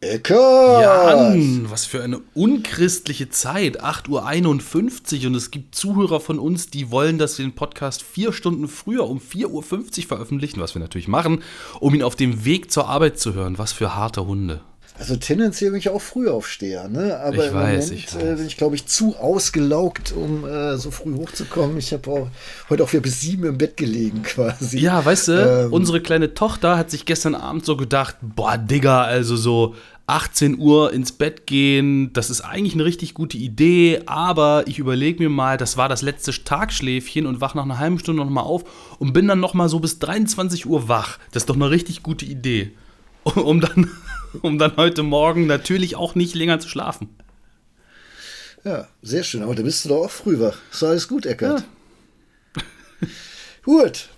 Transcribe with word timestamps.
Eckert! 0.00 0.82
Jan, 0.82 1.70
was 1.70 1.86
für 1.86 2.02
eine 2.02 2.20
unchristliche 2.34 3.30
Zeit. 3.30 3.82
8.51 3.82 5.20
Uhr 5.22 5.26
und 5.28 5.34
es 5.34 5.50
gibt 5.50 5.74
Zuhörer 5.74 6.20
von 6.20 6.38
uns, 6.38 6.68
die 6.68 6.90
wollen, 6.90 7.16
dass 7.16 7.38
wir 7.38 7.46
den 7.46 7.54
Podcast 7.54 8.02
vier 8.02 8.34
Stunden 8.34 8.68
früher 8.68 9.08
um 9.08 9.18
4.50 9.18 9.48
Uhr 9.48 9.62
veröffentlichen, 10.08 10.60
was 10.60 10.74
wir 10.74 10.82
natürlich 10.82 11.08
machen, 11.08 11.42
um 11.80 11.94
ihn 11.94 12.02
auf 12.02 12.14
dem 12.14 12.44
Weg 12.44 12.70
zur 12.70 12.88
Arbeit 12.88 13.18
zu 13.18 13.32
hören. 13.32 13.56
Was 13.56 13.72
für 13.72 13.94
harte 13.94 14.26
Hunde. 14.26 14.60
Also 14.98 15.16
tendenziell 15.16 15.70
bin 15.70 15.78
ich 15.78 15.88
auch 15.90 16.00
Frühaufsteher, 16.00 16.88
ne? 16.88 17.18
Aber 17.20 17.36
Ich 17.44 17.50
im 17.50 17.54
weiß, 17.54 17.90
Moment 17.90 17.92
ich 17.92 18.14
äh, 18.14 18.30
weiß. 18.30 18.38
bin 18.38 18.46
ich, 18.46 18.56
glaube 18.56 18.76
ich, 18.76 18.86
zu 18.86 19.16
ausgelaugt, 19.16 20.12
um 20.16 20.44
äh, 20.46 20.76
so 20.78 20.90
früh 20.90 21.14
hochzukommen. 21.14 21.76
Ich 21.78 21.92
habe 21.92 22.10
auch 22.10 22.28
heute 22.70 22.82
auch 22.82 22.92
wieder 22.92 23.02
bis 23.02 23.20
sieben 23.20 23.44
im 23.44 23.58
Bett 23.58 23.76
gelegen, 23.76 24.22
quasi. 24.24 24.78
Ja, 24.78 25.04
weißt 25.04 25.28
du, 25.28 25.32
Ähm. 25.66 25.72
unsere 25.72 26.00
kleine 26.00 26.34
Tochter 26.34 26.76
hat 26.78 26.90
sich 26.90 27.04
gestern 27.04 27.34
Abend 27.34 27.64
so 27.66 27.76
gedacht, 27.76 28.16
boah, 28.22 28.56
Digga, 28.56 29.02
also 29.02 29.36
so 29.36 29.74
18 30.08 30.58
Uhr 30.60 30.92
ins 30.92 31.10
Bett 31.12 31.46
gehen, 31.46 32.12
das 32.12 32.30
ist 32.30 32.40
eigentlich 32.40 32.74
eine 32.74 32.84
richtig 32.84 33.12
gute 33.12 33.36
Idee, 33.36 34.02
aber 34.06 34.62
ich 34.66 34.78
überlege 34.78 35.20
mir 35.22 35.28
mal, 35.30 35.56
das 35.58 35.76
war 35.76 35.88
das 35.88 36.00
letzte 36.02 36.30
Tagschläfchen 36.44 37.26
und 37.26 37.40
wach 37.40 37.54
nach 37.54 37.64
einer 37.64 37.78
halben 37.80 37.98
Stunde 37.98 38.22
nochmal 38.22 38.44
auf 38.44 38.62
und 39.00 39.12
bin 39.12 39.26
dann 39.26 39.40
nochmal 39.40 39.68
so 39.68 39.80
bis 39.80 39.98
23 39.98 40.64
Uhr 40.66 40.88
wach. 40.88 41.18
Das 41.32 41.42
ist 41.42 41.50
doch 41.50 41.56
eine 41.56 41.70
richtig 41.70 42.02
gute 42.02 42.24
Idee. 42.24 42.70
Um 43.34 43.60
dann, 43.60 43.90
um 44.42 44.58
dann 44.58 44.76
heute 44.76 45.02
Morgen 45.02 45.46
natürlich 45.46 45.96
auch 45.96 46.14
nicht 46.14 46.34
länger 46.34 46.60
zu 46.60 46.68
schlafen. 46.68 47.08
Ja, 48.64 48.88
sehr 49.02 49.22
schön. 49.22 49.42
Aber 49.42 49.54
da 49.54 49.62
bist 49.62 49.84
du 49.84 49.90
doch 49.90 50.06
auch 50.06 50.10
früh 50.10 50.40
wach. 50.40 50.58
Ist 50.72 50.82
alles 50.82 51.06
gut, 51.06 51.24
Eckert. 51.24 51.64
gut. 53.64 54.08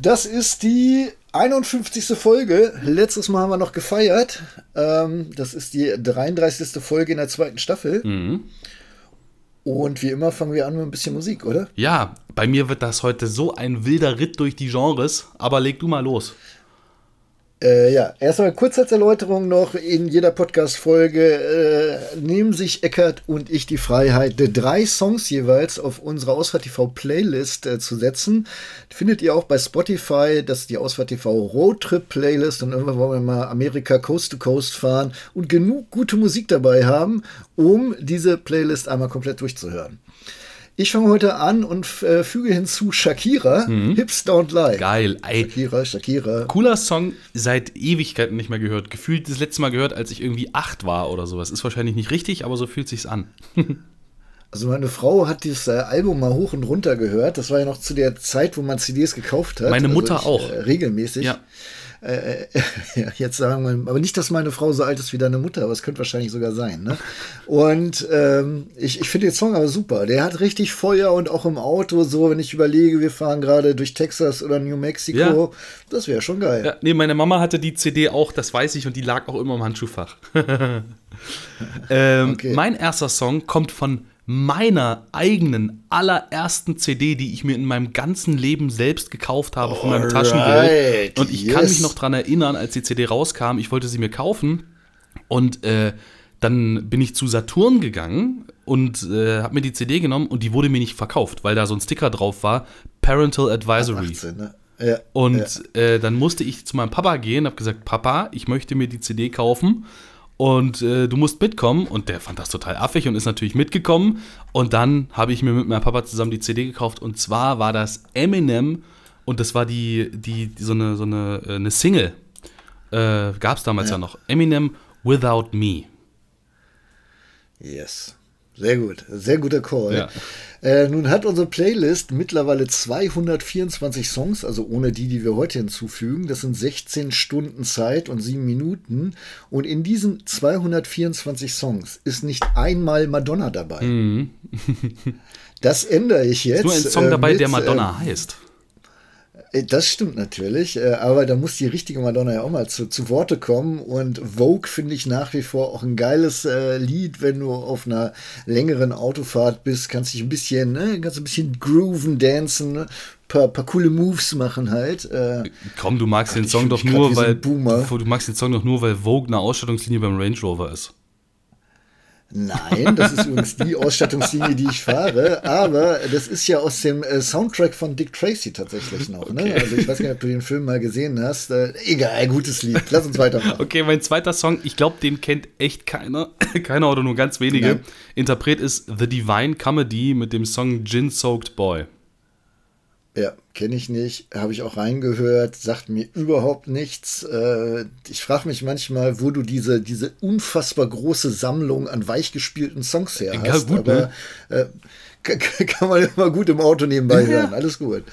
Das 0.00 0.26
ist 0.26 0.62
die 0.62 1.10
51. 1.32 2.16
Folge. 2.16 2.72
Letztes 2.82 3.28
Mal 3.28 3.42
haben 3.42 3.50
wir 3.50 3.56
noch 3.56 3.72
gefeiert. 3.72 4.42
Ähm, 4.76 5.30
das 5.34 5.54
ist 5.54 5.74
die 5.74 5.92
33. 6.00 6.82
Folge 6.82 7.12
in 7.12 7.18
der 7.18 7.28
zweiten 7.28 7.58
Staffel. 7.58 8.00
Mhm. 8.04 8.44
Und 9.64 10.02
wie 10.02 10.10
immer 10.10 10.32
fangen 10.32 10.52
wir 10.52 10.66
an 10.66 10.74
mit 10.74 10.82
ein 10.82 10.90
bisschen 10.90 11.14
Musik, 11.14 11.44
oder? 11.44 11.68
Ja, 11.74 12.14
bei 12.34 12.46
mir 12.46 12.68
wird 12.68 12.82
das 12.82 13.02
heute 13.02 13.26
so 13.26 13.54
ein 13.54 13.84
wilder 13.84 14.18
Ritt 14.18 14.40
durch 14.40 14.56
die 14.56 14.68
Genres, 14.68 15.26
aber 15.38 15.60
leg 15.60 15.78
du 15.78 15.86
mal 15.86 16.02
los. 16.02 16.34
Äh, 17.62 17.92
ja, 17.92 18.14
erstmal 18.20 18.54
kurz 18.54 18.78
als 18.78 18.90
Erläuterung 18.90 19.46
noch, 19.46 19.74
in 19.74 20.08
jeder 20.08 20.30
Podcast-Folge 20.30 22.00
äh, 22.14 22.16
nehmen 22.16 22.54
sich 22.54 22.82
Eckert 22.82 23.22
und 23.26 23.50
ich 23.50 23.66
die 23.66 23.76
Freiheit, 23.76 24.36
drei 24.38 24.86
Songs 24.86 25.28
jeweils 25.28 25.78
auf 25.78 25.98
unsere 25.98 26.32
Ausfahrt 26.32 26.62
TV 26.62 26.86
Playlist 26.86 27.66
äh, 27.66 27.78
zu 27.78 27.96
setzen. 27.96 28.46
Findet 28.88 29.20
ihr 29.20 29.34
auch 29.34 29.44
bei 29.44 29.58
Spotify, 29.58 30.42
das 30.42 30.60
ist 30.60 30.70
die 30.70 30.78
Ausfahrt 30.78 31.08
TV 31.08 31.30
Roadtrip 31.30 32.08
Playlist 32.08 32.62
und 32.62 32.72
irgendwann 32.72 32.96
wollen 32.96 33.26
wir 33.26 33.34
mal 33.34 33.48
Amerika 33.48 33.98
Coast 33.98 34.32
to 34.32 34.38
Coast 34.38 34.74
fahren 34.74 35.12
und 35.34 35.50
genug 35.50 35.90
gute 35.90 36.16
Musik 36.16 36.48
dabei 36.48 36.86
haben, 36.86 37.24
um 37.56 37.94
diese 38.00 38.38
Playlist 38.38 38.88
einmal 38.88 39.10
komplett 39.10 39.42
durchzuhören. 39.42 39.98
Ich 40.80 40.92
fange 40.92 41.10
heute 41.10 41.34
an 41.34 41.62
und 41.62 41.84
äh, 42.02 42.24
füge 42.24 42.54
hinzu 42.54 42.90
Shakira, 42.90 43.66
Hips 43.66 44.24
Don't 44.24 44.54
Lie. 44.54 44.78
Geil, 44.78 45.18
ey. 45.28 45.42
Shakira, 45.42 45.84
Shakira. 45.84 46.44
Cooler 46.46 46.78
Song, 46.78 47.12
seit 47.34 47.76
Ewigkeiten 47.76 48.34
nicht 48.34 48.48
mehr 48.48 48.58
gehört. 48.58 48.90
Gefühlt 48.90 49.28
das 49.28 49.40
letzte 49.40 49.60
Mal 49.60 49.70
gehört, 49.70 49.92
als 49.92 50.10
ich 50.10 50.22
irgendwie 50.22 50.54
acht 50.54 50.86
war 50.86 51.10
oder 51.10 51.26
sowas. 51.26 51.50
Ist 51.50 51.64
wahrscheinlich 51.64 51.96
nicht 51.96 52.10
richtig, 52.10 52.46
aber 52.46 52.56
so 52.56 52.66
fühlt 52.66 52.88
sich's 52.88 53.04
an. 53.06 53.28
Also 54.52 54.66
meine 54.66 54.88
Frau 54.88 55.28
hat 55.28 55.44
dieses 55.44 55.68
äh, 55.68 55.70
Album 55.70 56.18
mal 56.18 56.32
hoch 56.32 56.54
und 56.54 56.64
runter 56.64 56.96
gehört. 56.96 57.38
Das 57.38 57.50
war 57.50 57.60
ja 57.60 57.64
noch 57.64 57.78
zu 57.78 57.94
der 57.94 58.16
Zeit, 58.16 58.56
wo 58.56 58.62
man 58.62 58.80
CDs 58.80 59.14
gekauft 59.14 59.60
hat. 59.60 59.70
Meine 59.70 59.86
Mutter 59.86 60.16
also 60.26 60.40
ich, 60.40 60.44
auch. 60.44 60.50
Äh, 60.50 60.60
regelmäßig. 60.62 61.24
Ja. 61.24 61.38
Äh, 62.02 62.14
äh, 62.14 62.46
ja, 62.96 63.08
jetzt 63.16 63.36
sagen 63.36 63.62
wir, 63.64 63.90
aber 63.90 64.00
nicht, 64.00 64.16
dass 64.16 64.30
meine 64.30 64.50
Frau 64.50 64.72
so 64.72 64.84
alt 64.84 64.98
ist 64.98 65.12
wie 65.12 65.18
deine 65.18 65.38
Mutter, 65.38 65.62
aber 65.62 65.72
es 65.72 65.82
könnte 65.82 65.98
wahrscheinlich 65.98 66.32
sogar 66.32 66.52
sein. 66.52 66.82
Ne? 66.82 66.96
Und 67.46 68.08
ähm, 68.10 68.68
ich, 68.76 69.00
ich 69.00 69.08
finde 69.10 69.26
den 69.26 69.34
Song 69.34 69.54
aber 69.54 69.68
super. 69.68 70.06
Der 70.06 70.24
hat 70.24 70.40
richtig 70.40 70.72
Feuer 70.72 71.12
und 71.12 71.28
auch 71.30 71.44
im 71.44 71.58
Auto 71.58 72.02
so, 72.04 72.30
wenn 72.30 72.38
ich 72.38 72.54
überlege, 72.54 73.00
wir 73.00 73.10
fahren 73.10 73.40
gerade 73.40 73.74
durch 73.74 73.92
Texas 73.94 74.42
oder 74.42 74.58
New 74.58 74.76
Mexico, 74.76 75.18
Ja. 75.18 75.50
das 75.90 76.08
wäre 76.08 76.22
schon 76.22 76.40
geil. 76.40 76.64
Ja, 76.64 76.76
nee, 76.80 76.94
meine 76.94 77.14
Mama 77.14 77.38
hatte 77.40 77.58
die 77.58 77.74
CD 77.74 78.08
auch, 78.08 78.32
das 78.32 78.54
weiß 78.54 78.74
ich, 78.76 78.86
und 78.86 78.96
die 78.96 79.02
lag 79.02 79.28
auch 79.28 79.38
immer 79.38 79.56
im 79.56 79.62
Handschuhfach. 79.62 80.16
ähm, 81.90 82.30
Okay. 82.32 82.54
Mein 82.54 82.74
erster 82.76 83.08
Song 83.08 83.46
kommt 83.46 83.72
von 83.72 84.06
meiner 84.32 85.08
eigenen 85.10 85.82
allerersten 85.88 86.76
CD, 86.76 87.16
die 87.16 87.34
ich 87.34 87.42
mir 87.42 87.56
in 87.56 87.64
meinem 87.64 87.92
ganzen 87.92 88.38
Leben 88.38 88.70
selbst 88.70 89.10
gekauft 89.10 89.56
habe 89.56 89.74
von 89.74 89.90
meinem 89.90 90.08
Taschengeld. 90.08 91.18
Und 91.18 91.32
ich 91.32 91.48
kann 91.48 91.62
yes. 91.62 91.70
mich 91.70 91.80
noch 91.80 91.94
dran 91.94 92.14
erinnern, 92.14 92.54
als 92.54 92.72
die 92.72 92.84
CD 92.84 93.06
rauskam, 93.06 93.58
ich 93.58 93.72
wollte 93.72 93.88
sie 93.88 93.98
mir 93.98 94.08
kaufen 94.08 94.68
und 95.26 95.64
äh, 95.64 95.94
dann 96.38 96.88
bin 96.88 97.00
ich 97.00 97.16
zu 97.16 97.26
Saturn 97.26 97.80
gegangen 97.80 98.44
und 98.64 99.02
äh, 99.10 99.42
habe 99.42 99.54
mir 99.54 99.62
die 99.62 99.72
CD 99.72 99.98
genommen 99.98 100.28
und 100.28 100.44
die 100.44 100.52
wurde 100.52 100.68
mir 100.68 100.78
nicht 100.78 100.94
verkauft, 100.94 101.42
weil 101.42 101.56
da 101.56 101.66
so 101.66 101.74
ein 101.74 101.80
Sticker 101.80 102.08
drauf 102.08 102.44
war, 102.44 102.68
Parental 103.00 103.50
Advisory. 103.50 104.10
18, 104.12 104.36
ne? 104.36 104.54
Ja, 104.78 104.98
Und 105.12 105.60
ja. 105.74 105.80
äh, 105.80 105.98
dann 105.98 106.14
musste 106.14 106.44
ich 106.44 106.66
zu 106.66 106.76
meinem 106.76 106.90
Papa 106.90 107.16
gehen, 107.16 107.46
habe 107.46 107.56
gesagt, 107.56 107.84
Papa, 107.84 108.28
ich 108.30 108.46
möchte 108.46 108.76
mir 108.76 108.86
die 108.86 109.00
CD 109.00 109.28
kaufen 109.28 109.86
und 110.40 110.80
äh, 110.80 111.06
du 111.06 111.18
musst 111.18 111.38
mitkommen. 111.42 111.86
Und 111.86 112.08
der 112.08 112.18
fand 112.18 112.38
das 112.38 112.48
total 112.48 112.74
affig 112.74 113.06
und 113.06 113.14
ist 113.14 113.26
natürlich 113.26 113.54
mitgekommen. 113.54 114.22
Und 114.52 114.72
dann 114.72 115.08
habe 115.12 115.34
ich 115.34 115.42
mir 115.42 115.52
mit 115.52 115.68
meinem 115.68 115.82
Papa 115.82 116.02
zusammen 116.06 116.30
die 116.30 116.38
CD 116.38 116.64
gekauft. 116.64 117.02
Und 117.02 117.18
zwar 117.18 117.58
war 117.58 117.74
das 117.74 118.04
Eminem 118.14 118.82
und 119.26 119.38
das 119.38 119.54
war 119.54 119.66
die, 119.66 120.10
die, 120.10 120.46
die 120.46 120.62
so 120.62 120.72
eine, 120.72 120.96
so 120.96 121.02
eine, 121.02 121.42
äh, 121.46 121.56
eine 121.56 121.70
Single. 121.70 122.14
Äh, 122.90 123.32
Gab 123.38 123.58
es 123.58 123.64
damals 123.64 123.90
ja. 123.90 123.96
Ja. 123.96 123.98
noch. 123.98 124.16
Eminem 124.28 124.76
Without 125.04 125.48
Me. 125.52 125.82
Yes. 127.58 128.14
Sehr 128.56 128.78
gut. 128.78 129.04
Sehr 129.10 129.36
guter 129.36 129.60
Call. 129.60 129.92
Ja. 129.92 130.08
Äh, 130.62 130.88
nun 130.88 131.08
hat 131.08 131.24
unsere 131.24 131.46
Playlist 131.46 132.12
mittlerweile 132.12 132.66
224 132.66 134.08
Songs, 134.08 134.44
also 134.44 134.66
ohne 134.66 134.92
die, 134.92 135.08
die 135.08 135.24
wir 135.24 135.34
heute 135.34 135.58
hinzufügen. 135.58 136.26
Das 136.26 136.42
sind 136.42 136.54
16 136.54 137.12
Stunden 137.12 137.64
Zeit 137.64 138.08
und 138.08 138.20
7 138.20 138.44
Minuten. 138.44 139.14
Und 139.48 139.66
in 139.66 139.82
diesen 139.82 140.26
224 140.26 141.54
Songs 141.54 142.00
ist 142.04 142.24
nicht 142.24 142.44
einmal 142.54 143.06
Madonna 143.06 143.50
dabei. 143.50 143.80
Das 145.60 145.84
ändere 145.84 146.24
ich 146.24 146.44
jetzt. 146.44 146.64
Mhm. 146.64 146.70
Ist 146.70 146.84
nur 146.84 146.88
ein 146.88 146.92
Song 146.92 147.06
äh, 147.06 147.10
dabei, 147.10 147.30
mit, 147.32 147.40
der 147.40 147.48
Madonna 147.48 147.98
heißt. 147.98 148.36
Äh, 149.52 149.64
Das 149.64 149.86
stimmt 149.86 150.16
natürlich, 150.16 150.76
äh, 150.76 150.94
aber 150.94 151.26
da 151.26 151.36
muss 151.36 151.56
die 151.56 151.66
richtige 151.66 152.00
Madonna 152.00 152.34
ja 152.34 152.42
auch 152.42 152.50
mal 152.50 152.68
zu, 152.68 152.86
zu 152.86 153.08
Worte 153.08 153.38
kommen. 153.38 153.78
Und 153.80 154.18
Vogue 154.18 154.68
finde 154.68 154.94
ich 154.94 155.06
nach 155.06 155.32
wie 155.34 155.42
vor 155.42 155.68
auch 155.68 155.82
ein 155.82 155.96
geiles 155.96 156.44
äh, 156.44 156.78
Lied, 156.78 157.20
wenn 157.20 157.40
du 157.40 157.52
auf 157.52 157.86
einer 157.86 158.12
längeren 158.46 158.92
Autofahrt 158.92 159.64
bist, 159.64 159.88
kannst 159.88 160.14
dich 160.14 160.22
ein 160.22 160.28
bisschen, 160.28 160.72
ne, 160.72 161.00
kannst 161.00 161.18
ein 161.18 161.24
bisschen 161.24 161.58
grooven, 161.58 162.18
dancen, 162.18 162.72
ne? 162.72 162.86
paar, 163.30 163.48
paar 163.48 163.64
coole 163.64 163.90
Moves 163.90 164.34
machen 164.34 164.70
halt. 164.70 165.10
Äh, 165.10 165.44
Komm, 165.78 165.98
du 165.98 166.06
magst 166.06 166.36
den 166.36 166.46
Song 166.46 166.68
doch 166.68 166.82
nur, 166.84 167.14
weil 167.16 167.36
du 167.36 168.04
magst 168.04 168.28
den 168.28 168.34
Song 168.34 168.52
doch 168.52 168.64
nur, 168.64 168.82
weil 168.82 168.96
Vogue 168.96 169.28
eine 169.28 169.38
Ausstattungslinie 169.38 170.00
beim 170.00 170.18
Range 170.18 170.38
Rover 170.42 170.72
ist. 170.72 170.92
Nein, 172.32 172.94
das 172.94 173.12
ist 173.12 173.26
übrigens 173.26 173.56
die 173.56 173.74
Ausstattungslinie, 173.74 174.54
die 174.54 174.68
ich 174.70 174.82
fahre, 174.82 175.44
aber 175.44 175.98
das 176.12 176.28
ist 176.28 176.46
ja 176.46 176.58
aus 176.58 176.80
dem 176.80 177.02
äh, 177.02 177.20
Soundtrack 177.20 177.74
von 177.74 177.96
Dick 177.96 178.12
Tracy 178.12 178.52
tatsächlich 178.52 179.08
noch. 179.08 179.22
Okay. 179.22 179.48
Ne? 179.48 179.54
Also 179.54 179.76
ich 179.76 179.88
weiß 179.88 179.98
gar 179.98 180.04
nicht, 180.04 180.14
ob 180.14 180.20
du 180.20 180.28
den 180.28 180.40
Film 180.40 180.64
mal 180.64 180.78
gesehen 180.78 181.20
hast. 181.20 181.50
Äh, 181.50 181.72
egal, 181.86 182.28
gutes 182.28 182.62
Lied. 182.62 182.82
Lass 182.90 183.06
uns 183.06 183.18
weitermachen. 183.18 183.60
Okay, 183.60 183.82
mein 183.82 184.00
zweiter 184.00 184.32
Song, 184.32 184.60
ich 184.62 184.76
glaube, 184.76 184.98
den 185.02 185.20
kennt 185.20 185.48
echt 185.58 185.86
keiner. 185.86 186.30
keiner 186.62 186.88
oder 186.90 187.02
nur 187.02 187.16
ganz 187.16 187.40
wenige. 187.40 187.66
Nein. 187.66 187.80
Interpret 188.14 188.60
ist 188.60 188.86
The 188.96 189.08
Divine 189.08 189.56
Comedy 189.56 190.14
mit 190.14 190.32
dem 190.32 190.44
Song 190.44 190.84
Gin 190.84 191.10
Soaked 191.10 191.56
Boy. 191.56 191.86
Ja, 193.16 193.32
kenne 193.54 193.74
ich 193.74 193.88
nicht, 193.88 194.28
habe 194.32 194.52
ich 194.52 194.62
auch 194.62 194.76
reingehört, 194.76 195.56
sagt 195.56 195.88
mir 195.88 196.06
überhaupt 196.14 196.68
nichts. 196.68 197.24
Äh, 197.24 197.86
ich 198.08 198.22
frage 198.22 198.46
mich 198.48 198.62
manchmal, 198.62 199.20
wo 199.20 199.32
du 199.32 199.42
diese, 199.42 199.80
diese 199.80 200.12
unfassbar 200.20 200.88
große 200.88 201.30
Sammlung 201.30 201.88
an 201.88 202.06
weichgespielten 202.06 202.84
Songs 202.84 203.18
her 203.20 203.32
hast. 203.48 203.66
gut, 203.66 203.80
aber 203.80 204.12
äh, 204.48 204.66
kann, 205.24 205.38
kann 205.66 205.88
man 205.88 206.08
immer 206.16 206.30
gut 206.30 206.48
im 206.50 206.60
Auto 206.60 206.86
nebenbei 206.86 207.22
Ja. 207.22 207.28
hören, 207.28 207.54
alles 207.54 207.80
gut. 207.80 208.04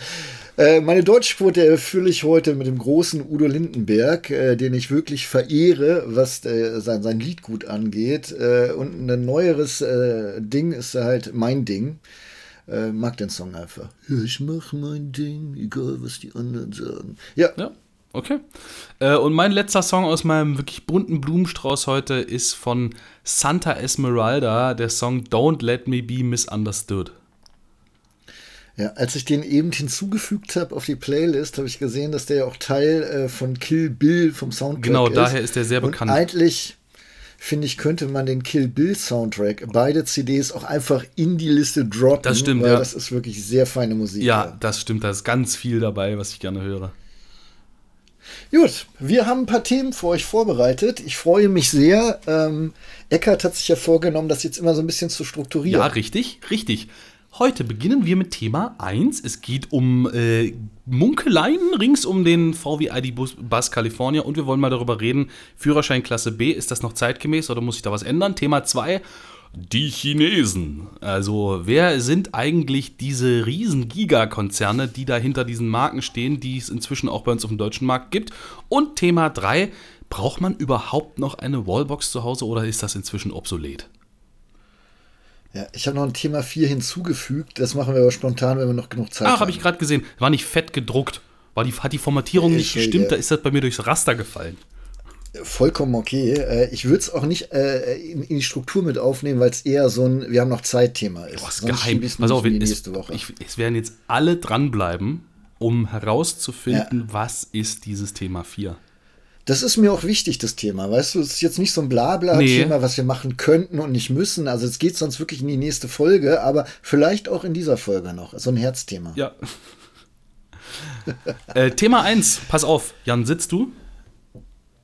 Äh, 0.58 0.82
meine 0.82 1.04
Deutschquote 1.04 1.64
erfülle 1.64 2.10
ich 2.10 2.24
heute 2.24 2.56
mit 2.56 2.66
dem 2.66 2.80
großen 2.80 3.24
Udo 3.30 3.46
Lindenberg, 3.46 4.32
äh, 4.32 4.56
den 4.56 4.74
ich 4.74 4.90
wirklich 4.90 5.28
verehre, 5.28 6.06
was 6.08 6.44
äh, 6.46 6.82
sein, 6.82 7.04
sein 7.04 7.20
Liedgut 7.20 7.66
angeht. 7.66 8.32
Äh, 8.32 8.72
und 8.72 9.08
ein 9.08 9.26
neueres 9.26 9.86
Ding 10.40 10.72
ist 10.72 10.96
halt 10.96 11.36
mein 11.36 11.66
Ding. 11.66 12.00
Äh, 12.68 12.92
mag 12.92 13.16
den 13.18 13.30
Song 13.30 13.56
einfach. 13.56 13.90
Ja, 14.10 14.22
ich 14.24 14.40
mach 14.40 14.74
mein 14.74 15.12
Ding, 15.12 15.56
egal 15.56 15.98
was 16.02 16.20
die 16.20 16.34
anderen 16.36 16.74
sagen. 16.74 17.18
Ja, 17.36 17.50
Ja, 17.58 17.72
okay. 18.14 18.40
Äh, 19.00 19.16
und 19.16 19.34
mein 19.34 19.52
letzter 19.54 19.82
Song 19.82 20.04
aus 20.04 20.24
meinem 20.26 20.58
wirklich 20.58 20.86
bunten 20.86 21.22
Blumenstrauß 21.22 21.88
heute 21.88 22.16
ist 22.16 22.54
von 22.56 22.94
Santa 23.24 23.74
Esmeralda, 23.74 24.74
der 24.74 24.90
Song 24.90 25.24
Don't 25.24 25.64
Let 25.64 25.88
Me 25.88 26.04
Be 26.04 26.24
Misunderstood. 26.26 27.12
ja, 28.76 28.88
als 28.96 29.16
ich 29.16 29.26
den 29.26 29.44
eben 29.44 29.72
hinzugefügt 29.72 30.56
habe 30.56 30.76
auf 30.76 30.86
die 30.86 30.96
Playlist, 30.96 31.58
habe 31.58 31.68
ich 31.68 31.80
gesehen, 31.80 32.12
dass 32.12 32.26
der 32.26 32.38
ja 32.38 32.46
auch 32.46 32.58
Teil 32.58 33.02
äh, 33.04 33.30
von 33.30 33.58
Kill 33.60 33.90
Bill 33.90 34.32
vom 34.34 34.52
Soundtrack 34.52 34.84
Genau, 34.84 35.08
ist. 35.08 35.16
daher 35.16 35.42
ist 35.42 35.56
der 35.56 35.64
sehr 35.66 35.82
Und 35.84 35.92
bekannt. 35.92 36.12
eigentlich, 36.12 36.76
finde 37.38 37.68
ich, 37.68 37.78
könnte 37.78 38.08
man 38.08 38.26
den 38.26 38.44
Kill 38.44 38.68
Bill 38.68 38.96
Soundtrack, 38.96 39.72
beide 39.72 40.04
CDs 40.04 40.52
auch 40.52 40.64
einfach 40.64 41.06
in 41.16 41.38
die 41.38 41.50
Liste 41.50 41.86
droppen. 41.86 42.24
Das 42.24 42.40
stimmt, 42.40 42.64
weil 42.64 42.72
ja. 42.72 42.80
Das 42.80 42.94
ist 42.94 43.12
wirklich 43.12 43.46
sehr 43.46 43.66
feine 43.66 43.96
Musik. 43.96 44.24
Ja, 44.24 44.58
das 44.60 44.82
stimmt. 44.82 45.04
Da 45.04 45.12
ist 45.12 45.24
ganz 45.24 45.56
viel 45.56 45.80
dabei, 45.80 46.18
was 46.18 46.32
ich 46.32 46.40
gerne 46.40 46.62
höre. 46.62 46.92
Gut, 48.52 48.88
wir 49.00 49.26
haben 49.26 49.42
ein 49.42 49.46
paar 49.46 49.64
Themen 49.64 49.94
für 49.94 50.08
euch 50.08 50.26
vorbereitet. 50.26 51.00
Ich 51.00 51.18
freue 51.18 51.48
mich 51.48 51.70
sehr. 51.70 52.20
Ähm, 52.28 52.74
Eckert 53.10 53.44
hat 53.44 53.56
sich 53.56 53.68
ja 53.68 53.76
vorgenommen, 53.76 54.30
das 54.30 54.44
jetzt 54.44 54.58
immer 54.58 54.74
so 54.74 54.82
ein 54.82 54.88
bisschen 54.88 55.10
zu 55.10 55.24
strukturieren. 55.24 55.80
Ja, 55.80 55.88
richtig, 55.88 56.40
richtig. 56.50 56.88
Heute 57.40 57.64
beginnen 57.64 58.08
wir 58.08 58.16
mit 58.16 58.32
Thema 58.32 58.74
1. 58.80 59.24
Es 59.24 59.42
geht 59.42 59.72
um 59.72 60.10
äh, 60.12 60.56
Munkeleien 60.88 61.76
rings 61.80 62.04
um 62.04 62.26
den 62.26 62.56
VW 62.56 62.90
ID 62.92 63.14
Bus, 63.14 63.70
California 63.70 64.24
und 64.24 64.38
wir 64.38 64.48
wollen 64.48 64.60
mal 64.60 64.72
darüber 64.72 65.00
reden, 65.00 65.30
Führerschein 65.56 66.02
Klasse 66.02 66.32
B, 66.32 66.50
ist 66.50 66.72
das 66.72 66.82
noch 66.82 66.94
zeitgemäß 66.94 67.52
oder 67.52 67.62
muss 67.62 67.76
sich 67.76 67.84
da 67.84 67.92
was 67.92 68.02
ändern? 68.02 68.36
Thema 68.36 68.64
2, 68.64 69.04
die 69.54 69.88
Chinesen. 69.90 70.88
Also 71.00 71.62
wer 71.66 72.02
sind 72.02 72.34
eigentlich 72.34 72.98
diese 72.98 73.46
riesen 73.46 73.88
Gigakonzerne, 73.88 74.88
die 74.88 75.06
da 75.06 75.18
hinter 75.18 75.46
diesen 75.46 75.68
Marken 75.68 76.02
stehen, 76.02 76.40
die 76.40 76.58
es 76.58 76.70
inzwischen 76.70 77.08
auch 77.08 77.22
bei 77.22 77.34
uns 77.34 77.46
auf 77.46 77.52
dem 77.52 77.60
deutschen 77.60 77.86
Markt 77.86 78.10
gibt? 78.10 78.32
Und 78.68 78.96
Thema 78.96 79.30
3, 79.30 79.72
braucht 80.10 80.42
man 80.42 80.56
überhaupt 80.56 81.20
noch 81.20 81.36
eine 81.36 81.68
Wallbox 81.68 82.10
zu 82.10 82.24
Hause 82.24 82.48
oder 82.48 82.66
ist 82.66 82.82
das 82.82 82.96
inzwischen 82.96 83.32
obsolet? 83.32 83.88
Ja, 85.58 85.68
ich 85.74 85.88
habe 85.88 85.98
noch 85.98 86.04
ein 86.04 86.14
Thema 86.14 86.44
4 86.44 86.68
hinzugefügt. 86.68 87.60
Das 87.60 87.74
machen 87.74 87.96
wir 87.96 88.02
aber 88.02 88.12
spontan, 88.12 88.60
wenn 88.60 88.68
wir 88.68 88.74
noch 88.76 88.90
genug 88.90 89.12
Zeit 89.12 89.28
Ach, 89.28 89.32
haben. 89.34 89.40
habe 89.40 89.52
ich 89.52 89.60
gerade 89.60 89.80
gesehen. 89.80 90.06
War 90.20 90.30
nicht 90.30 90.46
fett 90.46 90.72
gedruckt. 90.72 91.22
War 91.56 91.64
die, 91.64 91.74
hat 91.74 91.94
die 91.94 91.98
Formatierung 91.98 92.54
nicht 92.54 92.68
Ich, 92.68 92.84
gestimmt, 92.84 93.06
äh, 93.06 93.10
da 93.10 93.16
ist 93.16 93.32
das 93.32 93.42
bei 93.42 93.50
mir 93.50 93.62
durchs 93.62 93.88
Raster 93.88 94.14
gefallen. 94.14 94.56
Vollkommen 95.42 95.96
okay. 95.96 96.34
Äh, 96.34 96.70
Ich 96.72 96.86
würde 96.86 97.00
es 97.00 97.10
auch 97.12 97.24
nicht 97.26 97.52
äh, 97.52 97.96
in, 97.96 98.28
die 98.28 98.44
Struktur 98.44 98.84
mit 98.84 99.00
aufnehmen, 99.00 99.40
weil 99.40 99.50
es 99.50 99.62
eher 99.62 99.90
so 99.90 100.06
ein 100.06 100.30
Wir 100.32 100.42
haben 100.42 100.50
noch 100.50 100.62
Zeit-Thema 100.62 101.26
ist. 101.26 101.42
Boah, 101.42 101.50
ist 101.50 101.58
Sonst 101.58 101.84
geheim. 101.84 102.02
Pass 102.02 102.30
auf, 102.32 102.46
es, 102.46 102.52
nächste 102.52 102.94
Woche. 102.94 103.16
ich, 103.16 103.34
es 103.44 103.58
werden 103.58 103.74
jetzt 103.74 103.94
alle 104.06 104.38
dranbleiben, 104.38 105.24
um 105.58 105.90
herauszufinden, 105.90 107.08
was 107.12 107.48
ist 107.52 107.88
dieses 107.88 108.14
Thema 108.14 108.44
4. 108.44 108.78
Das 109.48 109.64
ist 109.64 109.78
mir 109.78 109.94
auch 109.94 110.04
wichtig, 110.04 110.40
das 110.40 110.58
Thema. 110.58 110.92
Weißt 110.92 111.16
du, 111.16 111.22
es 111.22 111.32
ist 111.32 111.42
jetzt 111.42 111.58
nicht 111.58 111.72
so 111.72 111.80
ein 111.80 111.88
Blabla-Thema, 111.88 112.76
Nee. 112.76 112.82
was 112.82 112.98
wir 112.98 113.06
machen 113.06 113.38
könnten 113.38 113.80
und 113.80 113.94
nicht 113.94 114.10
müssen. 114.10 114.50
Also 114.50 114.68
es 114.68 114.78
geht 114.78 114.98
sonst 114.98 115.20
wirklich 115.20 115.42
in 115.42 115.48
die 115.48 115.56
nächste 115.56 115.88
Folge, 115.88 116.44
aber 116.44 116.66
vielleicht 116.82 117.30
auch 117.30 117.46
in 117.46 117.54
dieser 117.54 117.78
Folge 117.78 118.14
noch. 118.14 118.38
So 118.38 118.50
ein 118.50 118.58
Herzthema. 118.58 119.14
Ja. 119.16 119.32
äh, 121.56 121.72
Thema 121.72 122.02
1, 122.02 122.42
pass 122.50 122.66
auf, 122.66 122.94
Jan, 123.06 123.26
sitzt 123.26 123.54
du? 123.54 123.72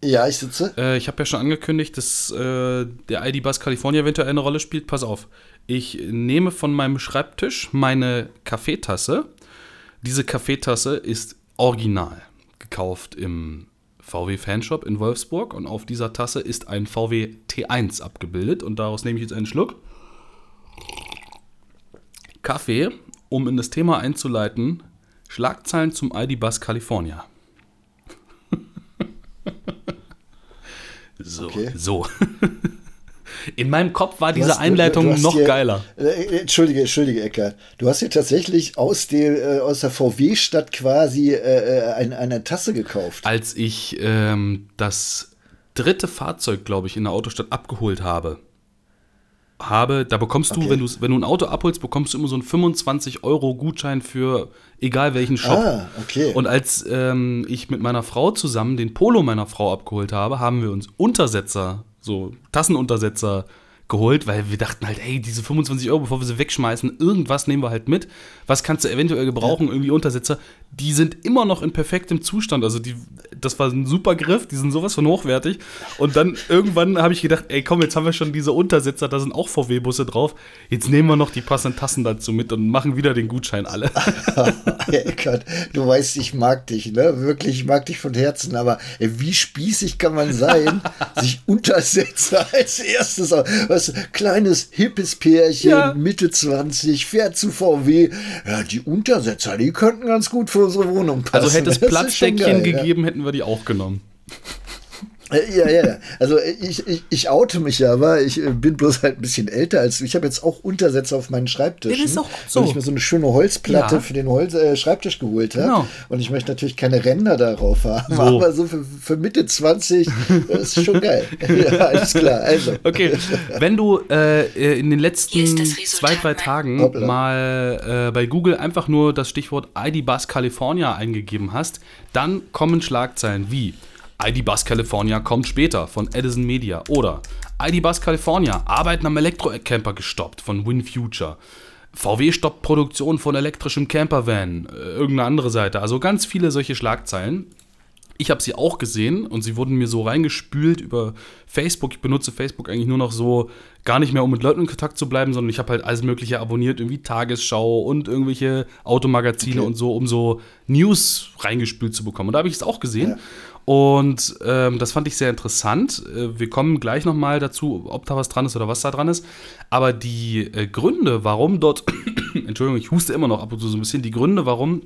Ja, 0.01 0.27
ich 0.29 0.37
sitze. 0.37 0.73
Äh, 0.77 0.97
ich 0.97 1.07
habe 1.07 1.17
ja 1.19 1.25
schon 1.25 1.41
angekündigt, 1.41 1.97
dass 1.97 2.31
äh, 2.31 2.85
der 3.09 3.25
ID 3.25 3.43
Bus 3.43 3.59
California 3.59 4.01
eventuell 4.01 4.29
eine 4.29 4.39
Rolle 4.39 4.61
spielt. 4.61 4.87
Pass 4.87 5.03
auf. 5.03 5.27
Ich 5.67 5.99
nehme 6.09 6.51
von 6.51 6.73
meinem 6.73 6.99
Schreibtisch 6.99 7.69
meine 7.73 8.29
Kaffeetasse. 8.45 9.25
Diese 10.01 10.23
Kaffeetasse 10.23 10.95
ist 10.95 11.35
original 11.57 12.21
gekauft 12.59 13.15
im 13.15 13.67
VW 14.13 14.37
Fanshop 14.37 14.83
in 14.85 14.99
Wolfsburg 14.99 15.55
und 15.55 15.65
auf 15.65 15.87
dieser 15.87 16.13
Tasse 16.13 16.39
ist 16.39 16.67
ein 16.67 16.85
VW 16.85 17.35
T1 17.49 17.99
abgebildet 17.99 18.61
und 18.61 18.77
daraus 18.77 19.03
nehme 19.05 19.17
ich 19.17 19.23
jetzt 19.23 19.33
einen 19.33 19.47
Schluck. 19.47 19.75
Kaffee, 22.43 22.91
um 23.29 23.47
in 23.47 23.57
das 23.57 23.71
Thema 23.71 23.97
einzuleiten, 23.97 24.83
Schlagzeilen 25.29 25.93
zum 25.93 26.11
ID 26.15 26.39
Bus 26.39 26.61
California. 26.61 27.25
So, 31.19 31.45
Okay. 31.45 31.71
so. 31.75 32.05
In 33.55 33.69
meinem 33.69 33.93
Kopf 33.93 34.21
war 34.21 34.31
Du 34.31 34.39
diese 34.39 34.49
hast- 34.49 34.57
du- 34.57 34.61
Einleitung 34.61 35.05
du 35.05 35.11
hast 35.13 35.21
noch 35.21 35.33
hier- 35.35 35.45
geiler. 35.45 35.83
Äh, 35.97 36.39
Entschuldige, 36.41 36.81
Entschuldige, 36.81 37.23
Eckert. 37.23 37.55
Du 37.77 37.87
hast 37.89 37.99
hier 37.99 38.09
tatsächlich 38.09 38.77
aus, 38.77 39.07
dem, 39.07 39.35
äh, 39.35 39.59
aus 39.59 39.81
der 39.81 39.89
VW-Stadt 39.89 40.71
quasi 40.71 41.31
äh, 41.33 41.37
äh, 41.37 41.93
ein, 41.93 42.13
eine 42.13 42.43
Tasse 42.43 42.73
gekauft. 42.73 43.25
Als 43.25 43.55
ich 43.55 43.97
ähm, 43.99 44.67
das 44.77 45.31
dritte 45.73 46.07
Fahrzeug, 46.07 46.65
glaube 46.65 46.87
ich, 46.87 46.97
in 46.97 47.03
der 47.03 47.13
Autostadt 47.13 47.47
abgeholt 47.51 48.01
habe, 48.03 48.39
habe, 49.61 50.05
da 50.05 50.17
bekommst 50.17 50.55
du, 50.55 50.59
Okay. 50.59 50.69
wenn, 50.71 50.79
du, 50.79 50.87
wenn 50.99 51.11
du 51.11 51.17
ein 51.17 51.23
Auto 51.23 51.45
abholst, 51.45 51.79
bekommst 51.79 52.13
du 52.13 52.17
immer 52.17 52.27
so 52.27 52.35
einen 52.35 52.43
25-Euro-Gutschein 52.43 54.01
für 54.01 54.49
egal 54.81 55.13
welchen 55.13 55.37
Shop. 55.37 55.57
Ah, 55.57 55.87
okay. 56.01 56.33
Und 56.33 56.47
als 56.47 56.83
ähm, 56.89 57.45
ich 57.47 57.69
mit 57.69 57.79
meiner 57.81 58.03
Frau 58.03 58.31
zusammen 58.31 58.75
den 58.75 58.93
Polo 58.93 59.23
meiner 59.23 59.45
Frau 59.47 59.71
abgeholt 59.71 60.11
habe, 60.11 60.39
haben 60.39 60.61
wir 60.61 60.71
uns 60.71 60.87
Untersetzer, 60.97 61.85
so 62.03 62.31
Tassenuntersetzer 62.51 63.45
geholt, 63.93 64.25
weil 64.25 64.49
wir 64.49 64.57
dachten 64.57 64.87
halt, 64.87 64.97
hey, 64.99 65.19
diese 65.21 65.43
25 65.43 65.89
Euro, 65.91 65.99
bevor 66.01 66.19
wir 66.19 66.25
sie 66.25 66.39
wegschmeißen, 66.39 66.97
irgendwas 66.99 67.45
nehmen 67.47 67.61
wir 67.61 67.69
halt 67.69 67.87
mit. 67.87 68.07
Was 68.47 68.63
kannst 68.63 68.83
du 68.83 68.89
eventuell 68.89 69.25
gebrauchen? 69.25 69.67
Irgendwie 69.67 69.91
Untersetzer. 69.91 70.39
Die 70.71 70.91
sind 70.93 71.17
immer 71.23 71.45
noch 71.45 71.61
in 71.61 71.71
perfektem 71.71 72.23
Zustand. 72.23 72.63
Also 72.63 72.79
die, 72.79 72.95
das 73.39 73.59
war 73.59 73.69
ein 73.69 73.85
super 73.85 74.15
Griff, 74.15 74.47
die 74.47 74.55
sind 74.55 74.71
sowas 74.71 74.95
von 74.95 75.05
hochwertig. 75.05 75.59
Und 75.99 76.15
dann 76.15 76.35
irgendwann 76.49 76.97
habe 76.97 77.13
ich 77.13 77.21
gedacht, 77.21 77.45
ey, 77.49 77.61
komm, 77.63 77.81
jetzt 77.83 77.95
haben 77.95 78.05
wir 78.05 78.13
schon 78.13 78.33
diese 78.33 78.51
Untersetzer, 78.51 79.07
da 79.07 79.19
sind 79.19 79.31
auch 79.35 79.47
VW-Busse 79.47 80.05
drauf. 80.07 80.33
Jetzt 80.69 80.89
nehmen 80.89 81.07
wir 81.09 81.15
noch 81.15 81.29
die 81.29 81.41
passenden 81.41 81.77
Tassen 81.77 82.03
dazu 82.03 82.33
mit 82.33 82.51
und 82.51 82.67
machen 82.69 82.97
wieder 82.97 83.13
den 83.13 83.27
Gutschein 83.27 83.67
alle. 83.67 83.91
Eckert, 84.91 85.45
du 85.73 85.85
weißt, 85.87 86.17
ich 86.17 86.33
mag 86.33 86.65
dich, 86.67 86.91
ne? 86.91 87.19
Wirklich, 87.21 87.57
ich 87.59 87.65
mag 87.65 87.85
dich 87.85 87.99
von 87.99 88.13
Herzen, 88.15 88.55
aber 88.55 88.79
ey, 88.99 89.19
wie 89.19 89.33
spießig 89.33 89.97
kann 89.99 90.15
man 90.15 90.33
sein, 90.33 90.81
sich 91.21 91.41
Untersetzer 91.45 92.47
als 92.51 92.79
erstes, 92.79 93.31
aus- 93.31 93.45
du, 93.89 93.93
kleines, 94.11 94.69
hippes 94.71 95.15
Pärchen, 95.15 95.69
Ja. 95.71 95.93
Mitte 95.93 96.29
20, 96.29 97.05
fährt 97.05 97.37
zu 97.37 97.51
VW. 97.51 98.09
Ja, 98.45 98.63
die 98.63 98.81
Untersetzer, 98.81 99.57
die 99.57 99.71
könnten 99.71 100.05
ganz 100.07 100.29
gut 100.29 100.49
für 100.49 100.65
unsere 100.65 100.87
Wohnung 100.89 101.23
passen. 101.23 101.43
Also 101.43 101.57
hätte 101.57 101.69
es 101.69 101.79
Das 101.79 101.89
Platzdeckchen 101.89 102.37
geil, 102.37 102.65
ja. 102.67 102.77
gegeben, 102.77 103.03
hätten 103.03 103.23
wir 103.25 103.31
die 103.31 103.43
auch 103.43 103.65
genommen. 103.65 104.01
Äh, 105.33 105.57
Ja, 105.57 105.69
ja, 105.69 105.85
ja. 105.85 105.97
Also 106.19 106.37
äh, 106.37 106.51
ich, 106.61 106.87
ich, 106.87 107.03
ich 107.09 107.29
oute 107.29 107.59
mich 107.59 107.79
ja, 107.79 107.93
aber 107.93 108.21
ich 108.21 108.41
äh, 108.41 108.49
bin 108.51 108.77
bloß 108.77 109.03
halt 109.03 109.17
ein 109.17 109.21
bisschen 109.21 109.47
älter 109.47 109.79
als 109.81 109.97
du. 109.99 110.05
Ich 110.05 110.15
habe 110.15 110.25
jetzt 110.25 110.43
auch 110.43 110.59
Untersetzer 110.63 111.17
auf 111.17 111.29
meinen 111.29 111.47
Schreibtisch. 111.47 111.97
Das 111.97 112.05
ist 112.11 112.17
auch 112.17 112.29
so. 112.47 112.61
Weil 112.61 112.69
ich 112.69 112.75
mir 112.75 112.81
so 112.81 112.91
eine 112.91 112.99
schöne 112.99 113.27
Holzplatte 113.27 113.95
Ja. 113.95 114.01
für 114.01 114.13
den 114.13 114.27
Holz, 114.27 114.53
äh, 114.53 114.75
Schreibtisch 114.75 115.19
geholt 115.19 115.55
habe. 115.55 115.63
Genau. 115.65 115.87
Und 116.09 116.19
ich 116.19 116.29
möchte 116.29 116.51
natürlich 116.51 116.77
keine 116.77 117.03
Ränder 117.03 117.37
darauf 117.37 117.83
haben. 117.83 118.15
So. 118.15 118.21
Aber 118.21 118.51
so 118.53 118.65
für, 118.65 118.83
für 119.01 119.17
Mitte 119.17 119.45
20 119.45 120.07
das 120.49 120.77
ist 120.77 120.85
schon 120.85 121.01
geil. 121.01 121.25
ja, 121.47 121.77
alles 121.79 122.13
klar. 122.13 122.41
Also. 122.41 122.73
Okay, 122.83 123.11
wenn 123.59 123.77
du 123.77 123.99
äh, 124.09 124.79
in 124.79 124.89
den 124.89 124.99
letzten 124.99 125.45
zwei, 125.65 126.15
drei 126.15 126.33
Tagen 126.33 126.81
Hoppla. 126.81 127.05
mal 127.05 128.07
äh, 128.09 128.11
bei 128.11 128.25
Google 128.25 128.55
einfach 128.57 128.87
nur 128.87 129.13
das 129.13 129.29
Stichwort 129.29 129.67
ID 129.77 130.05
Bus 130.05 130.27
California 130.27 130.95
eingegeben 130.95 131.53
hast, 131.53 131.79
dann 132.13 132.41
kommen 132.51 132.81
Schlagzeilen 132.81 133.47
wie 133.49 133.73
ID 134.25 134.45
Bus 134.45 134.63
California 134.63 135.19
kommt 135.19 135.47
später 135.47 135.87
von 135.87 136.07
Edison 136.13 136.43
Media 136.43 136.83
oder 136.87 137.21
ID 137.61 137.81
Bus 137.81 137.99
California, 137.99 138.63
Arbeiten 138.65 139.05
am 139.05 139.17
Elektrocamper 139.17 139.93
gestoppt 139.93 140.39
von 140.39 140.65
WinFuture. 140.65 141.37
VW 141.93 142.31
stoppt 142.31 142.61
Produktion 142.61 143.19
von 143.19 143.35
elektrischem 143.35 143.87
Campervan, 143.87 144.67
äh, 144.71 144.75
irgendeine 144.75 145.25
andere 145.25 145.49
Seite. 145.49 145.81
Also 145.81 145.99
ganz 145.99 146.25
viele 146.25 146.51
solche 146.51 146.73
Schlagzeilen. 146.73 147.47
Ich 148.17 148.31
habe 148.31 148.41
sie 148.41 148.55
auch 148.55 148.77
gesehen 148.77 149.25
und 149.27 149.41
sie 149.41 149.57
wurden 149.57 149.75
mir 149.75 149.87
so 149.87 150.03
reingespült 150.03 150.79
über 150.79 151.13
Facebook. 151.45 151.93
Ich 151.93 151.99
benutze 151.99 152.31
Facebook 152.31 152.69
eigentlich 152.69 152.87
nur 152.87 152.97
noch 152.97 153.11
so, 153.11 153.49
gar 153.85 153.99
nicht 153.99 154.13
mehr, 154.13 154.23
um 154.23 154.31
mit 154.31 154.43
Leuten 154.43 154.61
in 154.61 154.67
Kontakt 154.67 154.97
zu 154.97 155.09
bleiben, 155.09 155.33
sondern 155.33 155.49
ich 155.49 155.59
habe 155.59 155.71
halt 155.71 155.83
alles 155.83 156.03
Mögliche 156.03 156.39
abonniert, 156.39 156.79
irgendwie 156.79 156.99
Tagesschau 156.99 157.81
und 157.81 158.07
irgendwelche 158.07 158.65
Automagazine 158.83 159.61
Okay. 159.61 159.67
und 159.67 159.75
so, 159.75 159.95
um 159.95 160.07
so 160.07 160.41
News 160.67 161.31
reingespült 161.39 161.93
zu 161.93 162.03
bekommen. 162.03 162.29
Und 162.29 162.33
da 162.33 162.39
habe 162.39 162.47
ich 162.47 162.55
es 162.55 162.63
auch 162.63 162.79
gesehen. 162.79 163.19
Und 163.65 164.35
ähm, 164.43 164.77
das 164.77 164.91
fand 164.91 165.07
ich 165.07 165.15
sehr 165.15 165.29
interessant. 165.29 166.03
Äh, 166.13 166.37
wir 166.39 166.49
kommen 166.49 166.79
gleich 166.79 167.05
nochmal 167.05 167.39
dazu, 167.39 167.85
ob 167.87 168.05
da 168.05 168.15
was 168.15 168.29
dran 168.29 168.45
ist 168.45 168.55
oder 168.55 168.67
was 168.67 168.81
da 168.81 168.91
dran 168.91 169.07
ist. 169.07 169.25
Aber 169.69 169.93
die 169.93 170.41
äh, 170.53 170.67
Gründe, 170.67 171.23
warum 171.23 171.59
dort, 171.59 171.83
Entschuldigung, 172.33 172.77
ich 172.77 172.91
huste 172.91 173.13
immer 173.13 173.27
noch 173.27 173.41
ab 173.41 173.53
und 173.53 173.59
zu 173.59 173.67
so 173.67 173.77
ein 173.77 173.79
bisschen, 173.79 174.01
die 174.01 174.11
Gründe, 174.11 174.45
warum 174.45 174.81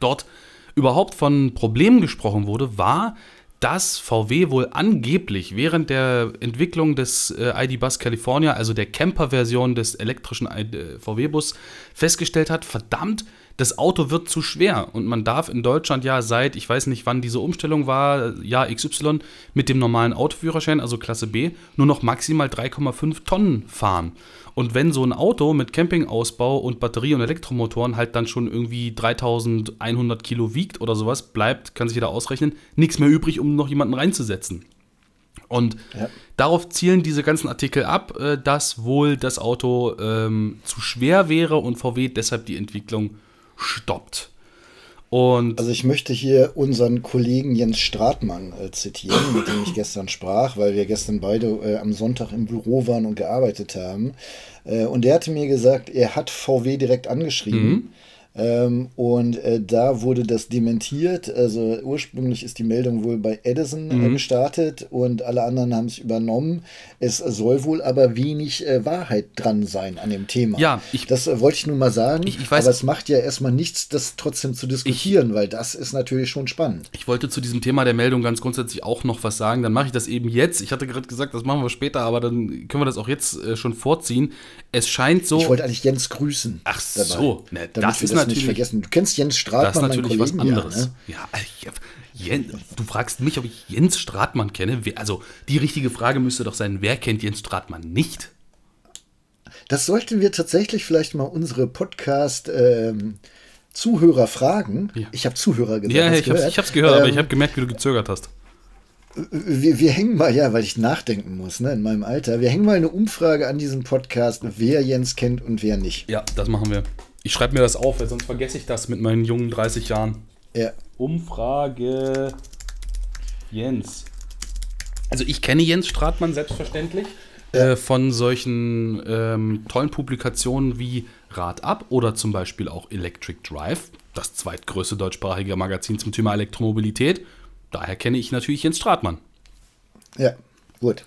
dort 0.00 0.26
überhaupt 0.74 1.14
von 1.14 1.54
Problemen 1.54 2.00
gesprochen 2.00 2.46
wurde, 2.46 2.78
war, 2.78 3.16
dass 3.60 3.98
VW 3.98 4.50
wohl 4.50 4.68
angeblich 4.72 5.54
während 5.54 5.90
der 5.90 6.32
Entwicklung 6.40 6.96
des 6.96 7.30
äh, 7.30 7.52
ID 7.64 7.78
Bus 7.78 7.98
California, 7.98 8.54
also 8.54 8.72
der 8.72 8.86
Camper-Version 8.86 9.74
des 9.74 9.94
elektrischen 9.94 10.46
äh, 10.46 10.98
VW-Bus, 10.98 11.54
festgestellt 11.94 12.48
hat, 12.48 12.64
verdammt, 12.64 13.24
das 13.60 13.76
Auto 13.76 14.08
wird 14.08 14.30
zu 14.30 14.40
schwer 14.40 14.88
und 14.94 15.04
man 15.04 15.22
darf 15.22 15.50
in 15.50 15.62
Deutschland 15.62 16.02
ja 16.02 16.22
seit, 16.22 16.56
ich 16.56 16.66
weiß 16.66 16.86
nicht 16.86 17.04
wann 17.04 17.20
diese 17.20 17.40
Umstellung 17.40 17.86
war, 17.86 18.42
Jahr 18.42 18.74
XY, 18.74 19.18
mit 19.52 19.68
dem 19.68 19.78
normalen 19.78 20.14
Autoführerschein, 20.14 20.80
also 20.80 20.96
Klasse 20.96 21.26
B, 21.26 21.50
nur 21.76 21.86
noch 21.86 22.00
maximal 22.00 22.48
3,5 22.48 23.24
Tonnen 23.24 23.64
fahren. 23.68 24.12
Und 24.54 24.72
wenn 24.72 24.92
so 24.92 25.04
ein 25.04 25.12
Auto 25.12 25.52
mit 25.52 25.74
Campingausbau 25.74 26.56
und 26.56 26.80
Batterie- 26.80 27.14
und 27.14 27.20
Elektromotoren 27.20 27.96
halt 27.96 28.16
dann 28.16 28.26
schon 28.26 28.50
irgendwie 28.50 28.94
3100 28.94 30.24
Kilo 30.24 30.54
wiegt 30.54 30.80
oder 30.80 30.96
sowas, 30.96 31.22
bleibt, 31.22 31.74
kann 31.74 31.86
sich 31.86 31.96
jeder 31.96 32.08
ausrechnen, 32.08 32.54
nichts 32.76 32.98
mehr 32.98 33.10
übrig, 33.10 33.40
um 33.40 33.56
noch 33.56 33.68
jemanden 33.68 33.94
reinzusetzen. 33.94 34.64
Und 35.48 35.76
ja. 35.94 36.08
darauf 36.38 36.70
zielen 36.70 37.02
diese 37.02 37.22
ganzen 37.22 37.48
Artikel 37.48 37.84
ab, 37.84 38.18
äh, 38.18 38.38
dass 38.38 38.82
wohl 38.82 39.18
das 39.18 39.38
Auto 39.38 39.96
ähm, 40.00 40.60
zu 40.64 40.80
schwer 40.80 41.28
wäre 41.28 41.56
und 41.58 41.76
VW 41.76 42.08
deshalb 42.08 42.46
die 42.46 42.56
Entwicklung 42.56 43.16
stoppt. 43.60 44.30
Und 45.10 45.58
also 45.58 45.72
ich 45.72 45.82
möchte 45.82 46.12
hier 46.12 46.52
unseren 46.54 47.02
Kollegen 47.02 47.56
Jens 47.56 47.78
Stratmann 47.78 48.52
äh, 48.52 48.70
zitieren, 48.70 49.34
mit 49.34 49.48
dem 49.48 49.64
ich 49.64 49.74
gestern 49.74 50.08
sprach, 50.08 50.56
weil 50.56 50.74
wir 50.74 50.86
gestern 50.86 51.18
beide 51.18 51.48
äh, 51.48 51.78
am 51.78 51.92
Sonntag 51.92 52.32
im 52.32 52.46
Büro 52.46 52.86
waren 52.86 53.06
und 53.06 53.16
gearbeitet 53.16 53.74
haben. 53.74 54.12
Äh, 54.64 54.84
und 54.84 55.04
der 55.04 55.14
hatte 55.14 55.32
mir 55.32 55.48
gesagt, 55.48 55.90
er 55.90 56.14
hat 56.14 56.30
VW 56.30 56.76
direkt 56.76 57.08
angeschrieben. 57.08 57.68
Mhm 57.68 57.88
ähm, 58.36 58.90
und 58.94 59.36
äh, 59.38 59.60
da 59.60 60.02
wurde 60.02 60.22
das 60.22 60.48
dementiert. 60.48 61.28
Also 61.28 61.80
ursprünglich 61.82 62.44
ist 62.44 62.58
die 62.58 62.64
Meldung 62.64 63.02
wohl 63.02 63.18
bei 63.18 63.40
Edison 63.42 63.90
äh, 63.90 63.94
mhm. 63.94 64.06
äh, 64.06 64.10
gestartet 64.10 64.86
und 64.90 65.22
alle 65.22 65.42
anderen 65.42 65.74
haben 65.74 65.86
es 65.86 65.98
übernommen. 65.98 66.62
Es 67.00 67.18
soll 67.18 67.64
wohl 67.64 67.82
aber 67.82 68.16
wenig 68.16 68.66
äh, 68.66 68.84
Wahrheit 68.84 69.26
dran 69.34 69.66
sein 69.66 69.98
an 69.98 70.10
dem 70.10 70.28
Thema. 70.28 70.58
Ja, 70.58 70.80
ich, 70.92 71.06
das 71.06 71.26
äh, 71.26 71.40
wollte 71.40 71.58
ich 71.58 71.66
nun 71.66 71.78
mal 71.78 71.90
sagen. 71.90 72.24
Ich, 72.26 72.40
ich 72.40 72.50
weiß, 72.50 72.64
aber 72.64 72.70
es 72.70 72.84
macht 72.84 73.08
ja 73.08 73.18
erstmal 73.18 73.50
nichts, 73.50 73.88
das 73.88 74.14
trotzdem 74.16 74.54
zu 74.54 74.68
diskutieren, 74.68 75.30
ich, 75.30 75.34
weil 75.34 75.48
das 75.48 75.74
ist 75.74 75.92
natürlich 75.92 76.30
schon 76.30 76.46
spannend. 76.46 76.88
Ich 76.92 77.08
wollte 77.08 77.28
zu 77.28 77.40
diesem 77.40 77.60
Thema 77.60 77.84
der 77.84 77.94
Meldung 77.94 78.22
ganz 78.22 78.40
grundsätzlich 78.40 78.84
auch 78.84 79.02
noch 79.02 79.24
was 79.24 79.38
sagen. 79.38 79.64
Dann 79.64 79.72
mache 79.72 79.86
ich 79.86 79.92
das 79.92 80.06
eben 80.06 80.28
jetzt. 80.28 80.60
Ich 80.60 80.70
hatte 80.70 80.86
gerade 80.86 81.08
gesagt, 81.08 81.34
das 81.34 81.42
machen 81.42 81.62
wir 81.62 81.70
später, 81.70 82.02
aber 82.02 82.20
dann 82.20 82.68
können 82.68 82.80
wir 82.80 82.86
das 82.86 82.96
auch 82.96 83.08
jetzt 83.08 83.42
äh, 83.42 83.56
schon 83.56 83.74
vorziehen. 83.74 84.32
Es 84.70 84.88
scheint 84.88 85.26
so. 85.26 85.40
Ich 85.40 85.48
wollte 85.48 85.64
eigentlich 85.64 85.82
Jens 85.82 86.10
grüßen. 86.10 86.60
Ach 86.62 86.78
so, 86.78 87.44
ne, 87.50 87.68
das 87.72 88.02
ist 88.02 88.19
natürlich 88.20 88.44
vergessen. 88.44 88.82
Du 88.82 88.88
kennst 88.88 89.16
Jens 89.16 89.36
Stratmann, 89.36 89.88
das 89.88 89.96
ist 89.96 89.96
natürlich 89.96 90.18
was 90.18 90.38
anderes. 90.38 90.90
Ja, 91.06 91.28
ne? 91.32 91.40
ja 91.62 91.72
Jens, 92.12 92.52
du 92.76 92.82
fragst 92.82 93.20
mich, 93.20 93.38
ob 93.38 93.44
ich 93.44 93.64
Jens 93.68 93.98
Stratmann 93.98 94.52
kenne. 94.52 94.80
Also 94.96 95.22
die 95.48 95.58
richtige 95.58 95.90
Frage 95.90 96.20
müsste 96.20 96.44
doch 96.44 96.54
sein, 96.54 96.78
wer 96.80 96.96
kennt 96.96 97.22
Jens 97.22 97.38
Stratmann 97.38 97.80
nicht? 97.80 98.30
Das 99.68 99.86
sollten 99.86 100.20
wir 100.20 100.32
tatsächlich 100.32 100.84
vielleicht 100.84 101.14
mal 101.14 101.24
unsere 101.24 101.66
Podcast 101.66 102.50
ähm, 102.54 103.18
Zuhörer 103.72 104.26
fragen. 104.26 104.90
Ja. 104.94 105.06
Ich 105.12 105.24
habe 105.26 105.36
Zuhörer 105.36 105.80
gesagt. 105.80 105.94
Ja, 105.94 106.12
ich 106.12 106.28
habe 106.28 106.66
es 106.66 106.72
gehört, 106.72 106.92
ähm, 106.92 106.98
aber 106.98 107.08
ich 107.08 107.16
habe 107.16 107.28
gemerkt, 107.28 107.56
wie 107.56 107.60
du 107.60 107.66
gezögert 107.68 108.08
hast 108.08 108.28
wir, 109.14 109.78
wir 109.78 109.90
hängen 109.90 110.16
mal, 110.16 110.34
ja, 110.34 110.52
weil 110.52 110.62
ich 110.62 110.76
nachdenken 110.76 111.36
muss, 111.36 111.60
ne, 111.60 111.72
in 111.72 111.82
meinem 111.82 112.04
Alter. 112.04 112.40
Wir 112.40 112.48
hängen 112.48 112.64
mal 112.64 112.76
eine 112.76 112.88
Umfrage 112.88 113.48
an 113.48 113.58
diesem 113.58 113.82
Podcast, 113.82 114.42
wer 114.56 114.82
Jens 114.82 115.16
kennt 115.16 115.42
und 115.42 115.62
wer 115.62 115.76
nicht. 115.76 116.08
Ja, 116.08 116.24
das 116.36 116.48
machen 116.48 116.70
wir. 116.70 116.82
Ich 117.22 117.32
schreibe 117.32 117.54
mir 117.54 117.60
das 117.60 117.76
auf, 117.76 118.00
weil 118.00 118.08
sonst 118.08 118.24
vergesse 118.24 118.58
ich 118.58 118.66
das 118.66 118.88
mit 118.88 119.00
meinen 119.00 119.24
jungen 119.24 119.50
30 119.50 119.88
Jahren. 119.88 120.22
Ja. 120.54 120.72
Umfrage 120.98 122.34
Jens. 123.50 124.04
Also 125.10 125.24
ich 125.26 125.42
kenne 125.42 125.62
Jens 125.62 125.86
Stratmann 125.86 126.34
selbstverständlich 126.34 127.06
ja. 127.52 127.72
äh, 127.72 127.76
von 127.76 128.12
solchen 128.12 129.02
ähm, 129.06 129.64
tollen 129.68 129.90
Publikationen 129.90 130.78
wie 130.78 131.06
Rad 131.30 131.64
ab 131.64 131.86
oder 131.88 132.14
zum 132.14 132.32
Beispiel 132.32 132.68
auch 132.68 132.90
Electric 132.90 133.40
Drive, 133.42 133.90
das 134.14 134.34
zweitgrößte 134.34 134.96
deutschsprachige 134.96 135.56
Magazin 135.56 135.98
zum 135.98 136.12
Thema 136.12 136.34
Elektromobilität 136.34 137.24
daher 137.70 137.96
kenne 137.96 138.18
ich 138.18 138.32
natürlich 138.32 138.62
Jens 138.62 138.78
Stratmann. 138.78 139.18
Ja, 140.18 140.34
gut. 140.80 141.04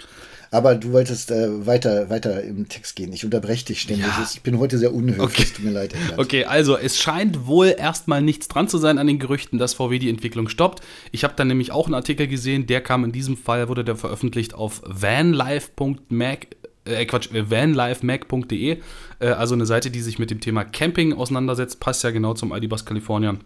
Aber 0.54 0.76
du 0.76 0.92
wolltest 0.92 1.32
äh, 1.32 1.66
weiter, 1.66 2.12
weiter 2.12 2.44
im 2.44 2.70
Text 2.70 2.96
gehen. 2.96 3.12
Ich 3.12 3.26
unterbreche 3.26 3.66
dich 3.66 3.82
ständig. 3.82 4.06
Ja. 4.06 4.30
Ich 4.32 4.44
bin 4.44 4.60
heute 4.60 4.78
sehr 4.78 4.94
unhöflich. 4.94 5.20
Okay. 5.20 5.46
Tut 5.46 5.66
mir 5.66 5.72
leid. 5.72 5.96
Eckart. 5.96 6.20
Okay, 6.20 6.46
also 6.46 6.78
es 6.78 7.00
scheint 7.00 7.48
wohl 7.48 7.74
erstmal 7.76 8.22
nichts 8.22 8.50
dran 8.50 8.68
zu 8.68 8.78
sein 8.78 9.00
an 9.00 9.08
den 9.08 9.18
Gerüchten, 9.18 9.58
dass 9.58 9.74
VW 9.74 9.98
die 9.98 10.10
Entwicklung 10.10 10.48
stoppt. 10.50 10.84
Ich 11.12 11.24
habe 11.24 11.34
dann 11.36 11.48
nämlich 11.48 11.72
auch 11.72 11.88
einen 11.88 11.96
Artikel 11.96 12.28
gesehen, 12.28 12.68
der 12.68 12.82
kam 12.82 13.04
in 13.04 13.12
diesem 13.12 13.36
Fall, 13.36 13.68
wurde 13.68 13.84
der 13.84 13.96
veröffentlicht 13.96 14.54
auf 14.54 14.84
vanlife.mac 14.86 16.48
äh, 16.86 17.06
Quatsch, 17.08 17.30
vanlifemac.de, 17.32 18.78
äh, 19.22 19.28
also 19.28 19.56
eine 19.56 19.66
Seite, 19.66 19.90
die 19.90 20.02
sich 20.02 20.20
mit 20.20 20.30
dem 20.30 20.40
Thema 20.40 20.66
Camping 20.66 21.14
auseinandersetzt, 21.14 21.80
passt 21.80 22.04
ja 22.04 22.12
genau 22.12 22.36
zum 22.36 22.54
ID-Bus 22.54 22.86
California. 22.86 23.40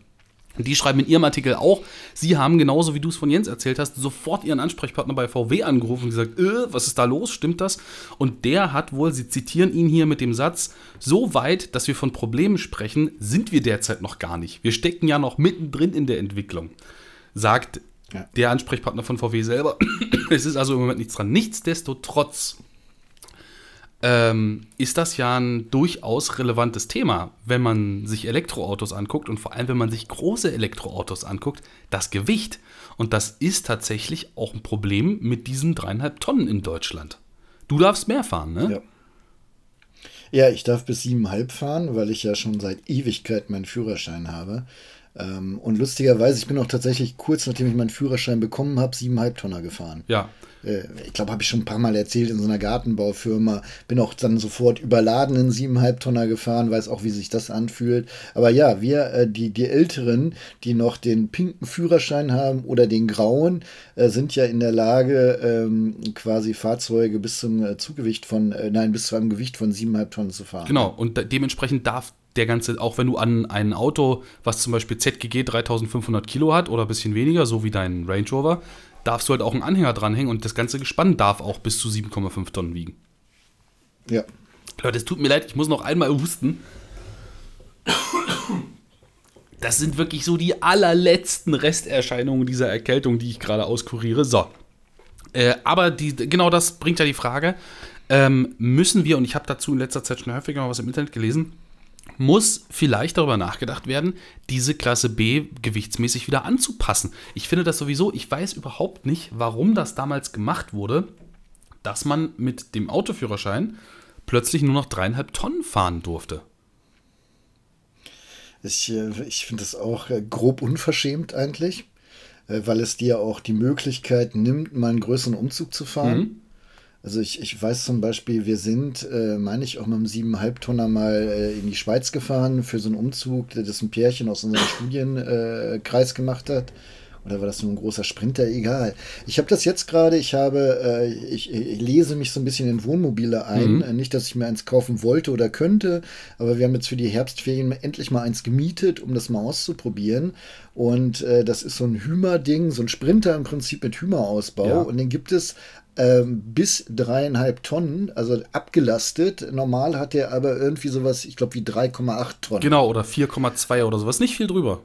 Die 0.57 0.75
schreiben 0.75 0.99
in 0.99 1.07
ihrem 1.07 1.23
Artikel 1.23 1.55
auch, 1.55 1.81
sie 2.13 2.37
haben 2.37 2.57
genauso 2.57 2.93
wie 2.93 2.99
du 2.99 3.09
es 3.09 3.15
von 3.15 3.29
Jens 3.29 3.47
erzählt 3.47 3.79
hast, 3.79 3.95
sofort 3.95 4.43
ihren 4.43 4.59
Ansprechpartner 4.59 5.13
bei 5.13 5.27
VW 5.27 5.63
angerufen 5.63 6.05
und 6.05 6.09
gesagt, 6.09 6.39
äh, 6.39 6.71
was 6.71 6.87
ist 6.87 6.97
da 6.97 7.05
los, 7.05 7.31
stimmt 7.31 7.61
das? 7.61 7.77
Und 8.17 8.45
der 8.45 8.73
hat 8.73 8.93
wohl, 8.93 9.13
sie 9.13 9.27
zitieren 9.27 9.73
ihn 9.73 9.87
hier 9.87 10.05
mit 10.05 10.21
dem 10.21 10.33
Satz, 10.33 10.73
so 10.99 11.33
weit, 11.33 11.75
dass 11.75 11.87
wir 11.87 11.95
von 11.95 12.11
Problemen 12.11 12.57
sprechen, 12.57 13.11
sind 13.19 13.51
wir 13.51 13.61
derzeit 13.61 14.01
noch 14.01 14.19
gar 14.19 14.37
nicht. 14.37 14.63
Wir 14.63 14.71
stecken 14.71 15.07
ja 15.07 15.19
noch 15.19 15.37
mittendrin 15.37 15.93
in 15.93 16.07
der 16.07 16.19
Entwicklung, 16.19 16.71
sagt 17.33 17.81
ja. 18.13 18.27
der 18.35 18.51
Ansprechpartner 18.51 19.03
von 19.03 19.17
VW 19.17 19.41
selber. 19.41 19.77
es 20.29 20.45
ist 20.45 20.55
also 20.55 20.73
im 20.73 20.79
Moment 20.79 20.99
nichts 20.99 21.15
dran. 21.15 21.31
Nichtsdestotrotz 21.31 22.57
ähm, 24.07 24.61
ist 24.77 24.97
das 24.97 25.17
ja 25.17 25.37
ein 25.37 25.69
durchaus 25.69 26.39
relevantes 26.39 26.87
Thema, 26.87 27.31
wenn 27.45 27.61
man 27.61 28.07
sich 28.07 28.25
Elektroautos 28.25 28.93
anguckt 28.93 29.27
und 29.27 29.37
vor 29.37 29.51
allem, 29.51 29.67
wenn 29.67 29.77
man 29.77 29.91
sich 29.91 30.07
große 30.07 30.49
Elektroautos 30.53 31.25
anguckt, 31.25 31.61
das 31.89 32.09
Gewicht. 32.09 32.59
Und 32.95 33.11
das 33.11 33.35
ist 33.39 33.65
tatsächlich 33.65 34.29
auch 34.37 34.53
ein 34.53 34.63
Problem 34.63 35.19
mit 35.21 35.47
diesen 35.47 35.75
dreieinhalb 35.75 36.21
Tonnen 36.21 36.47
in 36.47 36.61
Deutschland. 36.61 37.19
Du 37.67 37.79
darfst 37.79 38.07
mehr 38.07 38.23
fahren, 38.23 38.53
ne? 38.53 38.71
Ja. 38.71 38.81
Ja, 40.29 40.49
ich 40.49 40.63
darf 40.63 40.85
bis 40.85 41.03
siebeneinhalb 41.03 41.51
fahren, 41.51 41.95
weil 41.95 42.09
ich 42.09 42.23
ja 42.23 42.35
schon 42.35 42.59
seit 42.59 42.89
Ewigkeit 42.89 43.49
meinen 43.49 43.65
Führerschein 43.65 44.31
habe. 44.31 44.65
Ähm, 45.17 45.57
und 45.59 45.77
lustigerweise, 45.77 46.37
ich 46.39 46.47
bin 46.47 46.57
auch 46.57 46.67
tatsächlich 46.67 47.17
kurz 47.17 47.47
nachdem 47.47 47.67
ich 47.67 47.75
meinen 47.75 47.89
Führerschein 47.89 48.39
bekommen 48.39 48.79
habe, 48.79 48.95
siebeneinhalb 48.95 49.37
Tonner 49.37 49.61
gefahren. 49.61 50.03
Ja. 50.07 50.29
Äh, 50.63 50.83
ich 51.05 51.13
glaube, 51.13 51.31
habe 51.31 51.41
ich 51.41 51.49
schon 51.49 51.61
ein 51.61 51.65
paar 51.65 51.79
Mal 51.79 51.95
erzählt 51.95 52.29
in 52.29 52.37
so 52.37 52.45
einer 52.45 52.57
Gartenbaufirma. 52.57 53.61
Bin 53.87 53.99
auch 53.99 54.13
dann 54.13 54.37
sofort 54.37 54.79
überladen 54.79 55.35
in 55.35 55.51
siebeneinhalb 55.51 55.99
Tonner 55.99 56.27
gefahren, 56.27 56.71
weiß 56.71 56.89
auch, 56.89 57.03
wie 57.03 57.09
sich 57.09 57.29
das 57.29 57.49
anfühlt. 57.49 58.07
Aber 58.33 58.49
ja, 58.49 58.81
wir, 58.81 59.13
äh, 59.13 59.29
die, 59.29 59.49
die 59.49 59.67
Älteren, 59.67 60.35
die 60.63 60.73
noch 60.73 60.97
den 60.97 61.29
pinken 61.29 61.65
Führerschein 61.65 62.31
haben 62.31 62.63
oder 62.65 62.87
den 62.87 63.07
grauen, 63.07 63.63
äh, 63.95 64.09
sind 64.09 64.35
ja 64.35 64.45
in 64.45 64.59
der 64.59 64.71
Lage, 64.71 65.39
ähm, 65.41 65.95
quasi 66.13 66.53
Fahrzeuge 66.53 67.19
bis 67.19 67.39
zum 67.39 67.77
Zugewicht 67.77 68.25
von, 68.25 68.49
nein, 68.71 68.91
bis 68.91 69.07
zu 69.07 69.15
einem 69.15 69.29
Gewicht 69.29 69.57
von 69.57 69.71
siebeneinhalb 69.71 70.11
Tonnen 70.11 70.31
zu 70.31 70.43
fahren. 70.43 70.67
Genau, 70.67 70.93
und 70.95 71.31
dementsprechend 71.31 71.87
darf 71.87 72.13
der 72.37 72.45
ganze, 72.45 72.79
auch 72.79 72.97
wenn 72.97 73.07
du 73.07 73.17
an 73.17 73.45
ein 73.47 73.73
Auto, 73.73 74.23
was 74.43 74.61
zum 74.61 74.71
Beispiel 74.73 74.97
ZGG 74.97 75.43
3500 75.43 76.25
Kilo 76.27 76.53
hat 76.53 76.69
oder 76.69 76.83
ein 76.83 76.87
bisschen 76.87 77.15
weniger, 77.15 77.45
so 77.45 77.63
wie 77.63 77.71
dein 77.71 78.05
Range 78.05 78.29
Rover, 78.31 78.61
darfst 79.03 79.27
du 79.27 79.33
halt 79.33 79.41
auch 79.41 79.53
einen 79.53 79.63
Anhänger 79.63 79.93
dranhängen 79.93 80.29
und 80.29 80.45
das 80.45 80.55
ganze 80.55 80.79
Gespann 80.79 81.17
darf 81.17 81.41
auch 81.41 81.59
bis 81.59 81.79
zu 81.79 81.89
7,5 81.89 82.51
Tonnen 82.51 82.73
wiegen. 82.73 82.97
Ja. 84.09 84.23
Leute, 84.83 84.97
es 84.97 85.05
tut 85.05 85.19
mir 85.19 85.27
leid, 85.27 85.45
ich 85.47 85.55
muss 85.55 85.67
noch 85.67 85.81
einmal 85.81 86.09
husten. 86.09 86.59
Das 89.59 89.77
sind 89.77 89.97
wirklich 89.97 90.23
so 90.23 90.37
die 90.37 90.61
allerletzten 90.61 91.53
Resterscheinungen 91.55 92.45
dieser 92.45 92.69
Erkältung, 92.69 93.17
die 93.17 93.29
ich 93.29 93.39
gerade 93.39 93.65
auskuriere. 93.65 94.23
So. 94.23 94.47
Äh, 95.33 95.55
aber 95.63 95.89
die, 95.89 96.15
genau 96.15 96.49
das 96.49 96.73
bringt 96.73 96.99
ja 96.99 97.05
die 97.05 97.13
Frage, 97.13 97.55
ähm, 98.09 98.55
müssen 98.57 99.03
wir, 99.03 99.17
und 99.17 99.25
ich 99.25 99.35
habe 99.35 99.45
dazu 99.47 99.73
in 99.73 99.79
letzter 99.79 100.03
Zeit 100.03 100.19
schon 100.19 100.33
häufiger 100.33 100.61
mal 100.61 100.69
was 100.69 100.79
im 100.79 100.87
Internet 100.87 101.11
gelesen, 101.11 101.53
muss 102.17 102.65
vielleicht 102.69 103.17
darüber 103.17 103.37
nachgedacht 103.37 103.87
werden, 103.87 104.13
diese 104.49 104.73
Klasse 104.73 105.09
B 105.09 105.45
gewichtsmäßig 105.61 106.27
wieder 106.27 106.45
anzupassen. 106.45 107.13
Ich 107.35 107.47
finde 107.47 107.63
das 107.63 107.77
sowieso, 107.77 108.13
ich 108.13 108.29
weiß 108.29 108.53
überhaupt 108.53 109.05
nicht, 109.05 109.29
warum 109.33 109.75
das 109.75 109.95
damals 109.95 110.31
gemacht 110.31 110.73
wurde, 110.73 111.07
dass 111.83 112.05
man 112.05 112.33
mit 112.37 112.75
dem 112.75 112.89
Autoführerschein 112.89 113.77
plötzlich 114.25 114.61
nur 114.61 114.73
noch 114.73 114.85
dreieinhalb 114.85 115.33
Tonnen 115.33 115.63
fahren 115.63 116.01
durfte. 116.01 116.41
Ich, 118.63 118.91
äh, 118.91 119.23
ich 119.23 119.45
finde 119.45 119.63
das 119.63 119.75
auch 119.75 120.09
äh, 120.09 120.21
grob 120.21 120.61
unverschämt 120.61 121.33
eigentlich, 121.33 121.85
äh, 122.47 122.61
weil 122.65 122.79
es 122.79 122.97
dir 122.97 123.19
auch 123.19 123.39
die 123.39 123.53
Möglichkeit 123.53 124.35
nimmt, 124.35 124.73
mal 124.73 124.89
einen 124.89 124.99
größeren 124.99 125.35
Umzug 125.35 125.73
zu 125.73 125.85
fahren. 125.85 126.17
Mhm. 126.19 126.41
Also 127.07 127.21
ich, 127.21 127.41
ich 127.41 127.61
weiß 127.61 127.85
zum 127.85 128.01
Beispiel, 128.01 128.45
wir 128.45 128.57
sind, 128.57 129.07
äh, 129.09 129.37
meine 129.37 129.63
ich, 129.63 129.79
auch 129.79 129.85
mit 129.85 129.95
einem 129.95 130.07
7,5 130.07 130.59
Tonner 130.59 130.89
mal 130.89 131.13
äh, 131.13 131.53
in 131.53 131.65
die 131.65 131.75
Schweiz 131.77 132.11
gefahren 132.11 132.63
für 132.63 132.79
so 132.79 132.89
einen 132.89 132.97
Umzug, 132.97 133.51
das 133.51 133.81
ein 133.81 133.89
Pärchen 133.89 134.27
aus 134.27 134.43
unserem 134.43 134.67
Studienkreis 134.67 136.15
gemacht 136.15 136.49
hat. 136.49 136.73
Oder 137.25 137.39
war 137.39 137.47
das 137.47 137.63
nur 137.63 137.71
ein 137.71 137.77
großer 137.77 138.03
Sprinter? 138.03 138.45
Egal. 138.45 138.93
Ich 139.25 139.37
habe 139.37 139.47
das 139.47 139.63
jetzt 139.63 139.87
gerade, 139.87 140.17
ich 140.17 140.33
habe, 140.33 140.81
äh, 140.83 141.13
ich, 141.13 141.49
ich, 141.49 141.79
lese 141.79 142.17
mich 142.17 142.31
so 142.31 142.41
ein 142.41 142.45
bisschen 142.45 142.69
in 142.69 142.83
Wohnmobile 142.83 143.45
ein. 143.45 143.77
Mhm. 143.77 143.95
Nicht, 143.95 144.13
dass 144.13 144.27
ich 144.27 144.35
mir 144.35 144.45
eins 144.45 144.65
kaufen 144.65 145.01
wollte 145.01 145.31
oder 145.31 145.47
könnte, 145.47 146.01
aber 146.37 146.57
wir 146.57 146.65
haben 146.65 146.75
jetzt 146.75 146.89
für 146.89 146.97
die 146.97 147.07
Herbstferien 147.07 147.71
endlich 147.71 148.11
mal 148.11 148.23
eins 148.23 148.43
gemietet, 148.43 148.99
um 148.99 149.13
das 149.13 149.29
mal 149.29 149.39
auszuprobieren. 149.39 150.33
Und 150.75 151.21
äh, 151.21 151.45
das 151.45 151.63
ist 151.63 151.77
so 151.77 151.85
ein 151.85 151.95
Hümer-Ding, 151.95 152.71
so 152.71 152.81
ein 152.81 152.89
Sprinter 152.89 153.33
im 153.35 153.45
Prinzip 153.45 153.81
mit 153.83 153.95
Hümer-Ausbau. 153.95 154.67
Ja. 154.67 154.81
Und 154.81 154.97
den 154.97 155.07
gibt 155.07 155.31
es 155.31 155.55
ähm, 155.97 156.41
bis 156.45 156.85
dreieinhalb 156.89 157.63
Tonnen, 157.63 158.11
also 158.15 158.41
abgelastet. 158.51 159.51
Normal 159.51 159.97
hat 159.97 160.15
er 160.15 160.31
aber 160.31 160.57
irgendwie 160.57 160.89
sowas, 160.89 161.25
ich 161.25 161.35
glaube, 161.35 161.55
wie 161.55 161.61
3,8 161.61 162.33
Tonnen. 162.41 162.61
Genau, 162.61 162.87
oder 162.87 163.01
4,2 163.01 163.83
oder 163.83 163.99
sowas, 163.99 164.19
nicht 164.19 164.37
viel 164.37 164.47
drüber. 164.47 164.81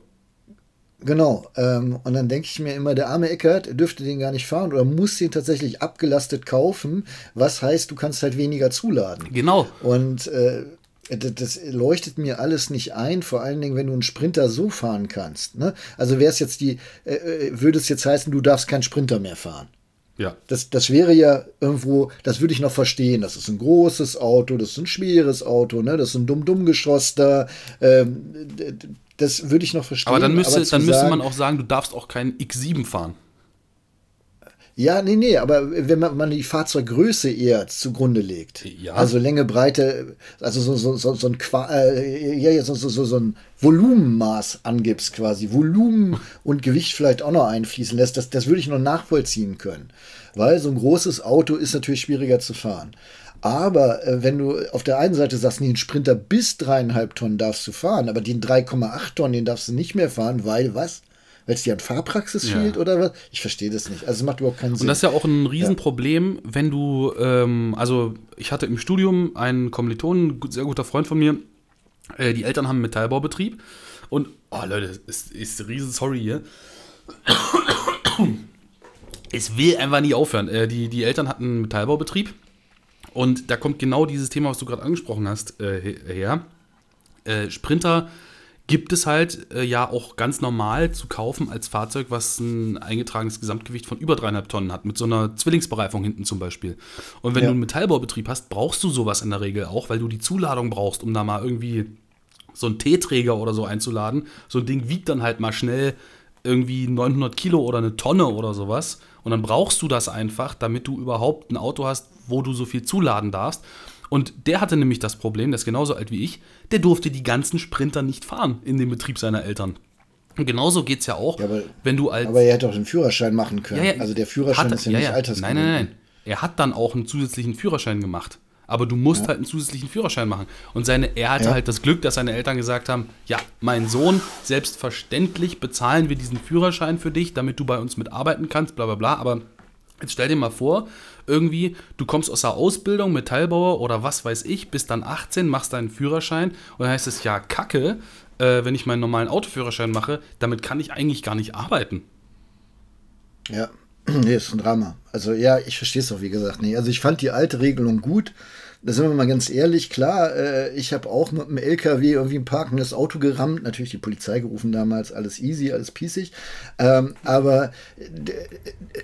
Genau. 1.04 1.46
Ähm, 1.56 1.98
und 2.04 2.14
dann 2.14 2.28
denke 2.28 2.46
ich 2.50 2.58
mir 2.60 2.74
immer, 2.74 2.94
der 2.94 3.08
arme 3.08 3.28
Eckert 3.28 3.78
dürfte 3.78 4.04
den 4.04 4.18
gar 4.18 4.32
nicht 4.32 4.46
fahren 4.46 4.72
oder 4.72 4.84
muss 4.84 5.18
den 5.18 5.30
tatsächlich 5.30 5.82
abgelastet 5.82 6.46
kaufen. 6.46 7.06
Was 7.34 7.62
heißt, 7.62 7.90
du 7.90 7.94
kannst 7.94 8.22
halt 8.22 8.36
weniger 8.36 8.70
zuladen. 8.70 9.32
Genau. 9.32 9.66
Und 9.82 10.28
äh, 10.28 10.64
das, 11.08 11.60
leuchtet 11.64 12.18
mir 12.18 12.38
alles 12.38 12.70
nicht 12.70 12.94
ein, 12.94 13.22
vor 13.22 13.42
allen 13.42 13.60
Dingen, 13.60 13.76
wenn 13.76 13.88
du 13.88 13.92
einen 13.92 14.02
Sprinter 14.02 14.48
so 14.48 14.70
fahren 14.70 15.08
kannst. 15.08 15.56
Ne? 15.56 15.74
Also 15.98 16.18
wäre 16.18 16.30
es 16.30 16.38
jetzt 16.38 16.60
die, 16.60 16.78
äh, 17.04 17.14
äh, 17.14 17.60
würde 17.60 17.78
es 17.78 17.88
jetzt 17.88 18.06
heißen, 18.06 18.32
du 18.32 18.40
darfst 18.40 18.68
keinen 18.68 18.82
Sprinter 18.82 19.18
mehr 19.18 19.36
fahren. 19.36 19.68
Ja. 20.18 20.36
Das, 20.46 20.70
das 20.70 20.90
wäre 20.90 21.12
ja 21.12 21.44
irgendwo, 21.60 22.10
das 22.22 22.40
würde 22.40 22.52
ich 22.52 22.60
noch 22.60 22.70
verstehen. 22.70 23.22
Das 23.22 23.36
ist 23.36 23.48
ein 23.48 23.58
großes 23.58 24.16
Auto, 24.18 24.56
das 24.56 24.70
ist 24.70 24.78
ein 24.78 24.86
schweres 24.86 25.42
Auto, 25.42 25.82
ne? 25.82 25.96
das 25.96 26.10
ist 26.10 26.14
ein 26.16 26.26
dumm-dumm 26.26 26.66
geschosster. 26.66 27.48
Ähm, 27.80 28.34
das 29.16 29.50
würde 29.50 29.64
ich 29.64 29.74
noch 29.74 29.84
verstehen. 29.84 30.10
Aber 30.10 30.20
dann 30.20 30.34
müsste, 30.34 30.60
aber 30.60 30.64
dann 30.64 30.84
müsste 30.84 31.08
man 31.08 31.20
auch 31.20 31.32
sagen, 31.32 31.58
du 31.58 31.64
darfst 31.64 31.94
auch 31.94 32.08
keinen 32.08 32.32
X7 32.38 32.84
fahren. 32.84 33.14
Ja, 34.74 35.02
nee, 35.02 35.16
nee, 35.16 35.36
aber 35.36 35.70
wenn 35.70 35.98
man, 35.98 36.16
man 36.16 36.30
die 36.30 36.42
Fahrzeuggröße 36.42 37.30
eher 37.30 37.66
zugrunde 37.66 38.22
legt, 38.22 38.64
ja. 38.64 38.94
also 38.94 39.18
Länge, 39.18 39.44
Breite, 39.44 40.16
also 40.40 40.62
so, 40.62 40.76
so, 40.76 40.96
so, 40.96 41.14
so 41.14 41.26
ein 41.26 41.36
Qua 41.36 41.68
äh, 41.70 42.34
ja, 42.38 42.62
so, 42.62 42.74
so, 42.74 42.88
so, 42.88 43.04
so 43.04 43.18
ein 43.18 43.36
Volumenmaß 43.60 44.60
angibst 44.62 45.12
quasi, 45.12 45.52
Volumen 45.52 46.18
und 46.44 46.62
Gewicht 46.62 46.94
vielleicht 46.94 47.20
auch 47.20 47.32
noch 47.32 47.46
einfließen 47.48 47.98
lässt, 47.98 48.16
das, 48.16 48.30
das 48.30 48.46
würde 48.46 48.60
ich 48.60 48.68
noch 48.68 48.78
nachvollziehen 48.78 49.58
können. 49.58 49.90
Weil 50.34 50.58
so 50.58 50.70
ein 50.70 50.78
großes 50.78 51.20
Auto 51.20 51.56
ist 51.56 51.74
natürlich 51.74 52.00
schwieriger 52.00 52.38
zu 52.38 52.54
fahren. 52.54 52.96
Aber 53.42 54.06
äh, 54.06 54.22
wenn 54.22 54.38
du 54.38 54.58
auf 54.72 54.84
der 54.84 54.98
einen 54.98 55.14
Seite 55.14 55.36
sagst, 55.36 55.60
nee, 55.60 55.68
ein 55.68 55.76
Sprinter 55.76 56.14
bis 56.14 56.56
dreieinhalb 56.56 57.14
Tonnen 57.14 57.36
darfst 57.36 57.66
du 57.66 57.72
fahren, 57.72 58.08
aber 58.08 58.22
den 58.22 58.40
3,8 58.40 59.16
Tonnen, 59.16 59.34
den 59.34 59.44
darfst 59.44 59.68
du 59.68 59.72
nicht 59.72 59.94
mehr 59.94 60.08
fahren, 60.08 60.46
weil 60.46 60.74
was? 60.74 61.02
Weil 61.46 61.56
es 61.56 61.62
dir 61.62 61.72
an 61.72 61.80
Fahrpraxis 61.80 62.48
ja. 62.48 62.60
fehlt 62.60 62.76
oder 62.76 63.00
was? 63.00 63.12
Ich 63.30 63.40
verstehe 63.40 63.70
das 63.70 63.88
nicht. 63.88 64.06
Also 64.06 64.20
es 64.20 64.22
macht 64.22 64.40
überhaupt 64.40 64.58
keinen 64.58 64.76
Sinn. 64.76 64.82
Und 64.82 64.88
das 64.88 64.98
ist 64.98 65.02
ja 65.02 65.10
auch 65.10 65.24
ein 65.24 65.46
Riesenproblem, 65.46 66.36
ja. 66.36 66.40
wenn 66.44 66.70
du, 66.70 67.12
ähm, 67.18 67.74
also 67.76 68.14
ich 68.36 68.52
hatte 68.52 68.66
im 68.66 68.78
Studium 68.78 69.36
einen 69.36 69.70
Kommilitonen, 69.70 70.40
sehr 70.50 70.64
guter 70.64 70.84
Freund 70.84 71.06
von 71.06 71.18
mir, 71.18 71.36
äh, 72.16 72.32
die 72.32 72.44
Eltern 72.44 72.68
haben 72.68 72.76
einen 72.76 72.82
Metallbaubetrieb 72.82 73.62
und, 74.08 74.28
oh 74.50 74.62
Leute, 74.66 75.00
ist, 75.06 75.32
ist 75.32 75.66
riesen 75.68 75.90
sorry 75.90 76.20
hier. 76.20 76.42
Es 79.32 79.56
will 79.56 79.78
einfach 79.78 80.00
nie 80.00 80.14
aufhören. 80.14 80.48
Äh, 80.48 80.68
die, 80.68 80.88
die 80.88 81.04
Eltern 81.04 81.28
hatten 81.28 81.44
einen 81.44 81.60
Metallbaubetrieb 81.62 82.34
und 83.14 83.50
da 83.50 83.56
kommt 83.56 83.78
genau 83.78 84.06
dieses 84.06 84.28
Thema, 84.28 84.50
was 84.50 84.58
du 84.58 84.66
gerade 84.66 84.82
angesprochen 84.82 85.26
hast, 85.26 85.60
äh, 85.60 85.80
her. 86.06 86.44
Äh, 87.24 87.50
Sprinter 87.50 88.10
gibt 88.72 88.94
es 88.94 89.04
halt 89.04 89.52
äh, 89.52 89.62
ja 89.64 89.86
auch 89.86 90.16
ganz 90.16 90.40
normal 90.40 90.92
zu 90.92 91.06
kaufen 91.06 91.50
als 91.50 91.68
Fahrzeug, 91.68 92.06
was 92.08 92.40
ein 92.40 92.78
eingetragenes 92.78 93.38
Gesamtgewicht 93.38 93.84
von 93.84 93.98
über 93.98 94.16
dreieinhalb 94.16 94.48
Tonnen 94.48 94.72
hat, 94.72 94.86
mit 94.86 94.96
so 94.96 95.04
einer 95.04 95.36
Zwillingsbereifung 95.36 96.02
hinten 96.02 96.24
zum 96.24 96.38
Beispiel. 96.38 96.78
Und 97.20 97.34
wenn 97.34 97.42
ja. 97.42 97.48
du 97.48 97.50
einen 97.50 97.60
Metallbaubetrieb 97.60 98.30
hast, 98.30 98.48
brauchst 98.48 98.82
du 98.82 98.88
sowas 98.88 99.20
in 99.20 99.28
der 99.28 99.42
Regel 99.42 99.66
auch, 99.66 99.90
weil 99.90 99.98
du 99.98 100.08
die 100.08 100.20
Zuladung 100.20 100.70
brauchst, 100.70 101.02
um 101.02 101.12
da 101.12 101.22
mal 101.22 101.44
irgendwie 101.44 101.84
so 102.54 102.66
einen 102.66 102.78
T-Träger 102.78 103.36
oder 103.36 103.52
so 103.52 103.66
einzuladen. 103.66 104.26
So 104.48 104.60
ein 104.60 104.64
Ding 104.64 104.88
wiegt 104.88 105.10
dann 105.10 105.22
halt 105.22 105.38
mal 105.38 105.52
schnell 105.52 105.94
irgendwie 106.42 106.88
900 106.88 107.36
Kilo 107.36 107.60
oder 107.60 107.76
eine 107.76 107.96
Tonne 107.96 108.26
oder 108.26 108.54
sowas. 108.54 109.00
Und 109.22 109.32
dann 109.32 109.42
brauchst 109.42 109.82
du 109.82 109.88
das 109.88 110.08
einfach, 110.08 110.54
damit 110.54 110.88
du 110.88 110.98
überhaupt 110.98 111.52
ein 111.52 111.58
Auto 111.58 111.84
hast, 111.84 112.08
wo 112.26 112.40
du 112.40 112.54
so 112.54 112.64
viel 112.64 112.84
zuladen 112.84 113.32
darfst. 113.32 113.62
Und 114.12 114.34
der 114.46 114.60
hatte 114.60 114.76
nämlich 114.76 114.98
das 114.98 115.16
Problem, 115.16 115.52
der 115.52 115.56
ist 115.56 115.64
genauso 115.64 115.94
alt 115.94 116.10
wie 116.10 116.22
ich, 116.22 116.42
der 116.70 116.80
durfte 116.80 117.10
die 117.10 117.22
ganzen 117.22 117.58
Sprinter 117.58 118.02
nicht 118.02 118.26
fahren 118.26 118.58
in 118.62 118.76
dem 118.76 118.90
Betrieb 118.90 119.18
seiner 119.18 119.42
Eltern. 119.42 119.78
Und 120.36 120.44
genauso 120.44 120.84
geht 120.84 121.00
es 121.00 121.06
ja 121.06 121.14
auch, 121.14 121.38
ja, 121.38 121.46
aber, 121.46 121.62
wenn 121.82 121.96
du 121.96 122.10
als. 122.10 122.26
Aber 122.26 122.42
er 122.42 122.52
hätte 122.52 122.68
auch 122.68 122.74
den 122.74 122.84
Führerschein 122.84 123.34
machen 123.34 123.62
können. 123.62 123.82
Ja, 123.82 123.94
ja, 123.94 124.00
also 124.02 124.12
der 124.12 124.26
Führerschein 124.26 124.66
hat, 124.66 124.72
ist 124.74 124.84
ja, 124.84 124.98
nicht 124.98 125.04
ja, 125.04 125.14
altersgebunden. 125.14 125.64
Nein, 125.64 125.74
nein, 125.74 125.84
nein. 125.86 125.94
Er 126.26 126.42
hat 126.42 126.60
dann 126.60 126.74
auch 126.74 126.94
einen 126.94 127.06
zusätzlichen 127.06 127.54
Führerschein 127.54 128.02
gemacht. 128.02 128.38
Aber 128.66 128.84
du 128.84 128.96
musst 128.96 129.28
halt 129.28 129.38
einen 129.38 129.46
zusätzlichen 129.46 129.88
Führerschein 129.88 130.28
machen. 130.28 130.46
Und 130.74 130.84
seine, 130.84 131.16
er 131.16 131.30
hatte 131.30 131.50
halt 131.50 131.66
das 131.66 131.80
Glück, 131.80 132.02
dass 132.02 132.16
seine 132.16 132.34
Eltern 132.34 132.58
gesagt 132.58 132.90
haben: 132.90 133.08
Ja, 133.24 133.38
mein 133.60 133.88
Sohn, 133.88 134.20
selbstverständlich 134.42 135.58
bezahlen 135.58 136.10
wir 136.10 136.16
diesen 136.16 136.36
Führerschein 136.36 136.98
für 136.98 137.10
dich, 137.10 137.32
damit 137.32 137.58
du 137.58 137.64
bei 137.64 137.78
uns 137.78 137.96
mitarbeiten 137.96 138.50
kannst, 138.50 138.76
bla 138.76 138.84
bla 138.84 138.94
bla. 138.94 139.14
Aber 139.16 139.40
Jetzt 140.02 140.12
stell 140.12 140.26
dir 140.26 140.36
mal 140.36 140.50
vor, 140.50 140.88
irgendwie, 141.26 141.76
du 141.96 142.06
kommst 142.06 142.30
aus 142.30 142.42
der 142.42 142.52
Ausbildung, 142.54 143.12
Metallbauer 143.12 143.80
oder 143.80 144.02
was 144.02 144.24
weiß 144.24 144.44
ich, 144.44 144.70
bist 144.70 144.90
dann 144.90 145.02
18, 145.02 145.48
machst 145.48 145.72
deinen 145.72 145.90
Führerschein 145.90 146.50
und 146.50 146.80
dann 146.80 146.90
heißt 146.90 147.06
es 147.06 147.24
ja, 147.24 147.40
kacke, 147.40 147.98
äh, 148.38 148.64
wenn 148.64 148.74
ich 148.74 148.86
meinen 148.86 149.00
normalen 149.00 149.28
Autoführerschein 149.28 149.90
mache, 149.90 150.20
damit 150.38 150.62
kann 150.62 150.80
ich 150.80 150.92
eigentlich 150.92 151.22
gar 151.22 151.34
nicht 151.34 151.54
arbeiten. 151.54 152.02
Ja, 153.48 153.70
nee, 154.08 154.34
ist 154.34 154.52
ein 154.52 154.58
Drama. 154.58 154.96
Also 155.12 155.32
ja, 155.32 155.58
ich 155.58 155.78
verstehe 155.78 156.00
es 156.00 156.12
auch, 156.12 156.20
wie 156.20 156.30
gesagt, 156.30 156.62
nicht. 156.62 156.76
Also 156.76 156.90
ich 156.90 157.00
fand 157.00 157.20
die 157.20 157.30
alte 157.30 157.60
Regelung 157.60 158.00
gut 158.00 158.32
da 158.84 158.92
sind 158.92 159.04
wir 159.04 159.14
mal 159.14 159.28
ganz 159.28 159.48
ehrlich, 159.48 159.90
klar, 159.90 160.34
äh, 160.34 160.74
ich 160.74 160.92
habe 160.92 161.08
auch 161.08 161.30
mit 161.30 161.48
dem 161.48 161.56
LKW 161.56 162.12
irgendwie 162.12 162.38
ein 162.38 162.44
parkendes 162.44 162.92
Auto 162.92 163.20
gerammt, 163.20 163.62
natürlich 163.62 163.92
die 163.92 163.98
Polizei 163.98 164.40
gerufen 164.40 164.72
damals, 164.72 165.12
alles 165.12 165.38
easy, 165.38 165.70
alles 165.70 165.92
pießig. 165.92 166.32
Ähm, 166.78 167.14
aber 167.22 167.70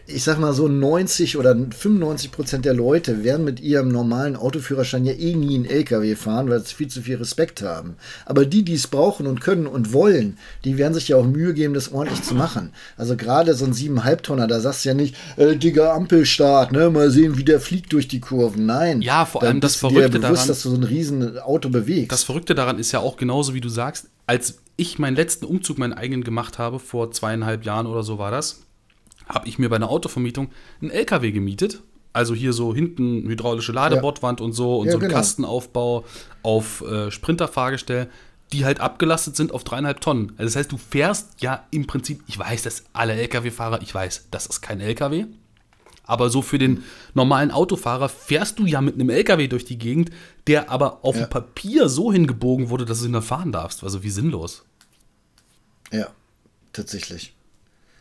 ich 0.06 0.24
sag 0.24 0.40
mal 0.40 0.52
so 0.52 0.66
90 0.66 1.36
oder 1.36 1.54
95 1.54 2.32
Prozent 2.32 2.64
der 2.64 2.74
Leute 2.74 3.22
werden 3.22 3.44
mit 3.44 3.60
ihrem 3.60 3.88
normalen 3.88 4.34
Autoführerschein 4.34 5.04
ja 5.04 5.12
eh 5.12 5.36
nie 5.36 5.54
einen 5.54 5.64
LKW 5.64 6.16
fahren, 6.16 6.50
weil 6.50 6.60
sie 6.60 6.74
viel 6.74 6.88
zu 6.88 7.02
viel 7.02 7.16
Respekt 7.16 7.62
haben. 7.62 7.96
Aber 8.26 8.46
die, 8.46 8.64
die 8.64 8.74
es 8.74 8.88
brauchen 8.88 9.28
und 9.28 9.40
können 9.40 9.68
und 9.68 9.92
wollen, 9.92 10.38
die 10.64 10.76
werden 10.76 10.94
sich 10.94 11.06
ja 11.06 11.16
auch 11.16 11.24
Mühe 11.24 11.54
geben, 11.54 11.74
das 11.74 11.92
ordentlich 11.92 12.22
zu 12.22 12.34
machen. 12.34 12.72
Also 12.96 13.16
gerade 13.16 13.54
so 13.54 13.64
ein 13.64 13.74
7,5 13.74 14.16
Tonner, 14.22 14.48
da 14.48 14.58
sagst 14.58 14.84
du 14.84 14.88
ja 14.88 14.94
nicht, 14.96 15.14
äh, 15.36 15.54
Digga, 15.54 15.94
Ampelstart, 15.94 16.72
ne, 16.72 16.90
mal 16.90 17.12
sehen, 17.12 17.38
wie 17.38 17.44
der 17.44 17.60
fliegt 17.60 17.92
durch 17.92 18.08
die 18.08 18.20
Kurven. 18.20 18.66
Nein. 18.66 19.02
Ja, 19.02 19.24
vor 19.24 19.44
allem 19.44 19.60
das 19.72 19.80
Verrückte 19.80 20.08
bewusst, 20.08 20.24
daran, 20.24 20.48
dass 20.48 20.62
du 20.62 20.70
so 20.70 20.76
ein 20.76 20.82
riesen 20.82 21.38
Auto 21.38 21.68
bewegst. 21.68 22.12
Das 22.12 22.24
Verrückte 22.24 22.54
daran 22.54 22.78
ist 22.78 22.92
ja 22.92 23.00
auch 23.00 23.16
genauso, 23.16 23.54
wie 23.54 23.60
du 23.60 23.68
sagst, 23.68 24.08
als 24.26 24.58
ich 24.76 24.98
meinen 24.98 25.16
letzten 25.16 25.44
Umzug, 25.44 25.78
meinen 25.78 25.92
eigenen 25.92 26.24
gemacht 26.24 26.58
habe, 26.58 26.78
vor 26.78 27.10
zweieinhalb 27.10 27.64
Jahren 27.64 27.86
oder 27.86 28.02
so 28.02 28.18
war 28.18 28.30
das, 28.30 28.62
habe 29.28 29.48
ich 29.48 29.58
mir 29.58 29.68
bei 29.68 29.76
einer 29.76 29.90
Autovermietung 29.90 30.50
einen 30.80 30.90
LKW 30.90 31.32
gemietet. 31.32 31.82
Also 32.12 32.34
hier 32.34 32.52
so 32.52 32.74
hinten 32.74 33.28
hydraulische 33.28 33.72
Ladebordwand 33.72 34.40
ja. 34.40 34.46
und 34.46 34.52
so 34.52 34.78
und 34.78 34.86
ja, 34.86 34.92
so 34.92 34.98
ein 34.98 35.02
genau. 35.02 35.14
Kastenaufbau 35.14 36.04
auf 36.42 36.82
äh, 36.82 37.10
Sprinterfahrgestell, 37.10 38.08
die 38.52 38.64
halt 38.64 38.80
abgelastet 38.80 39.36
sind 39.36 39.52
auf 39.52 39.62
dreieinhalb 39.62 40.00
Tonnen. 40.00 40.30
Also 40.30 40.44
das 40.44 40.56
heißt, 40.56 40.72
du 40.72 40.78
fährst 40.78 41.40
ja 41.40 41.66
im 41.70 41.86
Prinzip, 41.86 42.22
ich 42.26 42.38
weiß, 42.38 42.62
dass 42.62 42.84
alle 42.92 43.12
LKW-Fahrer, 43.14 43.82
ich 43.82 43.94
weiß, 43.94 44.28
das 44.30 44.46
ist 44.46 44.62
kein 44.62 44.80
LKW. 44.80 45.26
Aber 46.08 46.30
so 46.30 46.42
für 46.42 46.58
den 46.58 46.82
normalen 47.14 47.52
Autofahrer 47.52 48.08
fährst 48.08 48.58
du 48.58 48.66
ja 48.66 48.80
mit 48.80 48.94
einem 48.94 49.10
LKW 49.10 49.46
durch 49.46 49.66
die 49.66 49.78
Gegend, 49.78 50.10
der 50.46 50.70
aber 50.70 51.04
auf 51.04 51.14
ja. 51.14 51.26
dem 51.26 51.30
Papier 51.30 51.88
so 51.88 52.10
hingebogen 52.12 52.70
wurde, 52.70 52.86
dass 52.86 53.00
du 53.00 53.06
ihn 53.06 53.12
dann 53.12 53.22
fahren 53.22 53.52
darfst. 53.52 53.84
Also 53.84 54.02
wie 54.02 54.10
sinnlos. 54.10 54.64
Ja, 55.92 56.08
tatsächlich. 56.72 57.34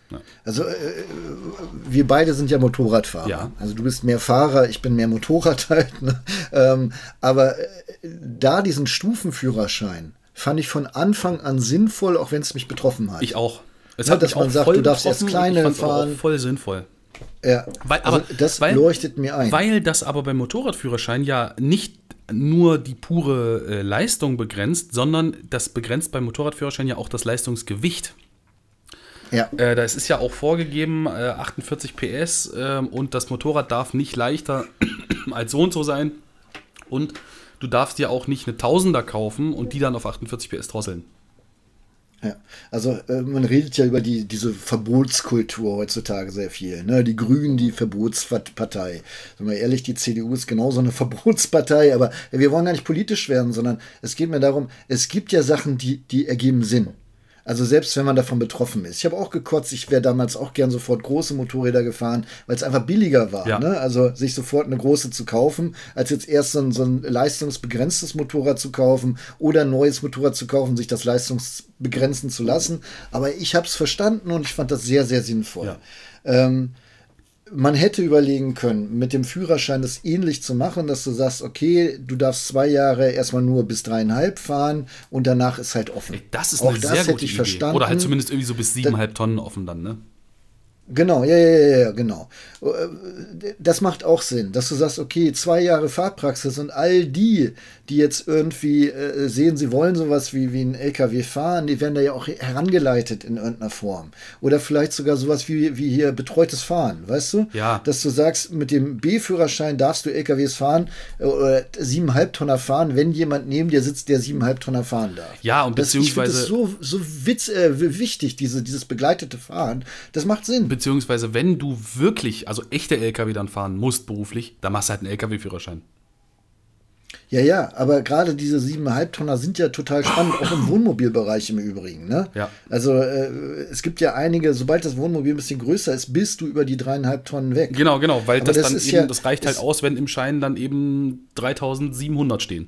Ja. 0.10 0.22
Also 0.46 0.64
äh, 0.64 1.04
wir 1.84 2.08
beide 2.08 2.34
sind 2.34 2.50
ja 2.50 2.60
Motorradfahrer. 2.60 3.28
Ja. 3.28 3.52
Also 3.60 3.74
du 3.74 3.84
bist 3.84 4.06
mehr 4.06 4.22
Fahrer, 4.22 4.70
ich 4.70 4.82
bin 4.82 4.96
mehr 4.96 5.10
Motorrad 5.10 5.70
halt. 5.70 6.02
Ne? 6.02 6.24
Ähm, 6.54 6.94
aber 7.20 7.60
äh, 7.60 7.66
da 8.02 8.62
diesen 8.62 8.88
Stufenführerschein 8.88 10.16
fand 10.34 10.62
ich 10.62 10.70
von 10.70 10.88
Anfang 10.88 11.42
an 11.42 11.60
sinnvoll, 11.60 12.16
auch 12.16 12.32
wenn 12.32 12.42
es 12.42 12.54
mich 12.54 12.70
betroffen 12.70 13.12
hat. 13.12 13.22
Ich 13.22 13.36
auch. 13.36 13.62
Es 13.98 14.08
ja, 14.08 14.14
hat 14.14 14.22
dass 14.22 14.36
man 14.36 14.50
sagt, 14.50 14.68
du 14.68 14.82
darfst 14.82 15.04
jetzt 15.04 15.28
kleine 15.28 15.74
fahren. 15.74 16.16
voll 16.16 16.40
sinnvoll. 16.40 16.86
Ja, 17.44 17.66
weil, 17.84 18.02
also 18.02 18.18
aber 18.18 18.34
das 18.38 18.62
weil, 18.62 18.76
leuchtet 18.76 19.18
mir 19.18 19.38
ein. 19.38 19.52
Weil 19.52 19.82
das 19.82 20.04
aber 20.04 20.24
beim 20.24 20.38
Motorradführerschein 20.38 21.24
ja 21.24 21.56
nicht 21.60 21.96
nur 22.32 22.78
die 22.78 22.96
pure 22.96 23.66
äh, 23.68 23.82
Leistung 23.82 24.38
begrenzt, 24.38 24.94
sondern 24.94 25.38
das 25.50 25.70
begrenzt 25.70 26.12
beim 26.12 26.26
Motorradführerschein 26.26 26.88
ja 26.88 26.98
auch 26.98 27.10
das 27.10 27.26
Leistungsgewicht. 27.26 28.14
Ja. 29.32 29.50
Äh, 29.58 29.76
da 29.76 29.84
ist 29.84 30.08
ja 30.08 30.20
auch 30.20 30.32
vorgegeben, 30.32 31.06
äh, 31.06 31.10
48 31.10 31.96
PS 31.96 32.52
äh, 32.54 32.82
und 32.90 33.14
das 33.14 33.30
Motorrad 33.30 33.72
darf 33.72 33.94
nicht 33.94 34.16
leichter 34.16 34.66
als 35.32 35.52
so 35.52 35.62
und 35.62 35.74
so 35.74 35.84
sein. 35.84 36.12
Und 36.90 37.14
du 37.60 37.68
darfst 37.68 37.98
dir 37.98 38.10
auch 38.10 38.28
nicht 38.28 38.48
eine 38.48 38.58
Tausender 38.58 39.04
kaufen 39.04 39.54
und 39.54 39.74
die 39.74 39.80
dann 39.80 39.96
auf 39.96 40.06
48 40.06 40.50
PS 40.50 40.68
drosseln. 40.70 41.04
Ja, 42.24 42.36
also 42.72 42.98
äh, 43.10 43.22
man 43.22 43.46
redet 43.46 43.78
ja 43.78 43.86
über 43.86 44.02
die, 44.02 44.26
diese 44.26 44.52
Verbotskultur 44.52 45.78
heutzutage 45.78 46.32
sehr 46.32 46.50
viel. 46.50 46.84
Ne? 46.84 47.04
Die 47.04 47.16
Grünen, 47.16 47.58
die 47.58 47.72
Verbotspartei. 47.72 49.04
Sagen 49.38 49.50
wir 49.50 49.58
ehrlich, 49.58 49.84
die 49.84 49.94
CDU 49.94 50.34
ist 50.34 50.48
genauso 50.48 50.80
eine 50.80 50.92
Verbotspartei, 50.94 51.94
aber 51.94 52.12
wir 52.32 52.52
wollen 52.52 52.66
gar 52.66 52.72
nicht 52.72 52.86
politisch 52.86 53.30
werden, 53.30 53.54
sondern 53.54 53.80
es 54.02 54.16
geht 54.16 54.32
mir 54.32 54.40
darum, 54.40 54.70
es 54.88 55.10
gibt 55.10 55.32
ja 55.32 55.44
Sachen, 55.44 55.78
die, 55.78 55.98
die 55.98 56.28
ergeben 56.28 56.64
Sinn. 56.64 56.88
Also 57.48 57.64
selbst 57.64 57.96
wenn 57.96 58.04
man 58.04 58.18
davon 58.18 58.40
betroffen 58.40 58.84
ist. 58.84 58.98
Ich 58.98 59.06
habe 59.06 59.16
auch 59.16 59.30
gekotzt, 59.30 59.72
ich 59.72 59.90
wäre 59.90 60.02
damals 60.02 60.36
auch 60.36 60.54
gern 60.54 60.70
sofort 60.70 61.02
große 61.02 61.34
Motorräder 61.34 61.82
gefahren, 61.82 62.26
weil 62.46 62.58
es 62.58 62.62
einfach 62.64 62.86
billiger 62.86 63.32
war. 63.32 63.48
Ja. 63.48 63.58
Ne? 63.58 63.80
Also 63.80 64.14
sich 64.14 64.34
sofort 64.34 64.66
eine 64.66 64.76
große 64.76 65.12
zu 65.12 65.24
kaufen, 65.24 65.74
als 65.96 66.10
jetzt 66.10 66.28
erst 66.28 66.52
so 66.52 66.60
ein, 66.60 66.74
so 66.74 66.84
ein 66.84 67.04
leistungsbegrenztes 67.04 68.16
Motorrad 68.16 68.60
zu 68.60 68.74
kaufen 68.74 69.18
oder 69.40 69.62
ein 69.62 69.70
neues 69.70 70.02
Motorrad 70.02 70.36
zu 70.36 70.46
kaufen, 70.46 70.76
sich 70.76 70.88
das 70.88 71.06
leistungsbegrenzen 71.06 72.30
zu 72.30 72.44
lassen. 72.44 72.82
Aber 73.12 73.34
ich 73.34 73.56
habe 73.56 73.66
es 73.66 73.76
verstanden 73.76 74.32
und 74.32 74.42
ich 74.42 74.54
fand 74.54 74.70
das 74.70 74.84
sehr, 74.84 75.06
sehr 75.06 75.24
sinnvoll. 75.24 75.68
Ja. 75.68 75.78
Ähm, 76.26 76.72
man 77.54 77.76
hätte 77.76 78.02
überlegen 78.04 78.54
können, 78.54 78.98
mit 78.98 79.14
dem 79.14 79.24
Führerschein 79.24 79.82
das 79.82 80.04
ähnlich 80.04 80.44
zu 80.44 80.56
machen, 80.56 80.88
dass 80.88 81.04
du 81.04 81.12
sagst, 81.12 81.42
okay, 81.42 81.98
du 82.06 82.16
darfst 82.16 82.48
zwei 82.48 82.68
Jahre 82.68 83.12
erstmal 83.12 83.42
nur 83.42 83.64
bis 83.68 83.84
dreieinhalb 83.84 84.40
fahren 84.40 84.88
und 85.10 85.28
danach 85.28 85.60
ist 85.60 85.76
halt 85.76 85.90
offen. 85.90 86.16
Ey, 86.16 86.22
das 86.32 86.54
ist 86.54 86.62
Auch 86.62 86.70
eine 86.70 86.80
das 86.80 86.92
sehr 86.92 87.00
hätte 87.02 87.12
gute 87.14 87.26
ich 87.26 87.32
Idee. 87.32 87.38
verstanden. 87.38 87.76
Oder 87.76 87.88
halt 87.88 88.02
zumindest 88.02 88.30
irgendwie 88.30 88.46
so 88.46 88.56
bis 88.56 88.74
siebeneinhalb 88.74 89.16
Tonnen 89.16 89.40
offen 89.40 89.66
dann, 89.66 89.82
ne? 89.82 89.98
Genau, 90.90 91.24
ja, 91.26 91.38
ja, 91.38 91.78
ja, 91.80 91.92
genau. 91.92 92.30
Äh, 92.62 92.68
Das 93.60 93.82
macht 93.82 94.04
auch 94.04 94.22
Sinn, 94.22 94.52
dass 94.54 94.70
du 94.70 94.76
sagst, 94.76 95.00
okay, 95.00 95.34
zwei 95.34 95.62
Jahre 95.62 95.90
Fahrpraxis 95.90 96.58
und 96.60 96.72
all 96.72 97.06
die, 97.06 97.52
die 97.90 97.98
jetzt 97.98 98.28
irgendwie 98.28 98.90
äh, 98.90 99.28
sehen, 99.28 99.58
sie 99.58 99.72
wollen 99.72 99.96
sowas 99.96 100.34
wie, 100.34 100.54
wie 100.54 100.62
ein 100.62 100.76
LKW 100.76 101.24
fahren, 101.24 101.68
die 101.68 101.80
werden 101.82 101.96
da 101.96 102.02
ja 102.02 102.14
auch 102.14 102.28
herangeleitet 102.28 103.24
in 103.24 103.38
irgendeiner 103.38 103.70
Form. 103.70 104.12
Oder 104.42 104.60
vielleicht 104.60 104.94
sogar 104.94 105.18
sowas 105.18 105.48
wie, 105.50 105.78
wie 105.78 105.90
hier 105.90 106.12
betreutes 106.14 106.62
Fahren, 106.64 107.04
weißt 107.08 107.34
du? 107.34 107.48
Ja. 107.54 107.82
Dass 107.84 108.02
du 108.02 108.10
sagst, 108.10 108.52
mit 108.54 108.72
dem 108.72 108.98
B-Führerschein 108.98 109.78
darfst 109.78 110.06
du 110.06 110.10
LKWs 110.14 110.56
fahren 110.56 110.90
äh, 111.20 111.26
oder 111.26 111.66
siebeneinhalb 111.78 112.34
Tonner 112.34 112.58
fahren, 112.58 112.96
wenn 112.96 113.12
jemand 113.12 113.48
neben 113.48 113.70
dir 113.70 113.82
sitzt, 113.82 114.10
der 114.10 114.20
siebeneinhalb 114.20 114.60
Tonner 114.62 114.84
fahren 114.84 115.16
darf. 115.16 115.34
Ja, 115.42 115.64
und 115.64 115.78
das, 115.78 115.94
ich 115.94 116.14
finde 116.14 116.28
beziehungsweise- 116.30 116.40
das 116.40 116.48
so, 116.48 116.76
so 116.80 117.00
witz, 117.26 117.50
äh, 117.50 118.00
wichtig, 118.00 118.36
diese, 118.38 118.64
dieses 118.64 118.86
begleitete 118.86 119.38
Fahren. 119.38 119.84
Das 120.14 120.26
macht 120.26 120.46
Sinn. 120.46 120.68
Beziehungsweise, 120.78 121.34
wenn 121.34 121.58
du 121.58 121.76
wirklich, 121.96 122.48
also 122.48 122.62
echte 122.70 122.98
LKW 122.98 123.34
dann 123.34 123.48
fahren 123.48 123.78
musst 123.78 124.06
beruflich, 124.06 124.58
dann 124.62 124.74
machst 124.74 124.90
du 124.90 124.92
halt 124.92 125.02
einen 125.02 125.10
LKW-Führerschein. 125.10 125.82
Ja, 127.30 127.42
ja, 127.42 127.72
aber 127.76 128.04
gerade 128.04 128.36
diese 128.36 128.60
siebeneinhalb 128.60 129.12
Tonner 129.12 129.38
sind 129.38 129.58
ja 129.58 129.70
total 129.70 130.04
spannend, 130.06 130.36
auch 130.42 130.52
im 130.52 130.68
Wohnmobilbereich 130.68 131.50
im 131.50 131.58
Übrigen. 131.58 132.08
Ne? 132.08 132.30
Ja. 132.36 132.50
Also 132.70 132.94
äh, 132.94 133.28
es 133.72 133.82
gibt 133.82 134.00
ja 134.02 134.14
einige, 134.14 134.54
sobald 134.54 134.86
das 134.86 134.98
Wohnmobil 134.98 135.34
ein 135.34 135.38
bisschen 135.38 135.60
größer 135.60 135.94
ist, 135.94 136.14
bist 136.14 136.42
du 136.42 136.48
über 136.48 136.64
die 136.64 136.78
dreieinhalb 136.78 137.26
Tonnen 137.26 137.56
weg. 137.56 137.74
Genau, 137.76 138.00
genau, 138.00 138.22
weil 138.28 138.42
das, 138.42 138.56
das 138.58 138.68
dann 138.68 138.76
ist 138.78 138.88
eben, 138.88 138.96
ja- 138.98 139.06
das 139.08 139.26
reicht 139.26 139.46
halt 139.48 139.58
aus, 139.58 139.82
wenn 139.84 139.98
im 139.98 140.08
Schein 140.08 140.40
dann 140.42 140.58
eben 140.58 141.28
3700 141.36 142.42
stehen. 142.44 142.68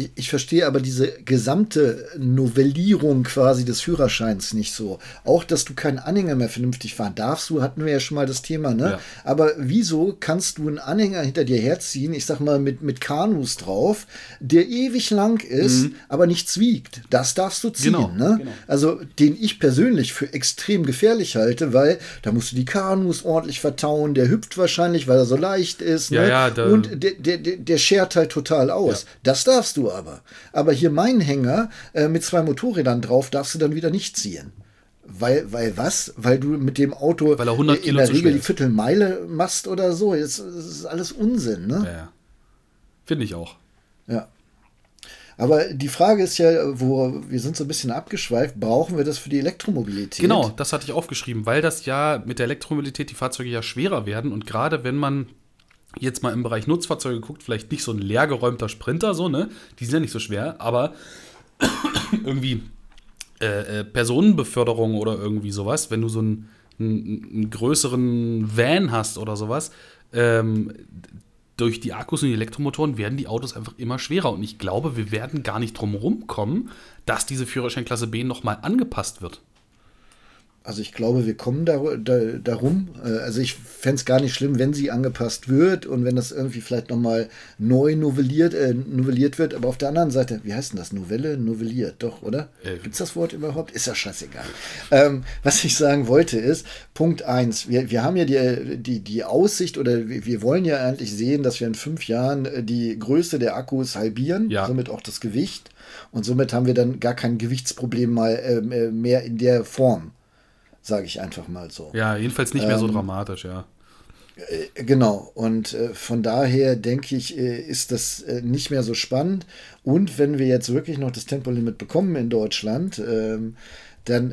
Ich, 0.00 0.10
ich 0.14 0.30
verstehe 0.30 0.66
aber 0.66 0.80
diese 0.80 1.08
gesamte 1.24 2.06
Novellierung 2.18 3.22
quasi 3.24 3.64
des 3.64 3.80
Führerscheins 3.80 4.54
nicht 4.54 4.72
so. 4.74 4.98
Auch, 5.24 5.44
dass 5.44 5.64
du 5.64 5.74
keinen 5.74 5.98
Anhänger 5.98 6.34
mehr 6.34 6.48
vernünftig 6.48 6.94
fahren 6.94 7.14
darfst, 7.14 7.50
du 7.50 7.62
hatten 7.62 7.84
wir 7.84 7.92
ja 7.92 8.00
schon 8.00 8.14
mal 8.16 8.26
das 8.26 8.42
Thema, 8.42 8.74
ne? 8.74 8.92
Ja. 8.92 9.00
Aber 9.24 9.52
wieso 9.58 10.16
kannst 10.18 10.58
du 10.58 10.68
einen 10.68 10.78
Anhänger 10.78 11.20
hinter 11.22 11.44
dir 11.44 11.58
herziehen, 11.60 12.14
ich 12.14 12.24
sag 12.26 12.40
mal 12.40 12.58
mit, 12.58 12.82
mit 12.82 13.00
Kanus 13.00 13.56
drauf, 13.56 14.06
der 14.40 14.66
ewig 14.68 15.10
lang 15.10 15.42
ist, 15.42 15.86
aber 16.08 16.26
nichts 16.26 16.58
wiegt? 16.58 17.02
Das 17.10 17.34
darfst 17.34 17.62
du 17.64 17.70
ziehen, 17.70 17.90
Mhm. 17.90 17.90
Genau, 17.90 18.08
ne? 18.30 18.36
genau. 18.38 18.50
Also, 18.66 19.00
den 19.18 19.36
ich 19.40 19.58
persönlich 19.60 20.12
für 20.12 20.32
extrem 20.32 20.84
gefährlich 20.86 21.36
halte, 21.36 21.72
weil 21.72 21.98
da 22.22 22.32
musst 22.32 22.52
du 22.52 22.56
die 22.56 22.64
Kanus 22.64 23.24
ordentlich 23.24 23.60
vertauen, 23.60 24.14
der 24.14 24.28
hüpft 24.28 24.56
wahrscheinlich, 24.58 25.08
weil 25.08 25.18
er 25.18 25.24
so 25.24 25.36
leicht 25.36 25.82
ist, 25.82 26.10
Ja, 26.10 26.22
ne? 26.22 26.28
ja, 26.28 26.50
da- 26.50 26.66
Und 26.66 27.02
der, 27.02 27.12
der, 27.18 27.38
der, 27.38 27.56
der 27.56 27.78
schert 27.78 28.16
halt 28.16 28.30
total 28.30 28.70
aus. 28.70 29.02
Ja. 29.02 29.08
Das 29.24 29.44
darfst 29.44 29.76
du 29.76 29.89
aber. 29.92 30.20
Aber 30.52 30.72
hier 30.72 30.90
mein 30.90 31.20
Hänger 31.20 31.70
äh, 31.92 32.08
mit 32.08 32.24
zwei 32.24 32.42
Motorrädern 32.42 33.02
drauf 33.02 33.30
darfst 33.30 33.54
du 33.54 33.58
dann 33.58 33.74
wieder 33.74 33.90
nicht 33.90 34.16
ziehen. 34.16 34.52
Weil, 35.04 35.52
weil 35.52 35.76
was? 35.76 36.14
Weil 36.16 36.38
du 36.38 36.48
mit 36.48 36.78
dem 36.78 36.94
Auto 36.94 37.36
Weil 37.38 37.48
er 37.48 37.52
100 37.52 37.76
äh, 37.76 37.78
in 37.78 37.84
Kilo 37.84 37.96
der 37.98 38.06
zu 38.06 38.12
Regel 38.12 38.32
die. 38.34 38.38
Viertelmeile 38.38 39.26
machst 39.28 39.66
oder 39.66 39.92
so. 39.92 40.14
Das, 40.14 40.36
das 40.36 40.66
ist 40.66 40.86
alles 40.86 41.12
Unsinn, 41.12 41.66
ne? 41.66 41.82
Ja, 41.84 41.92
ja. 41.92 42.12
Finde 43.04 43.24
ich 43.24 43.34
auch. 43.34 43.56
Ja. 44.06 44.28
Aber 45.36 45.72
die 45.72 45.88
Frage 45.88 46.22
ist 46.22 46.36
ja, 46.36 46.78
wo 46.78 47.22
wir 47.26 47.40
sind 47.40 47.56
so 47.56 47.64
ein 47.64 47.68
bisschen 47.68 47.90
abgeschweift, 47.90 48.56
brauchen 48.56 48.98
wir 48.98 49.04
das 49.04 49.16
für 49.16 49.30
die 49.30 49.38
Elektromobilität? 49.38 50.20
Genau, 50.20 50.50
das 50.50 50.74
hatte 50.74 50.84
ich 50.84 50.92
aufgeschrieben, 50.92 51.46
weil 51.46 51.62
das 51.62 51.86
ja 51.86 52.22
mit 52.26 52.38
der 52.38 52.44
Elektromobilität 52.44 53.08
die 53.08 53.14
Fahrzeuge 53.14 53.48
ja 53.48 53.62
schwerer 53.62 54.04
werden 54.04 54.32
und 54.32 54.46
gerade 54.46 54.84
wenn 54.84 54.96
man 54.96 55.28
jetzt 55.98 56.22
mal 56.22 56.32
im 56.32 56.42
Bereich 56.42 56.66
Nutzfahrzeuge 56.66 57.20
guckt, 57.20 57.42
vielleicht 57.42 57.70
nicht 57.70 57.82
so 57.82 57.92
ein 57.92 57.98
leergeräumter 57.98 58.68
Sprinter, 58.68 59.14
so, 59.14 59.28
ne? 59.28 59.48
Die 59.78 59.84
sind 59.84 59.94
ja 59.94 60.00
nicht 60.00 60.12
so 60.12 60.20
schwer, 60.20 60.60
aber 60.60 60.94
irgendwie 62.24 62.62
äh, 63.40 63.80
äh, 63.80 63.84
Personenbeförderung 63.84 64.94
oder 64.94 65.18
irgendwie 65.18 65.50
sowas, 65.50 65.90
wenn 65.90 66.02
du 66.02 66.08
so 66.08 66.20
einen, 66.20 66.48
einen, 66.78 67.28
einen 67.32 67.50
größeren 67.50 68.56
Van 68.56 68.92
hast 68.92 69.18
oder 69.18 69.36
sowas, 69.36 69.72
ähm, 70.12 70.72
durch 71.56 71.80
die 71.80 71.92
Akkus 71.92 72.22
und 72.22 72.28
die 72.28 72.34
Elektromotoren 72.34 72.96
werden 72.96 73.18
die 73.18 73.26
Autos 73.26 73.54
einfach 73.54 73.74
immer 73.76 73.98
schwerer. 73.98 74.32
Und 74.32 74.42
ich 74.42 74.58
glaube, 74.58 74.96
wir 74.96 75.12
werden 75.12 75.42
gar 75.42 75.58
nicht 75.58 75.74
drum 75.74 75.94
rumkommen, 75.94 76.70
dass 77.04 77.26
diese 77.26 77.46
Führerscheinklasse 77.46 78.06
B 78.06 78.24
nochmal 78.24 78.58
angepasst 78.62 79.20
wird. 79.20 79.42
Also 80.62 80.82
ich 80.82 80.92
glaube, 80.92 81.24
wir 81.26 81.36
kommen 81.38 81.64
da, 81.64 81.78
da, 81.96 82.18
darum. 82.44 82.88
Äh, 83.02 83.08
Also 83.20 83.40
ich 83.40 83.54
fände 83.54 83.96
es 83.96 84.04
gar 84.04 84.20
nicht 84.20 84.34
schlimm, 84.34 84.58
wenn 84.58 84.74
sie 84.74 84.90
angepasst 84.90 85.48
wird 85.48 85.86
und 85.86 86.04
wenn 86.04 86.16
das 86.16 86.32
irgendwie 86.32 86.60
vielleicht 86.60 86.90
nochmal 86.90 87.30
neu 87.58 87.96
novelliert, 87.96 88.52
äh, 88.52 88.74
novelliert 88.74 89.38
wird. 89.38 89.54
Aber 89.54 89.68
auf 89.68 89.78
der 89.78 89.88
anderen 89.88 90.10
Seite, 90.10 90.40
wie 90.44 90.52
heißt 90.52 90.72
denn 90.72 90.78
das? 90.78 90.92
Novelle? 90.92 91.38
Novelliert, 91.38 91.94
doch, 92.00 92.22
oder? 92.22 92.50
Äh, 92.62 92.74
Gibt 92.82 92.92
es 92.92 92.98
das 92.98 93.16
Wort 93.16 93.32
überhaupt? 93.32 93.70
Ist 93.72 93.86
ja 93.86 93.94
scheißegal. 93.94 94.44
ähm, 94.90 95.24
was 95.42 95.64
ich 95.64 95.76
sagen 95.76 96.08
wollte 96.08 96.38
ist, 96.38 96.66
Punkt 96.92 97.22
1, 97.22 97.68
wir, 97.70 97.90
wir 97.90 98.02
haben 98.04 98.16
ja 98.16 98.26
die, 98.26 98.76
die, 98.76 99.00
die 99.00 99.24
Aussicht 99.24 99.78
oder 99.78 100.08
wir, 100.08 100.42
wollen 100.42 100.66
ja 100.66 100.86
eigentlich 100.86 101.12
sehen, 101.16 101.42
dass 101.42 101.58
wir 101.60 101.68
in 101.68 101.74
fünf 101.74 102.06
Jahren 102.06 102.44
äh, 102.44 102.62
die 102.62 102.98
Größe 102.98 103.38
der 103.38 103.56
Akkus 103.56 103.96
halbieren, 103.96 104.50
Ja. 104.50 104.66
somit 104.66 104.90
auch 104.90 105.00
das 105.00 105.20
Gewicht. 105.20 105.70
Und 106.12 106.24
somit 106.26 106.52
haben 106.52 106.66
wir 106.66 106.74
dann 106.74 107.00
gar 107.00 107.14
kein 107.14 107.38
Gewichtsproblem 107.38 108.10
mal 108.12 108.34
äh, 108.36 108.90
mehr 108.90 109.22
in 109.24 109.38
der 109.38 109.64
Form 109.64 110.10
sage 110.82 111.06
ich 111.06 111.20
einfach 111.20 111.48
mal 111.48 111.70
so. 111.70 111.90
Ja, 111.94 112.16
jedenfalls 112.16 112.54
nicht 112.54 112.66
mehr 112.66 112.78
so 112.78 112.86
Ähm, 112.86 112.92
dramatisch, 112.92 113.44
ja. 113.44 113.64
Äh, 114.36 114.82
Genau, 114.84 115.30
und 115.34 115.74
äh, 115.74 115.94
von 115.94 116.22
daher 116.22 116.76
denke 116.76 117.16
ich, 117.16 117.36
äh, 117.36 117.60
ist 117.60 117.92
das 117.92 118.24
nicht 118.42 118.70
mehr 118.70 118.82
so 118.82 118.94
spannend. 118.94 119.46
Und 119.84 120.18
wenn 120.18 120.38
wir 120.38 120.46
jetzt 120.46 120.72
wirklich 120.72 120.98
noch 120.98 121.10
das 121.10 121.26
Tempolimit 121.26 121.78
bekommen 121.78 122.16
in 122.16 122.30
Deutschland, 122.30 122.98
ähm, 122.98 123.56
dann 124.06 124.32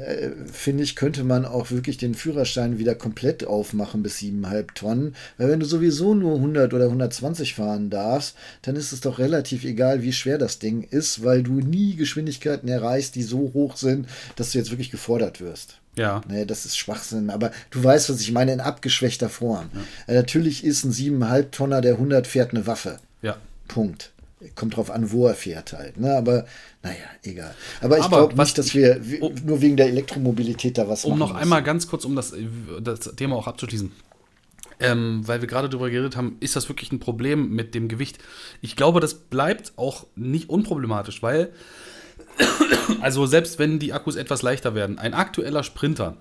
finde 0.52 0.84
ich, 0.84 0.96
könnte 0.96 1.26
man 1.26 1.46
auch 1.46 1.72
wirklich 1.72 1.98
den 1.98 2.16
Führerschein 2.16 2.80
wieder 2.80 2.96
komplett 2.96 3.46
aufmachen 3.46 4.02
bis 4.02 4.18
7,5 4.20 4.74
Tonnen. 4.74 5.16
Weil 5.38 5.50
wenn 5.50 5.60
du 5.60 5.66
sowieso 5.66 6.16
nur 6.16 6.36
100 6.36 6.74
oder 6.74 6.86
120 6.86 7.54
fahren 7.54 7.90
darfst, 7.90 8.36
dann 8.62 8.78
ist 8.78 8.94
es 8.94 9.02
doch 9.02 9.20
relativ 9.20 9.66
egal, 9.66 10.02
wie 10.04 10.14
schwer 10.14 10.38
das 10.38 10.60
Ding 10.60 10.84
ist, 10.84 11.22
weil 11.24 11.44
du 11.44 11.60
nie 11.60 11.96
Geschwindigkeiten 11.98 12.70
erreichst, 12.70 13.16
die 13.16 13.24
so 13.24 13.52
hoch 13.54 13.76
sind, 13.76 14.08
dass 14.38 14.52
du 14.54 14.58
jetzt 14.58 14.72
wirklich 14.72 14.90
gefordert 14.90 15.42
wirst. 15.42 15.80
Ja. 15.98 16.22
Nee, 16.30 16.46
das 16.46 16.66
ist 16.66 16.78
Schwachsinn. 16.78 17.30
Aber 17.30 17.52
du 17.72 17.84
weißt, 17.84 18.10
was 18.10 18.22
ich 18.22 18.32
meine, 18.32 18.54
in 18.54 18.60
abgeschwächter 18.60 19.30
Form. 19.30 19.70
Äh, 20.08 20.14
natürlich 20.16 20.64
ist 20.64 20.84
ein 20.84 20.92
7,5 20.92 21.52
Tonner, 21.52 21.82
der 21.82 21.94
100 21.96 22.28
fährt, 22.28 22.52
eine 22.52 22.68
Waffe. 22.68 23.00
Ja. 23.22 23.38
Punkt. 23.68 24.12
Kommt 24.54 24.76
drauf 24.78 24.92
an, 24.92 25.12
wo 25.12 25.26
er 25.26 25.34
fährt 25.34 25.74
halt. 25.74 25.98
Ne? 26.00 26.16
Aber 26.16 26.46
naja, 26.84 26.98
egal. 27.24 27.56
Aber 27.82 27.98
ich 27.98 28.08
glaube 28.08 28.36
nicht, 28.40 28.58
dass 28.58 28.68
ich- 28.68 28.76
wir 28.76 29.02
um- 29.22 29.34
nur 29.44 29.62
wegen 29.62 29.76
der 29.78 29.88
Elektromobilität 29.88 30.78
da 30.78 30.88
was 30.88 31.04
Um 31.06 31.12
machen 31.12 31.20
noch 31.20 31.28
müssen. 31.30 31.42
einmal 31.42 31.64
ganz 31.64 31.88
kurz, 31.88 32.06
um 32.06 32.16
das, 32.16 32.34
das 32.82 33.00
Thema 33.16 33.36
auch 33.36 33.48
abzuschließen. 33.48 33.92
Ähm, 34.80 35.22
weil 35.28 35.42
wir 35.42 35.48
gerade 35.48 35.70
darüber 35.70 35.90
geredet 35.90 36.16
haben, 36.16 36.38
ist 36.40 36.56
das 36.56 36.70
wirklich 36.70 36.92
ein 36.92 37.00
Problem 37.00 37.50
mit 37.50 37.74
dem 37.74 37.88
Gewicht? 37.88 38.20
Ich 38.62 38.76
glaube, 38.76 39.00
das 39.00 39.16
bleibt 39.16 39.74
auch 39.76 40.06
nicht 40.16 40.50
unproblematisch, 40.52 41.24
weil, 41.24 41.50
also 43.02 43.26
selbst 43.26 43.60
wenn 43.60 43.80
die 43.80 43.94
Akkus 43.94 44.16
etwas 44.16 44.42
leichter 44.42 44.76
werden, 44.76 45.00
ein 45.00 45.14
aktueller 45.14 45.64
Sprinter 45.64 46.18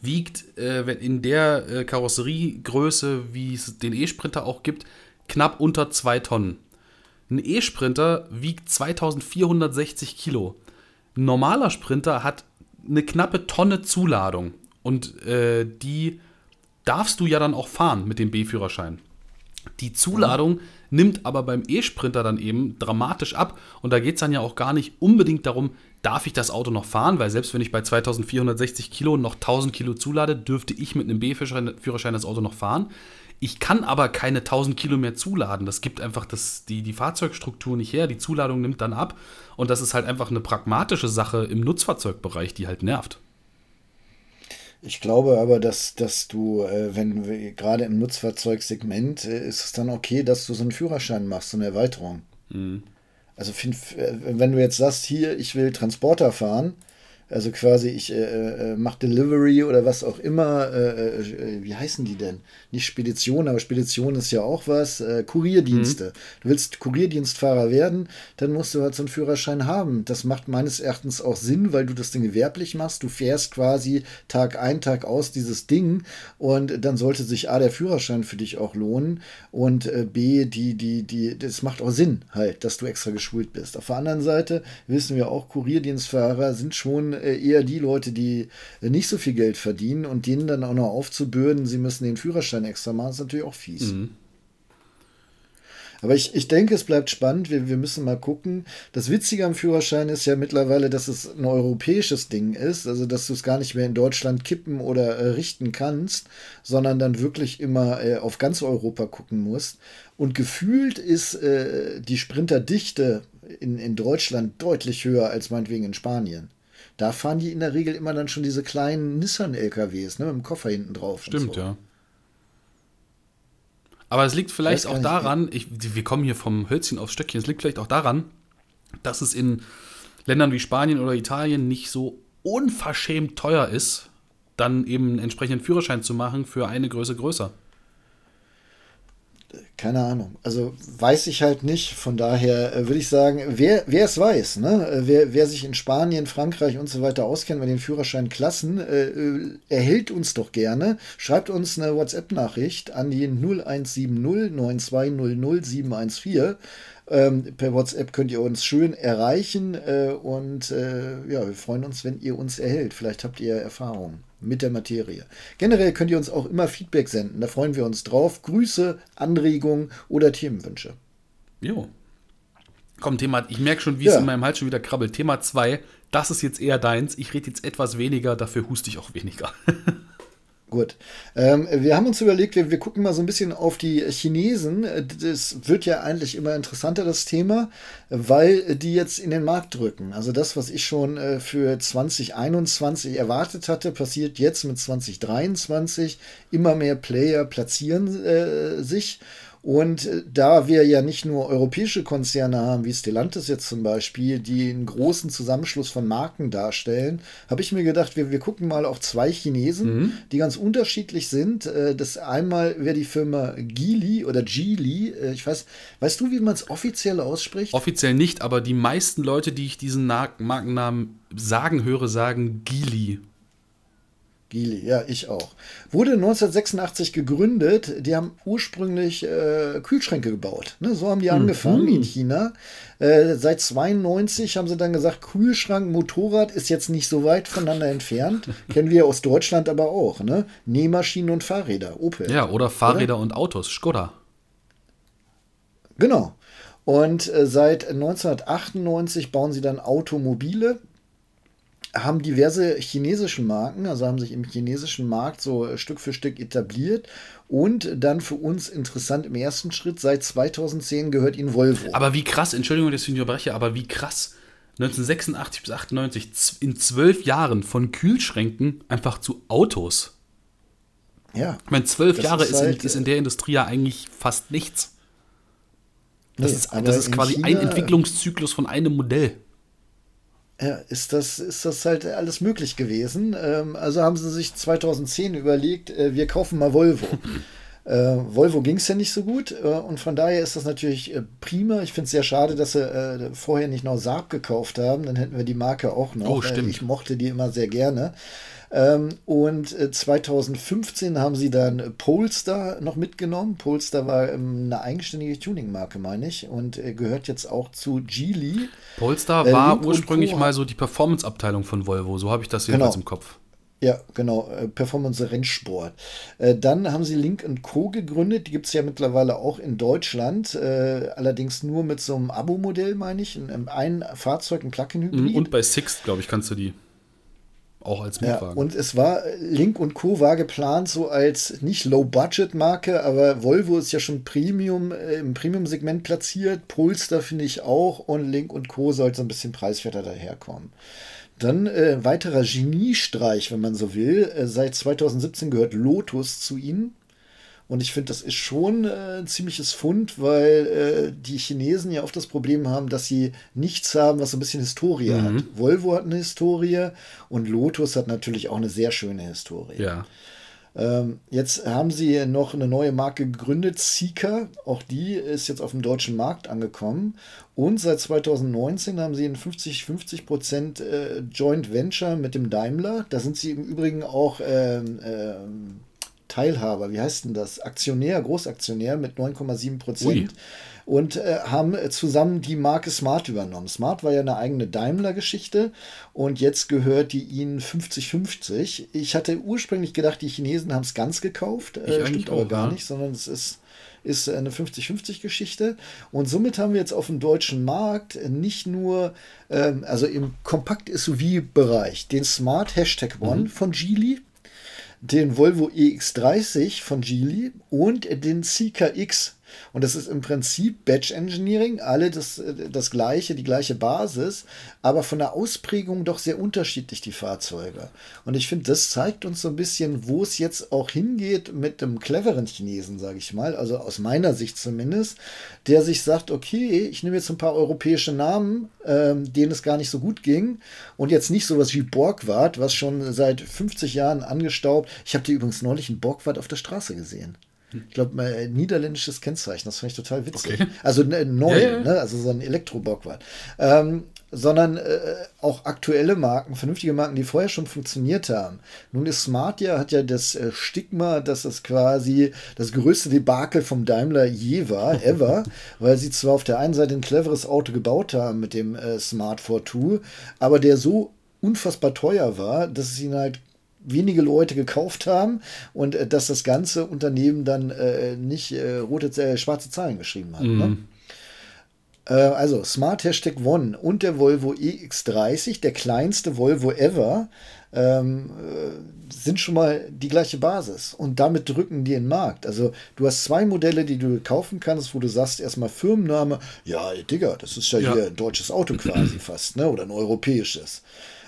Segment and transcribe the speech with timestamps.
[0.00, 4.84] wiegt äh, in der äh, Karosseriegröße, wie es den E-Sprinter auch gibt,
[5.28, 6.58] knapp unter 2 Tonnen.
[7.30, 10.56] Ein E-Sprinter wiegt 2460 Kilo.
[11.16, 12.44] Ein normaler Sprinter hat
[12.88, 14.54] eine knappe Tonne Zuladung.
[14.82, 16.20] Und äh, die
[16.84, 19.00] darfst du ja dann auch fahren mit dem B-Führerschein.
[19.80, 23.58] Die Zuladung nimmt aber beim E-Sprinter dann eben dramatisch ab.
[23.82, 25.70] Und da geht es dann ja auch gar nicht unbedingt darum,
[26.02, 27.18] darf ich das Auto noch fahren?
[27.18, 31.18] Weil selbst wenn ich bei 2460 Kilo noch 1000 Kilo zulade, dürfte ich mit einem
[31.18, 32.90] B-Führerschein Führerschein das Auto noch fahren.
[33.38, 35.66] Ich kann aber keine 1000 Kilo mehr zuladen.
[35.66, 38.06] Das gibt einfach das, die, die Fahrzeugstruktur nicht her.
[38.06, 39.18] Die Zuladung nimmt dann ab.
[39.56, 43.18] Und das ist halt einfach eine pragmatische Sache im Nutzfahrzeugbereich, die halt nervt.
[44.82, 49.72] Ich glaube aber, dass, dass du, äh, wenn wir gerade im Nutzfahrzeugsegment, äh, ist es
[49.72, 52.22] dann okay, dass du so einen Führerschein machst, so eine Erweiterung.
[52.50, 52.82] Mhm.
[53.36, 56.74] Also find, äh, wenn du jetzt sagst, hier, ich will Transporter fahren,
[57.28, 60.72] also quasi, ich äh, äh, mache Delivery oder was auch immer.
[60.72, 62.38] Äh, äh, wie heißen die denn?
[62.70, 65.00] Nicht Spedition, aber Spedition ist ja auch was.
[65.00, 66.04] Äh, Kurierdienste.
[66.04, 66.40] Mhm.
[66.42, 70.04] Du willst Kurierdienstfahrer werden, dann musst du halt so einen Führerschein haben.
[70.04, 73.02] Das macht meines Erachtens auch Sinn, weil du das Ding gewerblich machst.
[73.02, 76.04] Du fährst quasi Tag ein, Tag aus dieses Ding
[76.38, 80.74] und dann sollte sich A, der Führerschein für dich auch lohnen und äh, B, die,
[80.74, 83.76] die, die, das macht auch Sinn halt, dass du extra geschult bist.
[83.76, 88.48] Auf der anderen Seite wissen wir auch, Kurierdienstfahrer sind schon äh, eher die Leute, die
[88.80, 92.16] äh, nicht so viel Geld verdienen und denen dann auch noch aufzubürden, sie müssen den
[92.16, 93.92] Führerschein extra machen, ist natürlich auch fies.
[93.92, 94.10] Mhm.
[96.02, 97.50] Aber ich, ich denke, es bleibt spannend.
[97.50, 98.64] Wir, wir müssen mal gucken.
[98.92, 102.86] Das Witzige am Führerschein ist ja mittlerweile, dass es ein europäisches Ding ist.
[102.86, 106.28] Also, dass du es gar nicht mehr in Deutschland kippen oder äh, richten kannst,
[106.62, 109.78] sondern dann wirklich immer äh, auf ganz Europa gucken musst.
[110.16, 113.22] Und gefühlt ist äh, die Sprinterdichte
[113.60, 116.50] in, in Deutschland deutlich höher als meinetwegen in Spanien.
[116.96, 120.42] Da fahren die in der Regel immer dann schon diese kleinen Nissan-LKWs, ne, mit dem
[120.42, 121.24] Koffer hinten drauf.
[121.24, 121.60] Stimmt, so.
[121.60, 121.76] ja.
[124.08, 127.46] Aber es liegt vielleicht auch daran, ich, wir kommen hier vom Hölzchen aufs Stöckchen, es
[127.46, 128.24] liegt vielleicht auch daran,
[129.02, 129.62] dass es in
[130.26, 134.08] Ländern wie Spanien oder Italien nicht so unverschämt teuer ist,
[134.56, 137.52] dann eben einen entsprechenden Führerschein zu machen für eine Größe größer
[139.76, 140.36] keine Ahnung.
[140.42, 141.94] Also weiß ich halt nicht.
[141.94, 144.88] Von daher äh, würde ich sagen, wer, wer es weiß, ne?
[144.88, 149.04] Äh, wer, wer sich in Spanien, Frankreich und so weiter auskennt bei den Führerscheinklassen, äh,
[149.04, 150.96] äh, erhält uns doch gerne.
[151.18, 156.56] Schreibt uns eine WhatsApp-Nachricht an die 0170 9200 714.
[157.08, 162.04] Ähm, per WhatsApp könnt ihr uns schön erreichen äh, und äh, ja, wir freuen uns,
[162.04, 162.94] wenn ihr uns erhält.
[162.94, 165.24] Vielleicht habt ihr Erfahrungen mit der Materie.
[165.58, 168.42] Generell könnt ihr uns auch immer Feedback senden, da freuen wir uns drauf.
[168.42, 170.94] Grüße, Anregungen oder Themenwünsche.
[171.60, 171.88] Jo.
[173.00, 174.12] Komm, Thema, ich merke schon, wie ja.
[174.12, 175.12] es in meinem Hals schon wieder krabbelt.
[175.12, 177.16] Thema 2, das ist jetzt eher deins.
[177.18, 179.52] Ich rede jetzt etwas weniger, dafür huste ich auch weniger.
[180.76, 180.96] Gut.
[181.34, 184.86] Ähm, wir haben uns überlegt, wir, wir, gucken mal so ein bisschen auf die Chinesen.
[185.22, 187.70] Das wird ja eigentlich immer interessanter, das Thema,
[188.10, 190.12] weil die jetzt in den Markt drücken.
[190.12, 196.18] Also das, was ich schon äh, für 2021 erwartet hatte, passiert jetzt mit 2023.
[196.50, 199.20] Immer mehr Player platzieren äh, sich.
[199.66, 204.38] Und äh, da wir ja nicht nur europäische Konzerne haben, wie Stellantis jetzt zum Beispiel,
[204.38, 208.84] die einen großen Zusammenschluss von Marken darstellen, habe ich mir gedacht, wir, wir gucken mal
[208.84, 210.12] auf zwei Chinesen, mhm.
[210.30, 211.66] die ganz unterschiedlich sind.
[211.66, 215.08] Äh, das einmal wäre die Firma Geely oder Geely.
[215.08, 215.66] Äh, ich weiß,
[215.98, 217.74] weißt du, wie man es offiziell ausspricht?
[217.74, 223.18] Offiziell nicht, aber die meisten Leute, die ich diesen Markennamen sagen höre, sagen Geely.
[224.48, 225.48] Geely, ja, ich auch.
[225.90, 228.06] Wurde 1986 gegründet.
[228.06, 230.76] Die haben ursprünglich äh, Kühlschränke gebaut.
[230.78, 230.94] Ne?
[230.94, 231.34] So haben die mhm.
[231.34, 232.52] angefangen in China.
[233.00, 237.88] Äh, seit 92 haben sie dann gesagt, Kühlschrank, Motorrad ist jetzt nicht so weit voneinander
[237.88, 238.48] entfernt.
[238.72, 240.20] Kennen wir aus Deutschland aber auch.
[240.20, 240.46] Ne?
[240.64, 242.30] Nähmaschinen und Fahrräder, Opel.
[242.30, 243.22] Ja, oder Fahrräder oder?
[243.22, 244.12] und Autos, Skoda.
[245.98, 246.36] Genau.
[246.84, 250.78] Und äh, seit 1998 bauen sie dann Automobile
[252.04, 257.08] haben diverse chinesische Marken, also haben sich im chinesischen Markt so Stück für Stück etabliert
[257.48, 261.88] und dann für uns interessant im ersten Schritt, seit 2010 gehört ihnen Volvo.
[261.92, 264.34] Aber wie krass, Entschuldigung, dass ich unterbreche, aber wie krass,
[264.78, 266.28] 1986 bis 98,
[266.60, 270.18] in zwölf Jahren von Kühlschränken einfach zu Autos.
[271.34, 271.58] Ja.
[271.64, 274.94] Ich meine, zwölf Jahre ist, halt, in, ist, in, der Industrie ja eigentlich fast nichts.
[276.36, 279.36] Das nee, ist, das ist quasi China, ein Entwicklungszyklus von einem Modell
[280.60, 283.36] ja, ist das, ist das halt alles möglich gewesen.
[283.38, 287.06] Ähm, also haben sie sich 2010 überlegt, äh, wir kaufen mal Volvo.
[287.84, 291.14] äh, Volvo ging es ja nicht so gut äh, und von daher ist das natürlich
[291.14, 291.82] äh, prima.
[291.82, 295.04] Ich finde es sehr schade, dass sie äh, vorher nicht noch Saab gekauft haben.
[295.04, 296.28] Dann hätten wir die Marke auch noch.
[296.28, 296.70] Oh, stimmt.
[296.70, 298.14] ich mochte die immer sehr gerne.
[298.70, 303.56] Ähm, und 2015 äh, haben sie dann Polestar noch mitgenommen.
[303.56, 308.68] Polestar war ähm, eine eigenständige Tuning-Marke, meine ich, und äh, gehört jetzt auch zu Geely.
[308.96, 312.94] Polestar äh, war ursprünglich mal so die Performance-Abteilung von Volvo, so habe ich das jedenfalls
[312.94, 313.02] genau.
[313.02, 313.38] im Kopf.
[313.82, 315.92] Ja, genau, Performance Rennsport.
[316.38, 317.90] dann haben sie Link Co.
[317.90, 322.94] gegründet, die gibt es ja mittlerweile auch in Deutschland, allerdings nur mit so einem Abo-Modell,
[322.94, 325.36] meine ich, ein, ein Fahrzeug, ein Plug-in-Hybrid.
[325.36, 326.72] Und bei Sixt, glaube ich, kannst du die
[327.86, 328.56] auch als Mietwagen.
[328.56, 330.20] Ja, und es war, Link und Co.
[330.20, 336.02] war geplant so als nicht Low-Budget-Marke, aber Volvo ist ja schon Premium, äh, im Premium-Segment
[336.02, 336.68] platziert.
[336.68, 338.92] Polestar finde ich auch und Link und Co.
[338.92, 340.72] sollte so ein bisschen preiswerter daherkommen.
[341.38, 344.30] Dann äh, weiterer Geniestreich, wenn man so will.
[344.34, 346.94] Äh, seit 2017 gehört Lotus zu ihnen.
[347.68, 352.04] Und ich finde, das ist schon äh, ein ziemliches Fund, weil äh, die Chinesen ja
[352.04, 355.22] oft das Problem haben, dass sie nichts haben, was so ein bisschen Historie mhm.
[355.22, 355.44] hat.
[355.54, 356.90] Volvo hat eine Historie
[357.28, 359.82] und Lotus hat natürlich auch eine sehr schöne Historie.
[359.82, 360.06] Ja.
[360.76, 364.48] Ähm, jetzt haben sie noch eine neue Marke gegründet, Seeker.
[364.66, 367.14] Auch die ist jetzt auf dem deutschen Markt angekommen.
[367.54, 373.06] Und seit 2019 haben sie ein 50-50% äh, Joint Venture mit dem Daimler.
[373.08, 375.80] Da sind sie im Übrigen auch ähm, ähm,
[376.36, 377.60] Teilhaber, wie heißt denn das?
[377.60, 380.34] Aktionär, Großaktionär mit 9,7 Prozent.
[380.84, 383.68] Und äh, haben zusammen die Marke Smart übernommen.
[383.68, 385.72] Smart war ja eine eigene Daimler-Geschichte
[386.12, 388.88] und jetzt gehört die ihnen 50-50.
[388.92, 391.78] Ich hatte ursprünglich gedacht, die Chinesen haben es ganz gekauft.
[391.78, 392.72] Äh, stimmt aber auch, gar ja.
[392.72, 393.58] nicht, sondern es ist
[394.04, 395.76] ist eine 50-50-Geschichte.
[396.12, 399.14] Und somit haben wir jetzt auf dem deutschen Markt nicht nur,
[399.50, 403.46] ähm, also im Kompakt-SUV-Bereich, den Smart Hashtag One mhm.
[403.48, 404.20] von Geely,
[405.00, 409.36] den Volvo EX30 von Geely und den CKX
[409.72, 414.44] und das ist im Prinzip Batch Engineering, alle das, das gleiche, die gleiche Basis,
[414.82, 417.88] aber von der Ausprägung doch sehr unterschiedlich die Fahrzeuge.
[418.24, 421.80] Und ich finde, das zeigt uns so ein bisschen, wo es jetzt auch hingeht mit
[421.80, 425.18] dem cleveren Chinesen, sage ich mal, also aus meiner Sicht zumindest,
[425.66, 429.76] der sich sagt, okay, ich nehme jetzt ein paar europäische Namen, ähm, denen es gar
[429.76, 430.58] nicht so gut ging
[430.96, 434.88] und jetzt nicht sowas wie Borgward, was schon seit 50 Jahren angestaubt.
[435.04, 437.36] Ich habe dir übrigens neulich einen Borgward auf der Straße gesehen.
[437.72, 440.54] Ich glaube, ein niederländisches Kennzeichen, das fand ich total witzig.
[440.54, 440.66] Okay.
[440.82, 441.80] Also ne, neu, ja, ja.
[441.80, 442.00] Ne?
[442.00, 443.24] also so ein Elektrobockwart.
[443.58, 448.58] Ähm, sondern äh, auch aktuelle Marken, vernünftige Marken, die vorher schon funktioniert haben.
[448.92, 453.62] Nun ist Smart ja, hat ja das äh, Stigma, dass es quasi das größte Debakel
[453.62, 455.44] vom Daimler je war, ever,
[455.78, 458.98] weil sie zwar auf der einen Seite ein cleveres Auto gebaut haben mit dem äh,
[458.98, 460.00] Smart 42,
[460.38, 463.40] aber der so unfassbar teuer war, dass es ihnen halt
[463.86, 465.40] wenige Leute gekauft haben
[465.72, 470.36] und äh, dass das ganze Unternehmen dann äh, nicht äh, rote, äh, schwarze Zahlen geschrieben
[470.36, 470.44] hat.
[470.44, 470.66] Ne?
[470.66, 470.88] Mhm.
[472.06, 477.28] Äh, also Smart Hashtag One und der Volvo EX30, der kleinste Volvo ever,
[477.72, 482.46] ähm, äh, sind schon mal die gleiche Basis und damit drücken die den Markt.
[482.46, 486.92] Also du hast zwei Modelle, die du kaufen kannst, wo du sagst erstmal Firmenname, ja,
[486.94, 487.92] Digga, das ist ja, ja.
[487.92, 489.68] hier ein deutsches Auto quasi fast, ne?
[489.68, 490.82] Oder ein europäisches.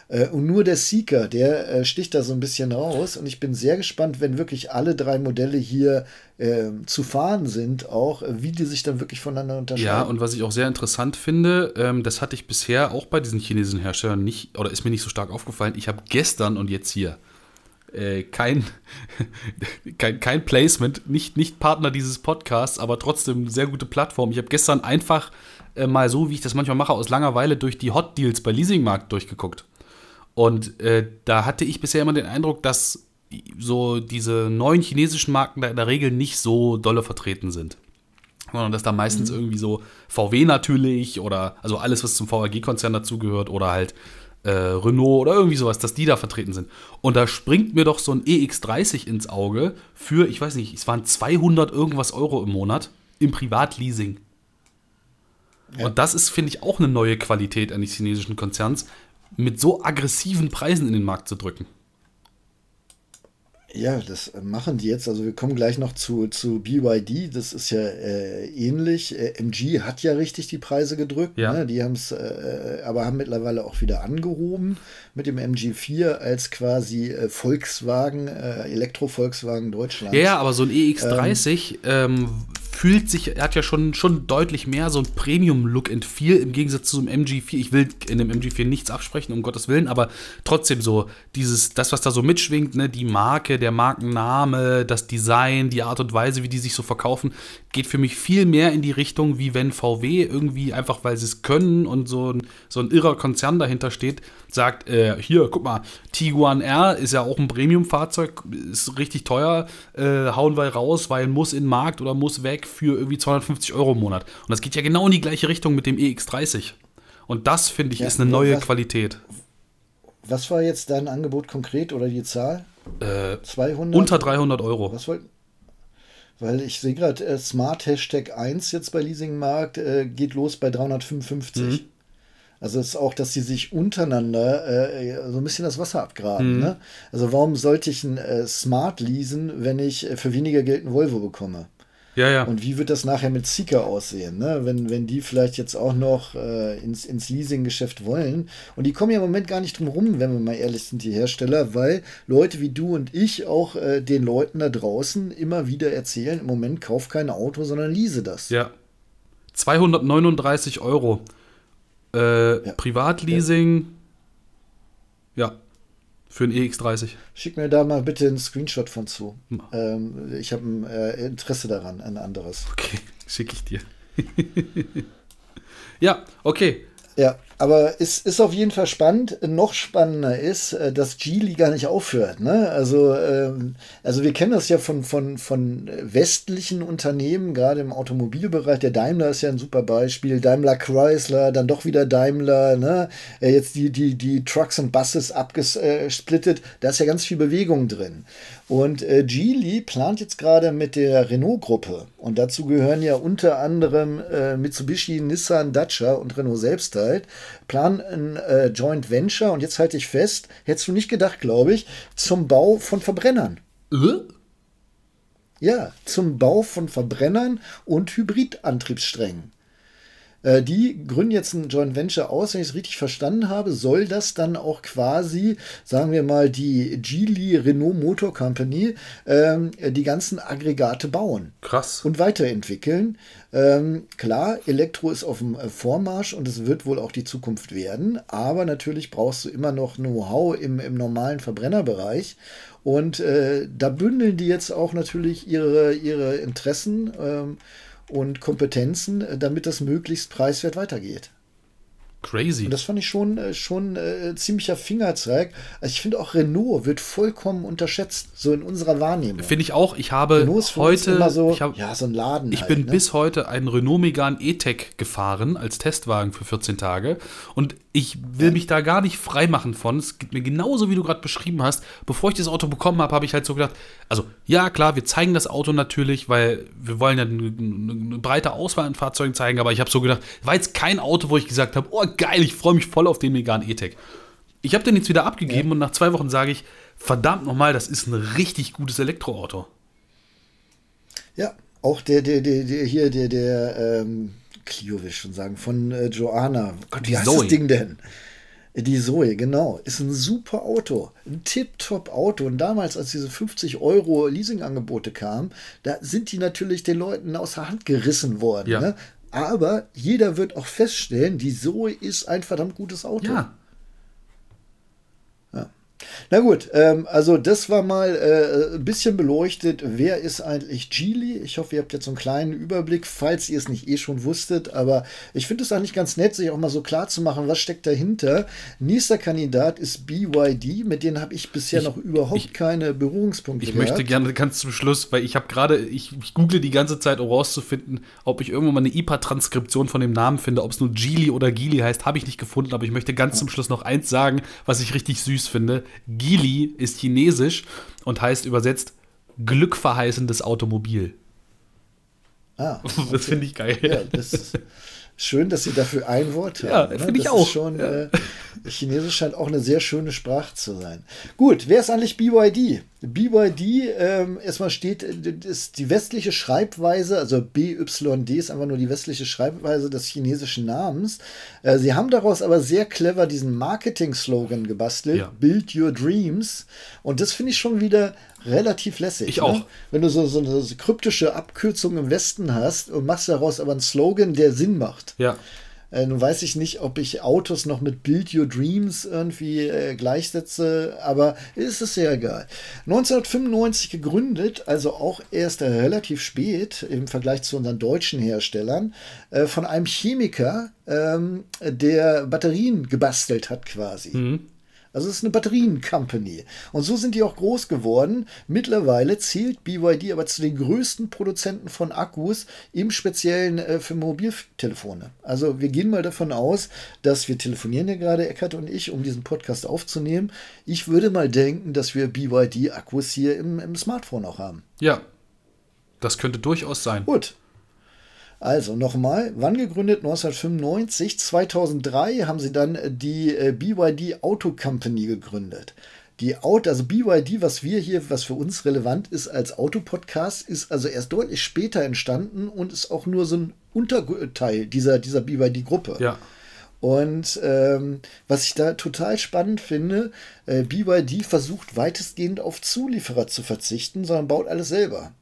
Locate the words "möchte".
333.91-334.05, 342.91-343.15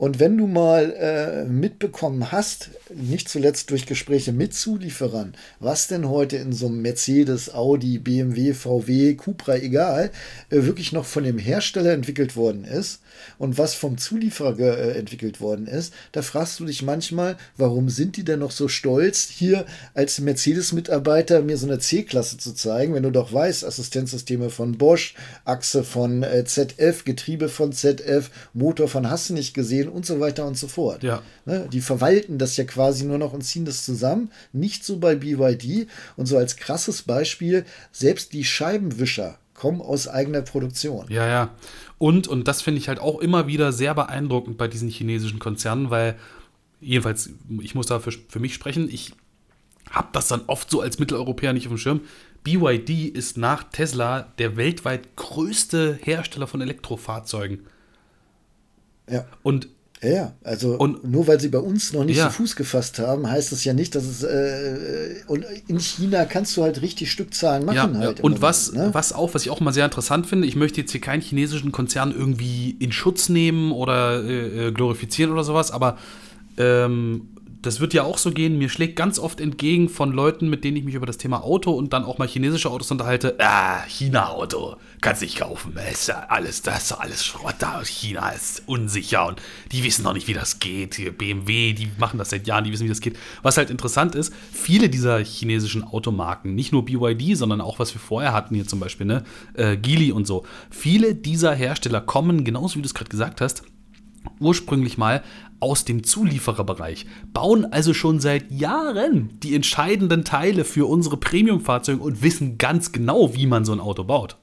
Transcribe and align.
Und 0.00 0.18
wenn 0.18 0.38
du 0.38 0.46
mal 0.46 0.94
äh, 0.94 1.44
mitbekommen 1.44 2.32
hast, 2.32 2.70
nicht 2.88 3.28
zuletzt 3.28 3.70
durch 3.70 3.84
Gespräche 3.84 4.32
mit 4.32 4.54
Zulieferern, 4.54 5.34
was 5.58 5.88
denn 5.88 6.08
heute 6.08 6.38
in 6.38 6.54
so 6.54 6.68
einem 6.68 6.80
Mercedes, 6.80 7.52
Audi, 7.52 7.98
BMW, 7.98 8.54
VW, 8.54 9.12
Cupra, 9.16 9.56
egal, 9.56 10.10
äh, 10.48 10.62
wirklich 10.62 10.92
noch 10.92 11.04
von 11.04 11.24
dem 11.24 11.36
Hersteller 11.36 11.92
entwickelt 11.92 12.34
worden 12.34 12.64
ist 12.64 13.00
und 13.38 13.58
was 13.58 13.74
vom 13.74 13.98
Zulieferer 13.98 14.78
äh, 14.78 14.98
entwickelt 14.98 15.40
worden 15.40 15.66
ist, 15.66 15.92
da 16.12 16.22
fragst 16.22 16.60
du 16.60 16.64
dich 16.64 16.82
manchmal, 16.82 17.36
warum 17.56 17.88
sind 17.88 18.16
die 18.16 18.24
denn 18.24 18.40
noch 18.40 18.50
so 18.50 18.68
stolz, 18.68 19.28
hier 19.28 19.66
als 19.94 20.20
Mercedes-Mitarbeiter 20.20 21.42
mir 21.42 21.56
so 21.56 21.66
eine 21.66 21.78
C-Klasse 21.78 22.38
zu 22.38 22.54
zeigen, 22.54 22.94
wenn 22.94 23.02
du 23.02 23.10
doch 23.10 23.32
weißt, 23.32 23.64
Assistenzsysteme 23.64 24.50
von 24.50 24.78
Bosch, 24.78 25.14
Achse 25.44 25.84
von 25.84 26.22
äh, 26.22 26.44
ZF, 26.44 27.04
Getriebe 27.04 27.48
von 27.48 27.72
ZF, 27.72 28.30
Motor 28.52 28.88
von 28.88 29.10
hast 29.10 29.30
du 29.30 29.34
nicht 29.34 29.54
gesehen 29.54 29.88
und 29.88 30.06
so 30.06 30.20
weiter 30.20 30.46
und 30.46 30.56
so 30.56 30.68
fort. 30.68 31.02
Ja. 31.02 31.22
Ne, 31.44 31.68
die 31.72 31.80
verwalten 31.80 32.38
das 32.38 32.56
ja 32.56 32.64
quasi 32.64 33.04
nur 33.04 33.18
noch 33.18 33.32
und 33.32 33.42
ziehen 33.42 33.64
das 33.64 33.84
zusammen. 33.84 34.30
Nicht 34.52 34.84
so 34.84 34.98
bei 34.98 35.14
BYD. 35.14 35.88
Und 36.16 36.26
so 36.26 36.36
als 36.36 36.56
krasses 36.56 37.02
Beispiel, 37.02 37.64
selbst 37.92 38.32
die 38.32 38.44
Scheibenwischer 38.44 39.38
kommen 39.60 39.82
aus 39.82 40.08
eigener 40.08 40.40
Produktion. 40.40 41.04
Ja, 41.10 41.26
ja. 41.26 41.50
Und, 41.98 42.28
und 42.28 42.48
das 42.48 42.62
finde 42.62 42.80
ich 42.80 42.88
halt 42.88 42.98
auch 42.98 43.20
immer 43.20 43.46
wieder 43.46 43.72
sehr 43.72 43.94
beeindruckend 43.94 44.56
bei 44.56 44.68
diesen 44.68 44.88
chinesischen 44.88 45.38
Konzernen, 45.38 45.90
weil, 45.90 46.16
jedenfalls, 46.80 47.28
ich 47.60 47.74
muss 47.74 47.84
da 47.84 48.00
für, 48.00 48.10
für 48.10 48.40
mich 48.40 48.54
sprechen, 48.54 48.88
ich 48.88 49.12
habe 49.90 50.08
das 50.12 50.28
dann 50.28 50.44
oft 50.46 50.70
so 50.70 50.80
als 50.80 50.98
Mitteleuropäer 50.98 51.52
nicht 51.52 51.66
auf 51.66 51.74
dem 51.74 51.78
Schirm. 51.78 52.00
BYD 52.42 53.14
ist 53.14 53.36
nach 53.36 53.64
Tesla 53.64 54.32
der 54.38 54.56
weltweit 54.56 55.14
größte 55.16 55.98
Hersteller 56.02 56.46
von 56.46 56.62
Elektrofahrzeugen. 56.62 57.66
Ja. 59.10 59.26
Und 59.42 59.68
ja, 60.02 60.32
also 60.42 60.76
Und- 60.78 61.04
nur 61.04 61.26
weil 61.26 61.38
sie 61.40 61.48
bei 61.48 61.58
uns 61.58 61.92
noch 61.92 62.04
nicht 62.04 62.16
Ja. 62.16 62.24
so 62.24 62.30
Fuß 62.30 62.56
gefasst 62.56 62.98
haben, 62.98 63.30
heißt 63.30 63.52
das 63.52 63.64
ja 63.64 63.74
nicht, 63.74 63.94
dass 63.94 64.04
es 64.04 64.22
äh, 64.22 65.16
und 65.26 65.44
in 65.68 65.78
China 65.78 66.24
kannst 66.24 66.56
du 66.56 66.62
halt 66.62 66.80
richtig 66.80 67.10
Stückzahlen 67.10 67.64
machen 67.66 67.76
Ja, 67.76 67.82
halt. 68.00 68.18
ja. 68.18 68.24
und 68.24 68.30
Moment, 68.32 68.42
was, 68.42 68.72
ne? 68.72 68.88
was 68.92 69.12
auch, 69.12 69.34
was 69.34 69.42
ich 69.42 69.50
auch 69.50 69.60
mal 69.60 69.72
sehr 69.72 69.84
interessant 69.84 70.26
finde, 70.26 70.46
ich 70.48 70.56
möchte 70.56 70.80
jetzt 70.80 70.92
hier 70.92 71.00
keinen 71.02 71.20
chinesischen 71.20 71.70
Konzern 71.70 72.12
irgendwie 72.16 72.70
in 72.78 72.92
Schutz 72.92 73.28
nehmen 73.28 73.72
oder 73.72 74.24
äh, 74.24 74.68
äh, 74.68 74.72
glorifizieren 74.72 75.32
oder 75.32 75.44
sowas, 75.44 75.70
aber 75.70 75.98
ähm, 76.56 77.28
das 77.62 77.80
wird 77.80 77.92
ja 77.92 78.04
auch 78.04 78.16
so 78.16 78.30
gehen. 78.30 78.58
Mir 78.58 78.68
schlägt 78.68 78.96
ganz 78.96 79.18
oft 79.18 79.40
entgegen 79.40 79.88
von 79.88 80.12
Leuten, 80.12 80.48
mit 80.48 80.64
denen 80.64 80.76
ich 80.78 80.84
mich 80.84 80.94
über 80.94 81.06
das 81.06 81.18
Thema 81.18 81.42
Auto 81.44 81.72
und 81.72 81.92
dann 81.92 82.04
auch 82.04 82.18
mal 82.18 82.26
chinesische 82.26 82.70
Autos 82.70 82.90
unterhalte. 82.90 83.36
Ah, 83.38 83.82
China-Auto, 83.86 84.76
kannst 85.00 85.20
nicht 85.22 85.38
kaufen. 85.38 85.74
Ist 85.90 86.08
ja 86.08 86.26
alles, 86.28 86.62
das 86.62 86.92
alles 86.92 87.24
Schrott 87.24 87.56
da. 87.58 87.82
China 87.84 88.30
ist 88.30 88.62
unsicher 88.66 89.26
und 89.26 89.42
die 89.72 89.84
wissen 89.84 90.04
noch 90.04 90.14
nicht, 90.14 90.26
wie 90.26 90.32
das 90.32 90.58
geht. 90.58 90.94
Hier 90.94 91.12
BMW, 91.12 91.74
die 91.74 91.90
machen 91.98 92.18
das 92.18 92.30
seit 92.30 92.46
Jahren, 92.46 92.64
die 92.64 92.72
wissen, 92.72 92.84
wie 92.84 92.88
das 92.90 93.00
geht. 93.00 93.18
Was 93.42 93.58
halt 93.58 93.70
interessant 93.70 94.14
ist, 94.14 94.32
viele 94.52 94.88
dieser 94.88 95.18
chinesischen 95.18 95.84
Automarken, 95.84 96.54
nicht 96.54 96.72
nur 96.72 96.84
BYD, 96.84 97.36
sondern 97.36 97.60
auch 97.60 97.78
was 97.78 97.94
wir 97.94 98.00
vorher 98.00 98.32
hatten, 98.32 98.54
hier 98.54 98.66
zum 98.66 98.80
Beispiel, 98.80 99.06
ne, 99.06 99.24
äh, 99.54 99.76
Geely 99.76 100.12
und 100.12 100.26
so. 100.26 100.46
Viele 100.70 101.14
dieser 101.14 101.54
Hersteller 101.54 102.00
kommen, 102.00 102.44
genauso 102.44 102.76
wie 102.76 102.82
du 102.82 102.86
es 102.86 102.94
gerade 102.94 103.10
gesagt 103.10 103.40
hast, 103.40 103.64
ursprünglich 104.38 104.98
mal 104.98 105.22
aus 105.60 105.84
dem 105.84 106.04
Zuliefererbereich, 106.04 107.06
bauen 107.32 107.66
also 107.66 107.94
schon 107.94 108.18
seit 108.20 108.50
Jahren 108.50 109.38
die 109.42 109.54
entscheidenden 109.54 110.24
Teile 110.24 110.64
für 110.64 110.88
unsere 110.88 111.18
Premium-Fahrzeuge 111.18 112.02
und 112.02 112.22
wissen 112.22 112.58
ganz 112.58 112.92
genau, 112.92 113.34
wie 113.34 113.46
man 113.46 113.64
so 113.64 113.72
ein 113.72 113.80
Auto 113.80 114.04
baut. 114.04 114.38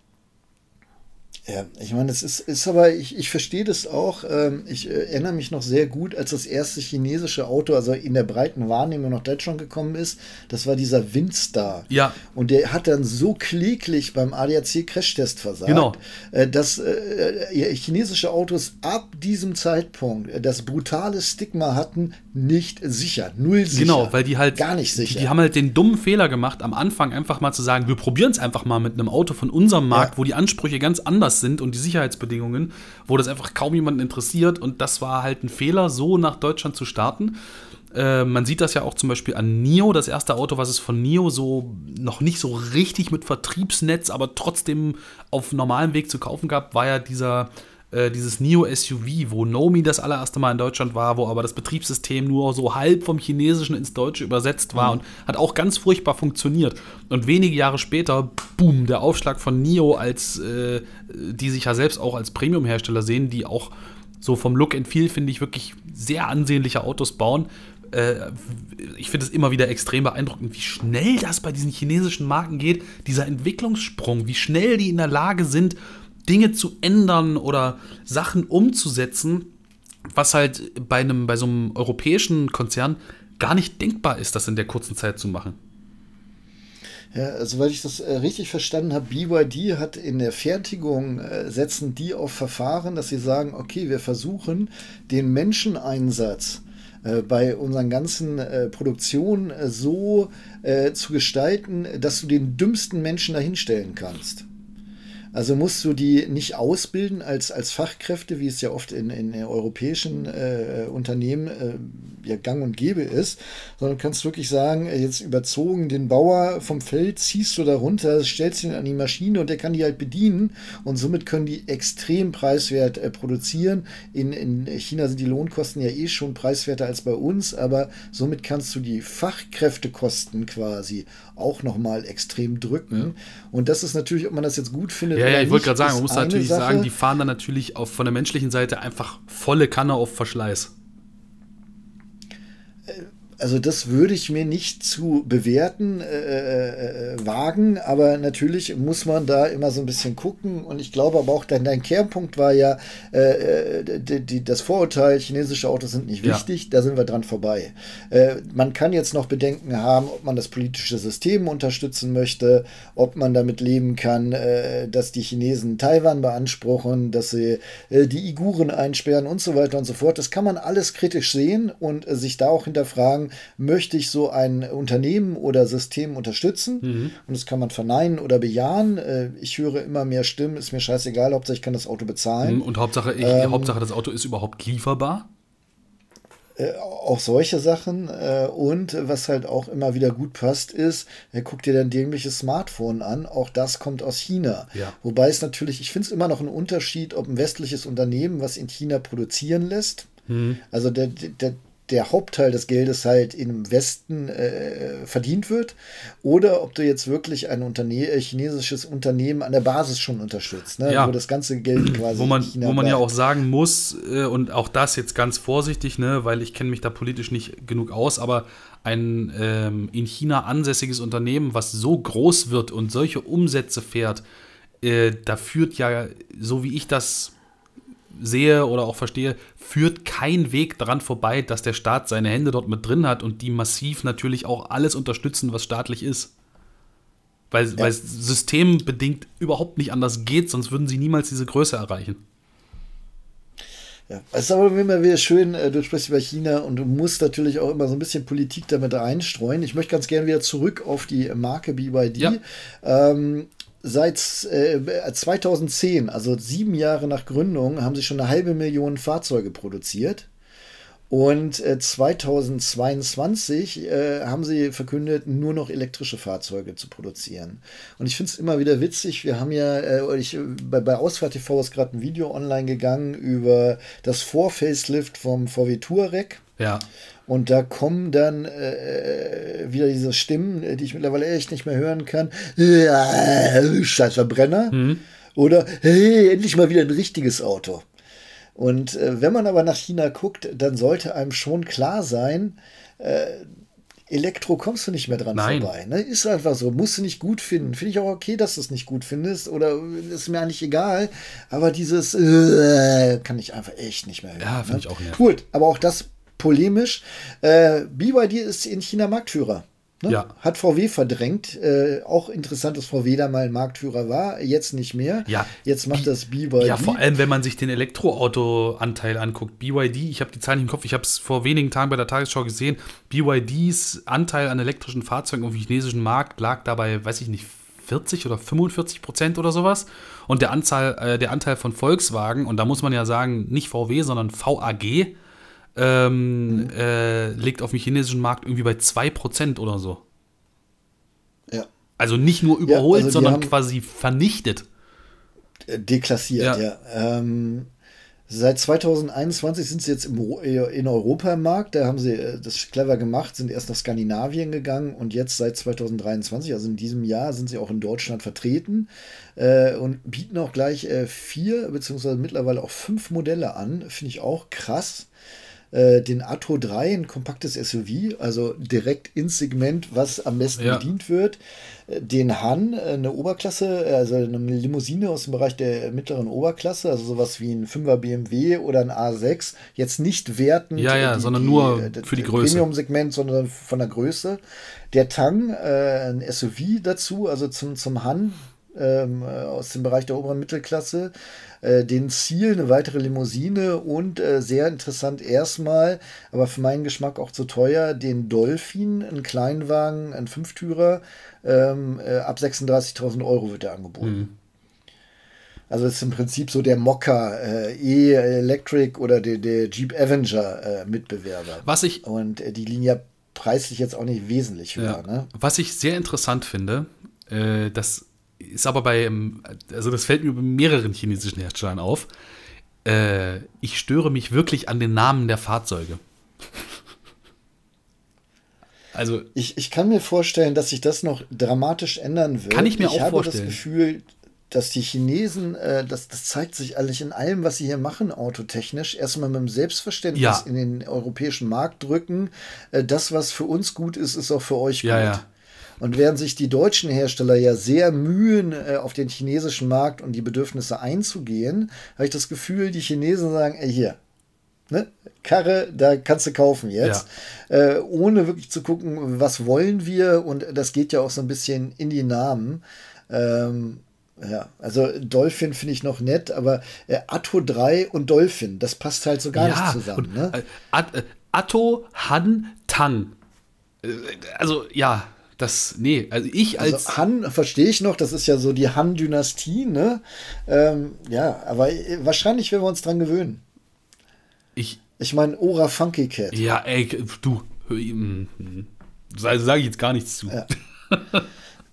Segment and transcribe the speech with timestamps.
[1.49, 4.25] Ja, ich meine, es ist, ist aber, ich, ich verstehe das auch.
[4.29, 8.13] Ähm, ich äh, erinnere mich noch sehr gut, als das erste chinesische Auto, also in
[8.13, 10.19] der breiten Wahrnehmung nach Deutschland gekommen ist.
[10.49, 11.85] Das war dieser Windstar.
[11.87, 12.13] Ja.
[12.35, 15.93] Und der hat dann so kläglich beim ADAC-Crashtest versagt, Genau.
[16.31, 23.65] äh, dass äh, chinesische Autos ab diesem Zeitpunkt das brutale Stigma hatten, nicht sicher, null
[23.65, 23.81] sicher.
[23.83, 25.13] Genau, weil die halt gar nicht sicher.
[25.13, 27.95] Die, die haben halt den dummen Fehler gemacht, am Anfang einfach mal zu sagen, wir
[27.95, 30.17] probieren es einfach mal mit einem Auto von unserem Markt, Ja.
[30.17, 32.71] wo die Ansprüche ganz anders sind und die Sicherheitsbedingungen,
[33.05, 36.75] wo das einfach kaum jemanden interessiert und das war halt ein Fehler, so nach Deutschland
[36.75, 37.37] zu starten.
[37.95, 40.79] Äh, man sieht das ja auch zum Beispiel an NIO, das erste Auto, was es
[40.79, 44.95] von NIO so noch nicht so richtig mit Vertriebsnetz, aber trotzdem
[45.31, 47.49] auf normalem Weg zu kaufen gab, war ja dieser
[47.91, 51.53] äh, dieses NIO SUV, wo Nomi das allererste Mal in Deutschland war, wo aber das
[51.53, 56.15] Betriebssystem nur so halb vom Chinesischen ins Deutsche übersetzt war und hat auch ganz furchtbar
[56.15, 56.79] funktioniert.
[57.07, 60.81] Und wenige Jahre später, boom, der Aufschlag von NIO, als äh,
[61.13, 63.71] die sich ja selbst auch als Premium-Hersteller sehen, die auch
[64.19, 67.45] so vom Look and Feel, finde ich, wirklich sehr ansehnliche Autos bauen.
[67.91, 68.15] Äh,
[68.97, 72.83] ich finde es immer wieder extrem beeindruckend, wie schnell das bei diesen chinesischen Marken geht.
[73.07, 75.77] Dieser Entwicklungssprung, wie schnell die in der Lage sind,
[76.27, 79.45] Dinge zu ändern oder Sachen umzusetzen,
[80.15, 82.97] was halt bei einem, bei so einem europäischen Konzern
[83.39, 85.53] gar nicht denkbar ist, das in der kurzen Zeit zu machen.
[87.13, 91.49] Ja, also weil ich das äh, richtig verstanden habe, BYD hat in der Fertigung, äh,
[91.49, 94.69] setzen die auf Verfahren, dass sie sagen, okay, wir versuchen
[95.09, 96.61] den Menscheneinsatz
[97.03, 100.29] äh, bei unseren ganzen äh, Produktionen äh, so
[100.93, 104.43] zu gestalten, dass du den dümmsten Menschen dahinstellen kannst.
[105.37, 109.35] Also musst du die nicht ausbilden als, als Fachkräfte, wie es ja oft in, in
[109.35, 113.39] europäischen äh, Unternehmen äh, ja gang und gäbe ist,
[113.79, 118.23] sondern kannst wirklich sagen, äh, jetzt überzogen den Bauer vom Feld, ziehst du da runter,
[118.23, 121.67] stellst ihn an die Maschine und der kann die halt bedienen und somit können die
[121.67, 123.85] extrem preiswert äh, produzieren.
[124.13, 128.41] In, in China sind die Lohnkosten ja eh schon preiswerter als bei uns, aber somit
[128.41, 131.05] kannst du die Fachkräftekosten quasi
[131.37, 133.15] auch nochmal extrem drücken.
[133.51, 135.65] Und das ist natürlich, ob man das jetzt gut findet Ja, ja, oder ich wollte
[135.65, 136.61] gerade sagen, man muss natürlich Sache.
[136.61, 140.73] sagen, die fahren dann natürlich auf, von der menschlichen Seite einfach volle Kanne auf Verschleiß.
[143.39, 149.27] Also das würde ich mir nicht zu bewerten äh, äh, wagen, aber natürlich muss man
[149.27, 152.51] da immer so ein bisschen gucken und ich glaube aber auch, dein, dein Kernpunkt war
[152.51, 152.77] ja,
[153.13, 156.69] äh, äh die, die, das Vorurteil, chinesische Autos sind nicht wichtig, ja.
[156.71, 157.73] da sind wir dran vorbei.
[158.09, 162.65] Äh, man kann jetzt noch Bedenken haben, ob man das politische System unterstützen möchte,
[162.95, 167.59] ob man damit leben kann, äh, dass die Chinesen Taiwan beanspruchen, dass sie
[167.89, 170.17] die Iguren einsperren und so weiter und so fort.
[170.17, 173.26] Das kann man alles kritisch sehen und sich da auch hinterfragen,
[173.57, 176.79] möchte ich so ein Unternehmen oder System unterstützen?
[176.81, 177.11] Mhm.
[177.27, 178.97] Und das kann man verneinen oder bejahen.
[178.97, 182.55] Äh, ich höre immer mehr Stimmen, ist mir scheißegal, Hauptsache ich kann das Auto bezahlen.
[182.55, 185.29] Mhm, und Hauptsache, ich, ähm, Hauptsache das Auto ist überhaupt lieferbar?
[186.57, 188.09] Äh, auch solche Sachen.
[188.09, 191.07] Äh, und was halt auch immer wieder gut passt, ist,
[191.43, 193.27] guckt dir dein dämliches Smartphone an.
[193.27, 194.67] Auch das kommt aus China.
[194.73, 194.91] Ja.
[195.03, 198.57] Wobei es natürlich, ich finde es immer noch ein Unterschied, ob ein westliches Unternehmen was
[198.57, 200.07] in China produzieren lässt.
[200.27, 200.57] Mhm.
[200.71, 201.53] Also der, der,
[201.89, 205.75] der Hauptteil des Geldes halt im Westen äh, verdient wird
[206.21, 210.79] oder ob du jetzt wirklich ein Unterne äh, chinesisches Unternehmen an der Basis schon unterstützt,
[210.79, 210.93] ne?
[210.93, 211.07] ja.
[211.07, 212.89] wo das ganze Geld quasi wo man, Wo man bleibt.
[212.89, 216.69] ja auch sagen muss, äh, und auch das jetzt ganz vorsichtig, ne, weil ich kenne
[216.69, 218.45] mich da politisch nicht genug aus, aber
[218.83, 224.23] ein ähm, in China ansässiges Unternehmen, was so groß wird und solche Umsätze fährt,
[224.81, 226.07] äh, da führt ja,
[226.39, 227.31] so wie ich das
[228.21, 232.67] sehe oder auch verstehe, führt kein Weg daran vorbei, dass der Staat seine Hände dort
[232.67, 236.33] mit drin hat und die massiv natürlich auch alles unterstützen, was staatlich ist.
[237.49, 237.77] Weil, ja.
[237.77, 242.17] weil es systembedingt überhaupt nicht anders geht, sonst würden sie niemals diese Größe erreichen.
[244.09, 247.21] Ja, es ist aber immer wieder schön, äh, du sprichst über China und du musst
[247.21, 249.63] natürlich auch immer so ein bisschen Politik damit einstreuen.
[249.63, 252.17] Ich möchte ganz gerne wieder zurück auf die Marke BYD.
[252.17, 252.33] Ja.
[252.83, 253.47] Ähm,
[253.87, 259.51] seit äh, 2010, also sieben Jahre nach Gründung, haben sie schon eine halbe Million Fahrzeuge
[259.51, 260.27] produziert.
[261.09, 267.61] Und äh, 2022 äh, haben sie verkündet, nur noch elektrische Fahrzeuge zu produzieren.
[267.97, 269.23] Und ich finde es immer wieder witzig.
[269.23, 270.37] Wir haben ja, äh, ich,
[270.69, 275.77] bei, bei Ausfahrt TV ist gerade ein Video online gegangen über das Vor-Facelift vom VW
[275.77, 276.41] Touareg.
[276.59, 276.79] Ja.
[277.27, 282.05] Und da kommen dann äh, wieder diese Stimmen, die ich mittlerweile echt nicht mehr hören
[282.05, 282.29] kann.
[282.57, 284.71] Äh, Scheiß Verbrenner.
[284.71, 284.99] Mhm.
[285.35, 287.83] Oder hey, endlich mal wieder ein richtiges Auto.
[288.53, 292.57] Und äh, wenn man aber nach China guckt, dann sollte einem schon klar sein,
[292.97, 293.27] äh,
[294.09, 295.61] Elektro kommst du nicht mehr dran Nein.
[295.61, 295.85] vorbei.
[295.85, 295.99] Ne?
[295.99, 296.71] Ist einfach so.
[296.71, 297.75] Musst du nicht gut finden.
[297.75, 299.49] Finde ich auch okay, dass du es nicht gut findest.
[299.49, 299.77] Oder
[300.11, 301.09] ist mir eigentlich egal.
[301.49, 304.41] Aber dieses äh, kann ich einfach echt nicht mehr hören.
[304.41, 304.79] Ja, finde ne?
[304.79, 305.17] ich auch nicht.
[305.17, 306.05] Gut, aber auch das
[306.37, 307.03] polemisch.
[307.41, 309.63] Äh, BYD ist in China Marktführer.
[310.03, 310.11] Ne?
[310.11, 310.27] Ja.
[310.41, 311.55] Hat VW verdrängt.
[311.55, 315.23] Äh, auch interessant, dass VW da mal Marktführer war, jetzt nicht mehr.
[315.27, 315.45] Ja.
[315.63, 316.65] Jetzt macht das BYD.
[316.65, 319.57] Ja, vor allem, wenn man sich den Elektroauto-Anteil anguckt.
[319.57, 322.05] BYD, ich habe die Zahlen im Kopf, ich habe es vor wenigen Tagen bei der
[322.05, 322.77] Tagesschau gesehen.
[323.09, 327.45] BYDs Anteil an elektrischen Fahrzeugen auf dem chinesischen Markt lag dabei, weiß ich nicht,
[327.87, 329.87] 40 oder 45 Prozent oder sowas.
[330.27, 333.69] Und der, Anzahl, äh, der Anteil von Volkswagen, und da muss man ja sagen, nicht
[333.69, 335.15] VW, sondern VAG,
[335.77, 336.69] ähm, mhm.
[336.71, 340.01] äh, liegt auf dem chinesischen Markt irgendwie bei 2% oder so.
[341.51, 341.65] Ja.
[341.97, 344.65] Also nicht nur überholt, ja, also sondern quasi vernichtet.
[345.67, 346.61] Äh, deklassiert, ja.
[346.61, 346.79] ja.
[346.93, 347.67] Ähm,
[348.27, 351.75] seit 2021 sind sie jetzt im, in Europa im Markt.
[351.75, 355.57] Da haben sie äh, das clever gemacht, sind erst nach Skandinavien gegangen und jetzt seit
[355.57, 358.89] 2023, also in diesem Jahr, sind sie auch in Deutschland vertreten
[359.35, 363.85] äh, und bieten auch gleich äh, vier beziehungsweise mittlerweile auch fünf Modelle an.
[363.89, 365.07] Finde ich auch krass.
[365.71, 370.77] Äh, den Atto 3, ein kompaktes SUV, also direkt ins Segment, was am besten ja.
[370.77, 371.39] bedient wird.
[371.87, 376.89] Äh, den Han, äh, eine Oberklasse, also eine Limousine aus dem Bereich der mittleren Oberklasse,
[376.89, 379.55] also sowas wie ein 5er BMW oder ein A6.
[379.73, 382.53] Jetzt nicht wertend, ja, ja, die, sondern die, nur für die Größe.
[382.53, 384.39] Premium-Segment, sondern von der Größe.
[384.93, 388.33] Der Tang, äh, ein SUV dazu, also zum, zum Han,
[388.79, 391.11] ähm, aus dem Bereich der oberen Mittelklasse.
[391.61, 395.99] Äh, den Ziel, eine weitere Limousine und äh, sehr interessant erstmal,
[396.31, 401.01] aber für meinen Geschmack auch zu teuer, den Dolphin, ein Kleinwagen, ein Fünftürer,
[401.43, 404.17] ähm, äh, ab 36.000 Euro wird der angeboten.
[404.17, 404.29] Mhm.
[405.69, 410.85] Also ist im Prinzip so der Mokka äh, E-Electric oder der, der Jeep Avenger äh,
[410.85, 411.59] Mitbewerber.
[411.65, 413.01] Was ich und äh, die Linie
[413.33, 415.03] preislich jetzt auch nicht wesentlich höher.
[415.05, 415.11] Ja.
[415.11, 415.27] Ne?
[415.37, 416.85] Was ich sehr interessant finde,
[417.29, 418.05] äh, das
[418.39, 422.07] ist aber bei, ähm, also das fällt mir bei mehreren chinesischen Herstellern auf.
[422.85, 425.99] Äh, ich störe mich wirklich an den Namen der Fahrzeuge.
[428.93, 432.53] also ich, ich kann mir vorstellen, dass sich das noch dramatisch ändern wird.
[432.53, 433.49] Kann ich mir ich auch vorstellen.
[433.49, 434.01] Ich habe das Gefühl,
[434.49, 438.11] dass die Chinesen, äh, das, das zeigt sich eigentlich in allem, was sie hier machen,
[438.11, 440.43] autotechnisch, erstmal mit dem Selbstverständnis Ja.
[440.45, 442.29] in den europäischen Markt drücken.
[442.71, 444.89] Äh, das, was für uns gut ist, ist auch für euch gut.
[444.89, 445.25] Ja, ja.
[445.79, 450.13] Und während sich die deutschen Hersteller ja sehr mühen, äh, auf den chinesischen Markt und
[450.13, 453.95] die Bedürfnisse einzugehen, habe ich das Gefühl, die Chinesen sagen, ey, hier,
[454.69, 454.87] ne?
[455.23, 457.07] Karre, da kannst du kaufen jetzt.
[457.49, 460.25] Äh, ohne wirklich zu gucken, was wollen wir.
[460.25, 462.63] Und das geht ja auch so ein bisschen in die Namen.
[463.09, 463.81] Ähm,
[464.27, 469.05] ja, also Dolphin finde ich noch nett, aber äh, Atto 3 und Dolphin, das passt
[469.05, 470.07] halt so gar nicht zusammen.
[470.07, 470.31] und, Ne?
[470.33, 470.87] äh, At,
[471.31, 473.11] Atto, Han, Tang.
[473.83, 473.89] Äh,
[474.39, 475.07] Also, ja,
[475.37, 476.87] das, nee, also ich als.
[476.87, 480.01] Also Han verstehe ich noch, das ist ja so die Han-Dynastie, ne?
[480.47, 483.41] Ähm, ja, aber äh, wahrscheinlich werden wir uns dran gewöhnen.
[484.55, 486.33] ich, Ich meine, Ora Funky Cat.
[486.35, 486.87] ja, ey,
[487.21, 488.67] du, hör, mm, mm.
[489.15, 490.27] sage sag ich jetzt gar nichts zu.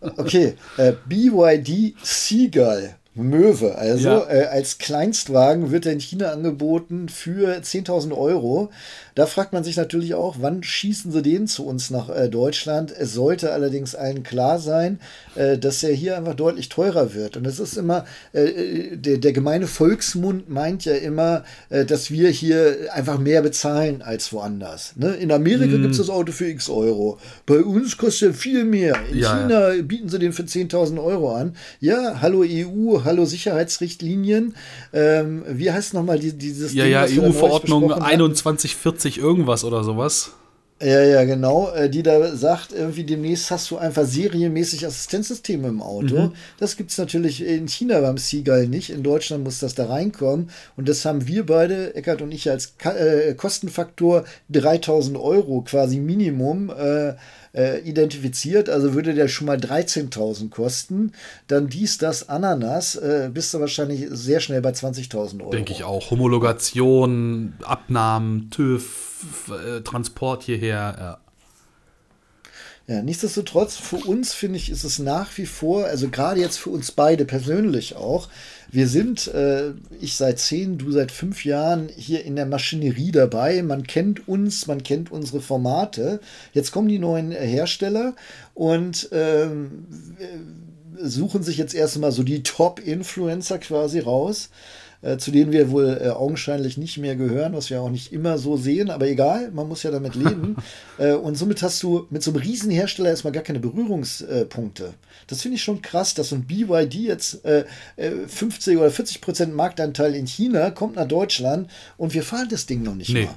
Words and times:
Okay, 0.01 0.55
äh, 0.77 0.93
BYD 1.07 1.95
Seagull. 2.03 2.95
Möwe, 3.17 3.77
also 3.79 4.09
Ja. 4.09 4.29
äh, 4.29 4.47
als 4.47 4.79
Kleinstwagen 4.79 5.71
wird 5.71 5.87
er 5.87 5.93
in 5.93 6.01
China 6.01 6.33
angeboten 6.33 7.09
für 7.09 7.63
10.000 7.63 8.13
Euro. 8.13 8.71
Da 9.15 9.27
fragt 9.27 9.53
man 9.53 9.63
sich 9.63 9.77
natürlich 9.77 10.15
auch, 10.15 10.37
wann 10.41 10.65
schießen 10.65 11.13
sie 11.13 11.23
den 11.23 11.47
zu 11.47 11.65
uns 11.65 11.91
nach 11.91 12.09
äh, 12.09 12.29
Deutschland? 12.29 12.91
Es 12.91 13.13
sollte 13.13 13.53
allerdings 13.53 13.95
allen 13.95 14.25
klar 14.25 14.59
sein, 14.59 14.99
äh, 15.37 15.57
dass 15.57 15.85
er 15.85 15.95
hier 15.95 16.17
einfach 16.17 16.35
deutlich 16.35 16.69
teurer 16.69 17.15
wird. 17.15 17.37
Und 17.37 17.47
es 17.47 17.61
ist 17.61 17.77
immer, 17.77 18.07
äh, 18.33 18.97
der, 18.97 19.19
der 19.19 19.33
gemeine 19.33 19.69
Volksmund 19.69 20.51
meint 20.51 20.85
ja 20.85 20.95
immer, 20.95 21.45
äh, 21.71 21.85
dass 21.85 22.11
wir 22.11 22.29
hier 22.31 22.89
einfach 22.93 23.19
mehr 23.19 23.43
bezahlen 23.43 24.03
als 24.03 24.33
woanders. 24.33 24.95
Ne? 24.97 25.15
In 25.15 25.31
Amerika 25.31 25.77
gibt 25.77 25.93
es 25.93 25.99
das 25.99 26.11
Auto 26.11 26.33
für 26.33 26.49
x 26.49 26.69
Euro. 26.69 27.19
Bei 27.47 27.61
uns 27.61 27.97
kostet 27.97 28.31
er 28.31 28.35
viel 28.35 28.65
mehr. 28.65 28.97
In 29.13 29.19
Ja, 29.19 29.37
China 29.37 29.83
bieten 29.83 30.09
sie 30.09 30.19
den 30.19 30.33
für 30.33 30.43
10.000 30.43 31.01
Euro 31.01 31.37
an. 31.37 31.55
Ja, 31.79 32.21
hallo 32.21 32.45
EU, 32.45 33.05
hallo 33.05 33.27
Sicherheitsrichtlinien. 33.27 34.57
Ähm, 34.93 35.45
wie 35.49 35.71
heißt 35.71 35.95
nochmal 35.95 36.19
die, 36.19 36.33
dieses 36.33 36.75
Ja, 36.75 36.83
Ding, 36.83 36.93
ja, 36.93 37.05
EU-Verordnung 37.05 37.83
besprochen 37.83 38.03
hatten? 39.05 39.13
2140 39.13 39.19
irgendwas 39.19 39.65
oder 39.65 39.85
sowas. 39.85 40.33
Ja, 40.83 41.03
ja, 41.03 41.25
genau. 41.25 41.71
Äh, 41.71 41.89
die 41.89 42.03
da 42.03 42.35
sagt, 42.35 42.73
irgendwie 42.73 43.05
demnächst 43.05 43.51
hast 43.51 43.71
du 43.71 43.79
einfach 43.79 44.05
serienmäßig 44.05 44.85
Assistenzsysteme 44.85 45.69
im 45.69 45.81
Auto. 45.81 46.21
Mhm. 46.21 46.33
Das 46.59 46.77
gibt 46.77 46.91
es 46.91 46.99
natürlich 46.99 47.47
in 47.47 47.69
China 47.69 48.01
beim 48.01 48.19
Seagull 48.19 48.67
nicht. 48.67 48.91
In 48.91 49.03
Deutschland 49.03 49.45
muss 49.45 49.61
das 49.61 49.75
da 49.75 49.87
reinkommen. 49.87 50.51
Und 50.77 50.89
das 50.89 51.05
haben 51.05 51.29
wir 51.29 51.47
beide, 51.47 51.95
Eckert 51.95 52.23
und 52.23 52.33
ich, 52.33 52.51
als 52.51 52.77
Ka 52.77 52.93
äh, 52.93 53.35
Kostenfaktor 53.35 54.25
3000 54.51 55.17
Euro 55.17 55.63
quasi 55.63 56.01
Minimum 56.01 56.71
äh, 56.71 57.15
äh, 57.55 57.81
identifiziert. 57.81 58.69
Also 58.69 58.95
würde 58.95 59.15
der 59.15 59.29
schon 59.29 59.47
mal 59.47 59.57
13.000 59.57 60.51
kosten. 60.51 61.13
Dann 61.47 61.69
dies, 61.69 61.99
das, 61.99 62.29
Ananas, 62.29 62.97
äh, 62.97 63.31
bist 63.33 63.55
du 63.55 63.61
wahrscheinlich 63.61 64.07
sehr 64.11 64.41
schnell 64.41 64.61
bei 64.61 64.71
20.000 64.71 65.41
Euro. 65.41 65.51
Denke 65.51 65.73
ich 65.73 65.85
auch. 65.85 66.11
Homologation, 66.11 67.55
Abnahmen, 67.63 68.51
TÜV, 68.51 69.25
äh, 69.49 69.81
Transport 69.81 70.43
hierher. 70.43 70.97
Ja. 70.99 71.24
Ja, 72.87 73.03
nichtsdestotrotz, 73.03 73.77
für 73.77 73.97
uns 73.97 74.35
finde 74.35 74.59
ich, 74.59 74.69
ist 74.69 74.85
es 74.85 74.99
nach 74.99 75.39
wie 75.39 75.47
vor, 75.47 75.87
also 75.87 76.11
gerade 76.11 76.41
jetzt 76.41 76.59
für 76.59 76.69
uns 76.69 76.93
beide 76.93 77.25
persönlich 77.25 77.97
auch, 77.97 78.29
wir 78.71 78.89
sind, 78.89 79.29
äh, 79.29 79.71
ich 80.01 80.17
seit 80.17 80.39
zehn, 80.39 80.77
du 80.77 80.91
seit 80.91 81.11
fünf 81.11 81.47
Jahren 81.47 81.89
hier 81.97 82.25
in 82.25 82.37
der 82.37 82.45
Maschinerie 82.45 83.13
dabei. 83.13 83.63
Man 83.63 83.87
kennt 83.87 84.29
uns, 84.29 84.67
man 84.67 84.83
kennt 84.83 85.13
unsere 85.13 85.41
Formate. 85.41 86.21
Jetzt 86.53 86.73
kommen 86.73 86.89
die 86.89 86.99
neuen 86.99 87.31
Hersteller 87.31 88.15
und 88.53 89.09
ähm, 89.13 89.87
äh, 90.19 91.07
suchen 91.07 91.43
sich 91.43 91.57
jetzt 91.57 91.75
erstmal 91.75 92.13
so 92.13 92.23
die 92.23 92.43
Top-Influencer 92.43 93.59
quasi 93.59 94.01
raus 94.01 94.51
äh, 95.05 95.19
zu 95.19 95.31
denen 95.31 95.53
wir 95.53 95.71
wohl 95.71 96.01
äh, 96.03 96.09
augenscheinlich 96.09 96.79
nicht 96.79 96.99
mehr 96.99 97.15
gehören, 97.15 97.53
was 97.53 97.71
wir 97.71 97.81
auch 97.81 97.91
nicht 97.91 98.13
immer 98.13 98.39
so 98.39 98.57
sehen, 98.57 98.91
aber 98.91 99.07
egal, 99.07 99.51
man 99.53 99.69
muss 99.69 99.83
ja 99.83 99.91
damit 99.91 100.15
leben. 100.15 100.57
äh, 100.99 101.13
und 101.13 101.37
somit 101.37 101.63
hast 101.63 101.83
du 101.83 102.07
mit 102.11 102.23
so 102.23 102.31
einem 102.31 102.41
Riesenhersteller 102.41 103.11
erstmal 103.11 103.33
gar 103.33 103.43
keine 103.43 103.61
Berührungspunkte. 103.61 104.95
Das 105.27 105.43
finde 105.43 105.57
ich 105.57 105.63
schon 105.63 105.83
krass, 105.83 106.15
dass 106.15 106.31
so 106.31 106.37
ein 106.37 106.45
BYD 106.47 106.95
jetzt 106.95 107.45
äh, 107.45 107.65
äh, 107.97 108.11
50 108.27 108.79
oder 108.79 108.91
40 108.91 109.21
Prozent 109.21 109.55
Marktanteil 109.55 110.15
in 110.15 110.27
China 110.27 110.71
kommt 110.71 110.97
nach 110.97 111.09
Deutschland 111.09 111.71
und 111.97 112.15
wir 112.15 112.23
fahren 112.23 112.49
das 112.51 112.67
Ding 112.67 112.83
noch 112.83 112.95
nicht 112.95 113.11
Nee. 113.13 113.25
mal. 113.27 113.35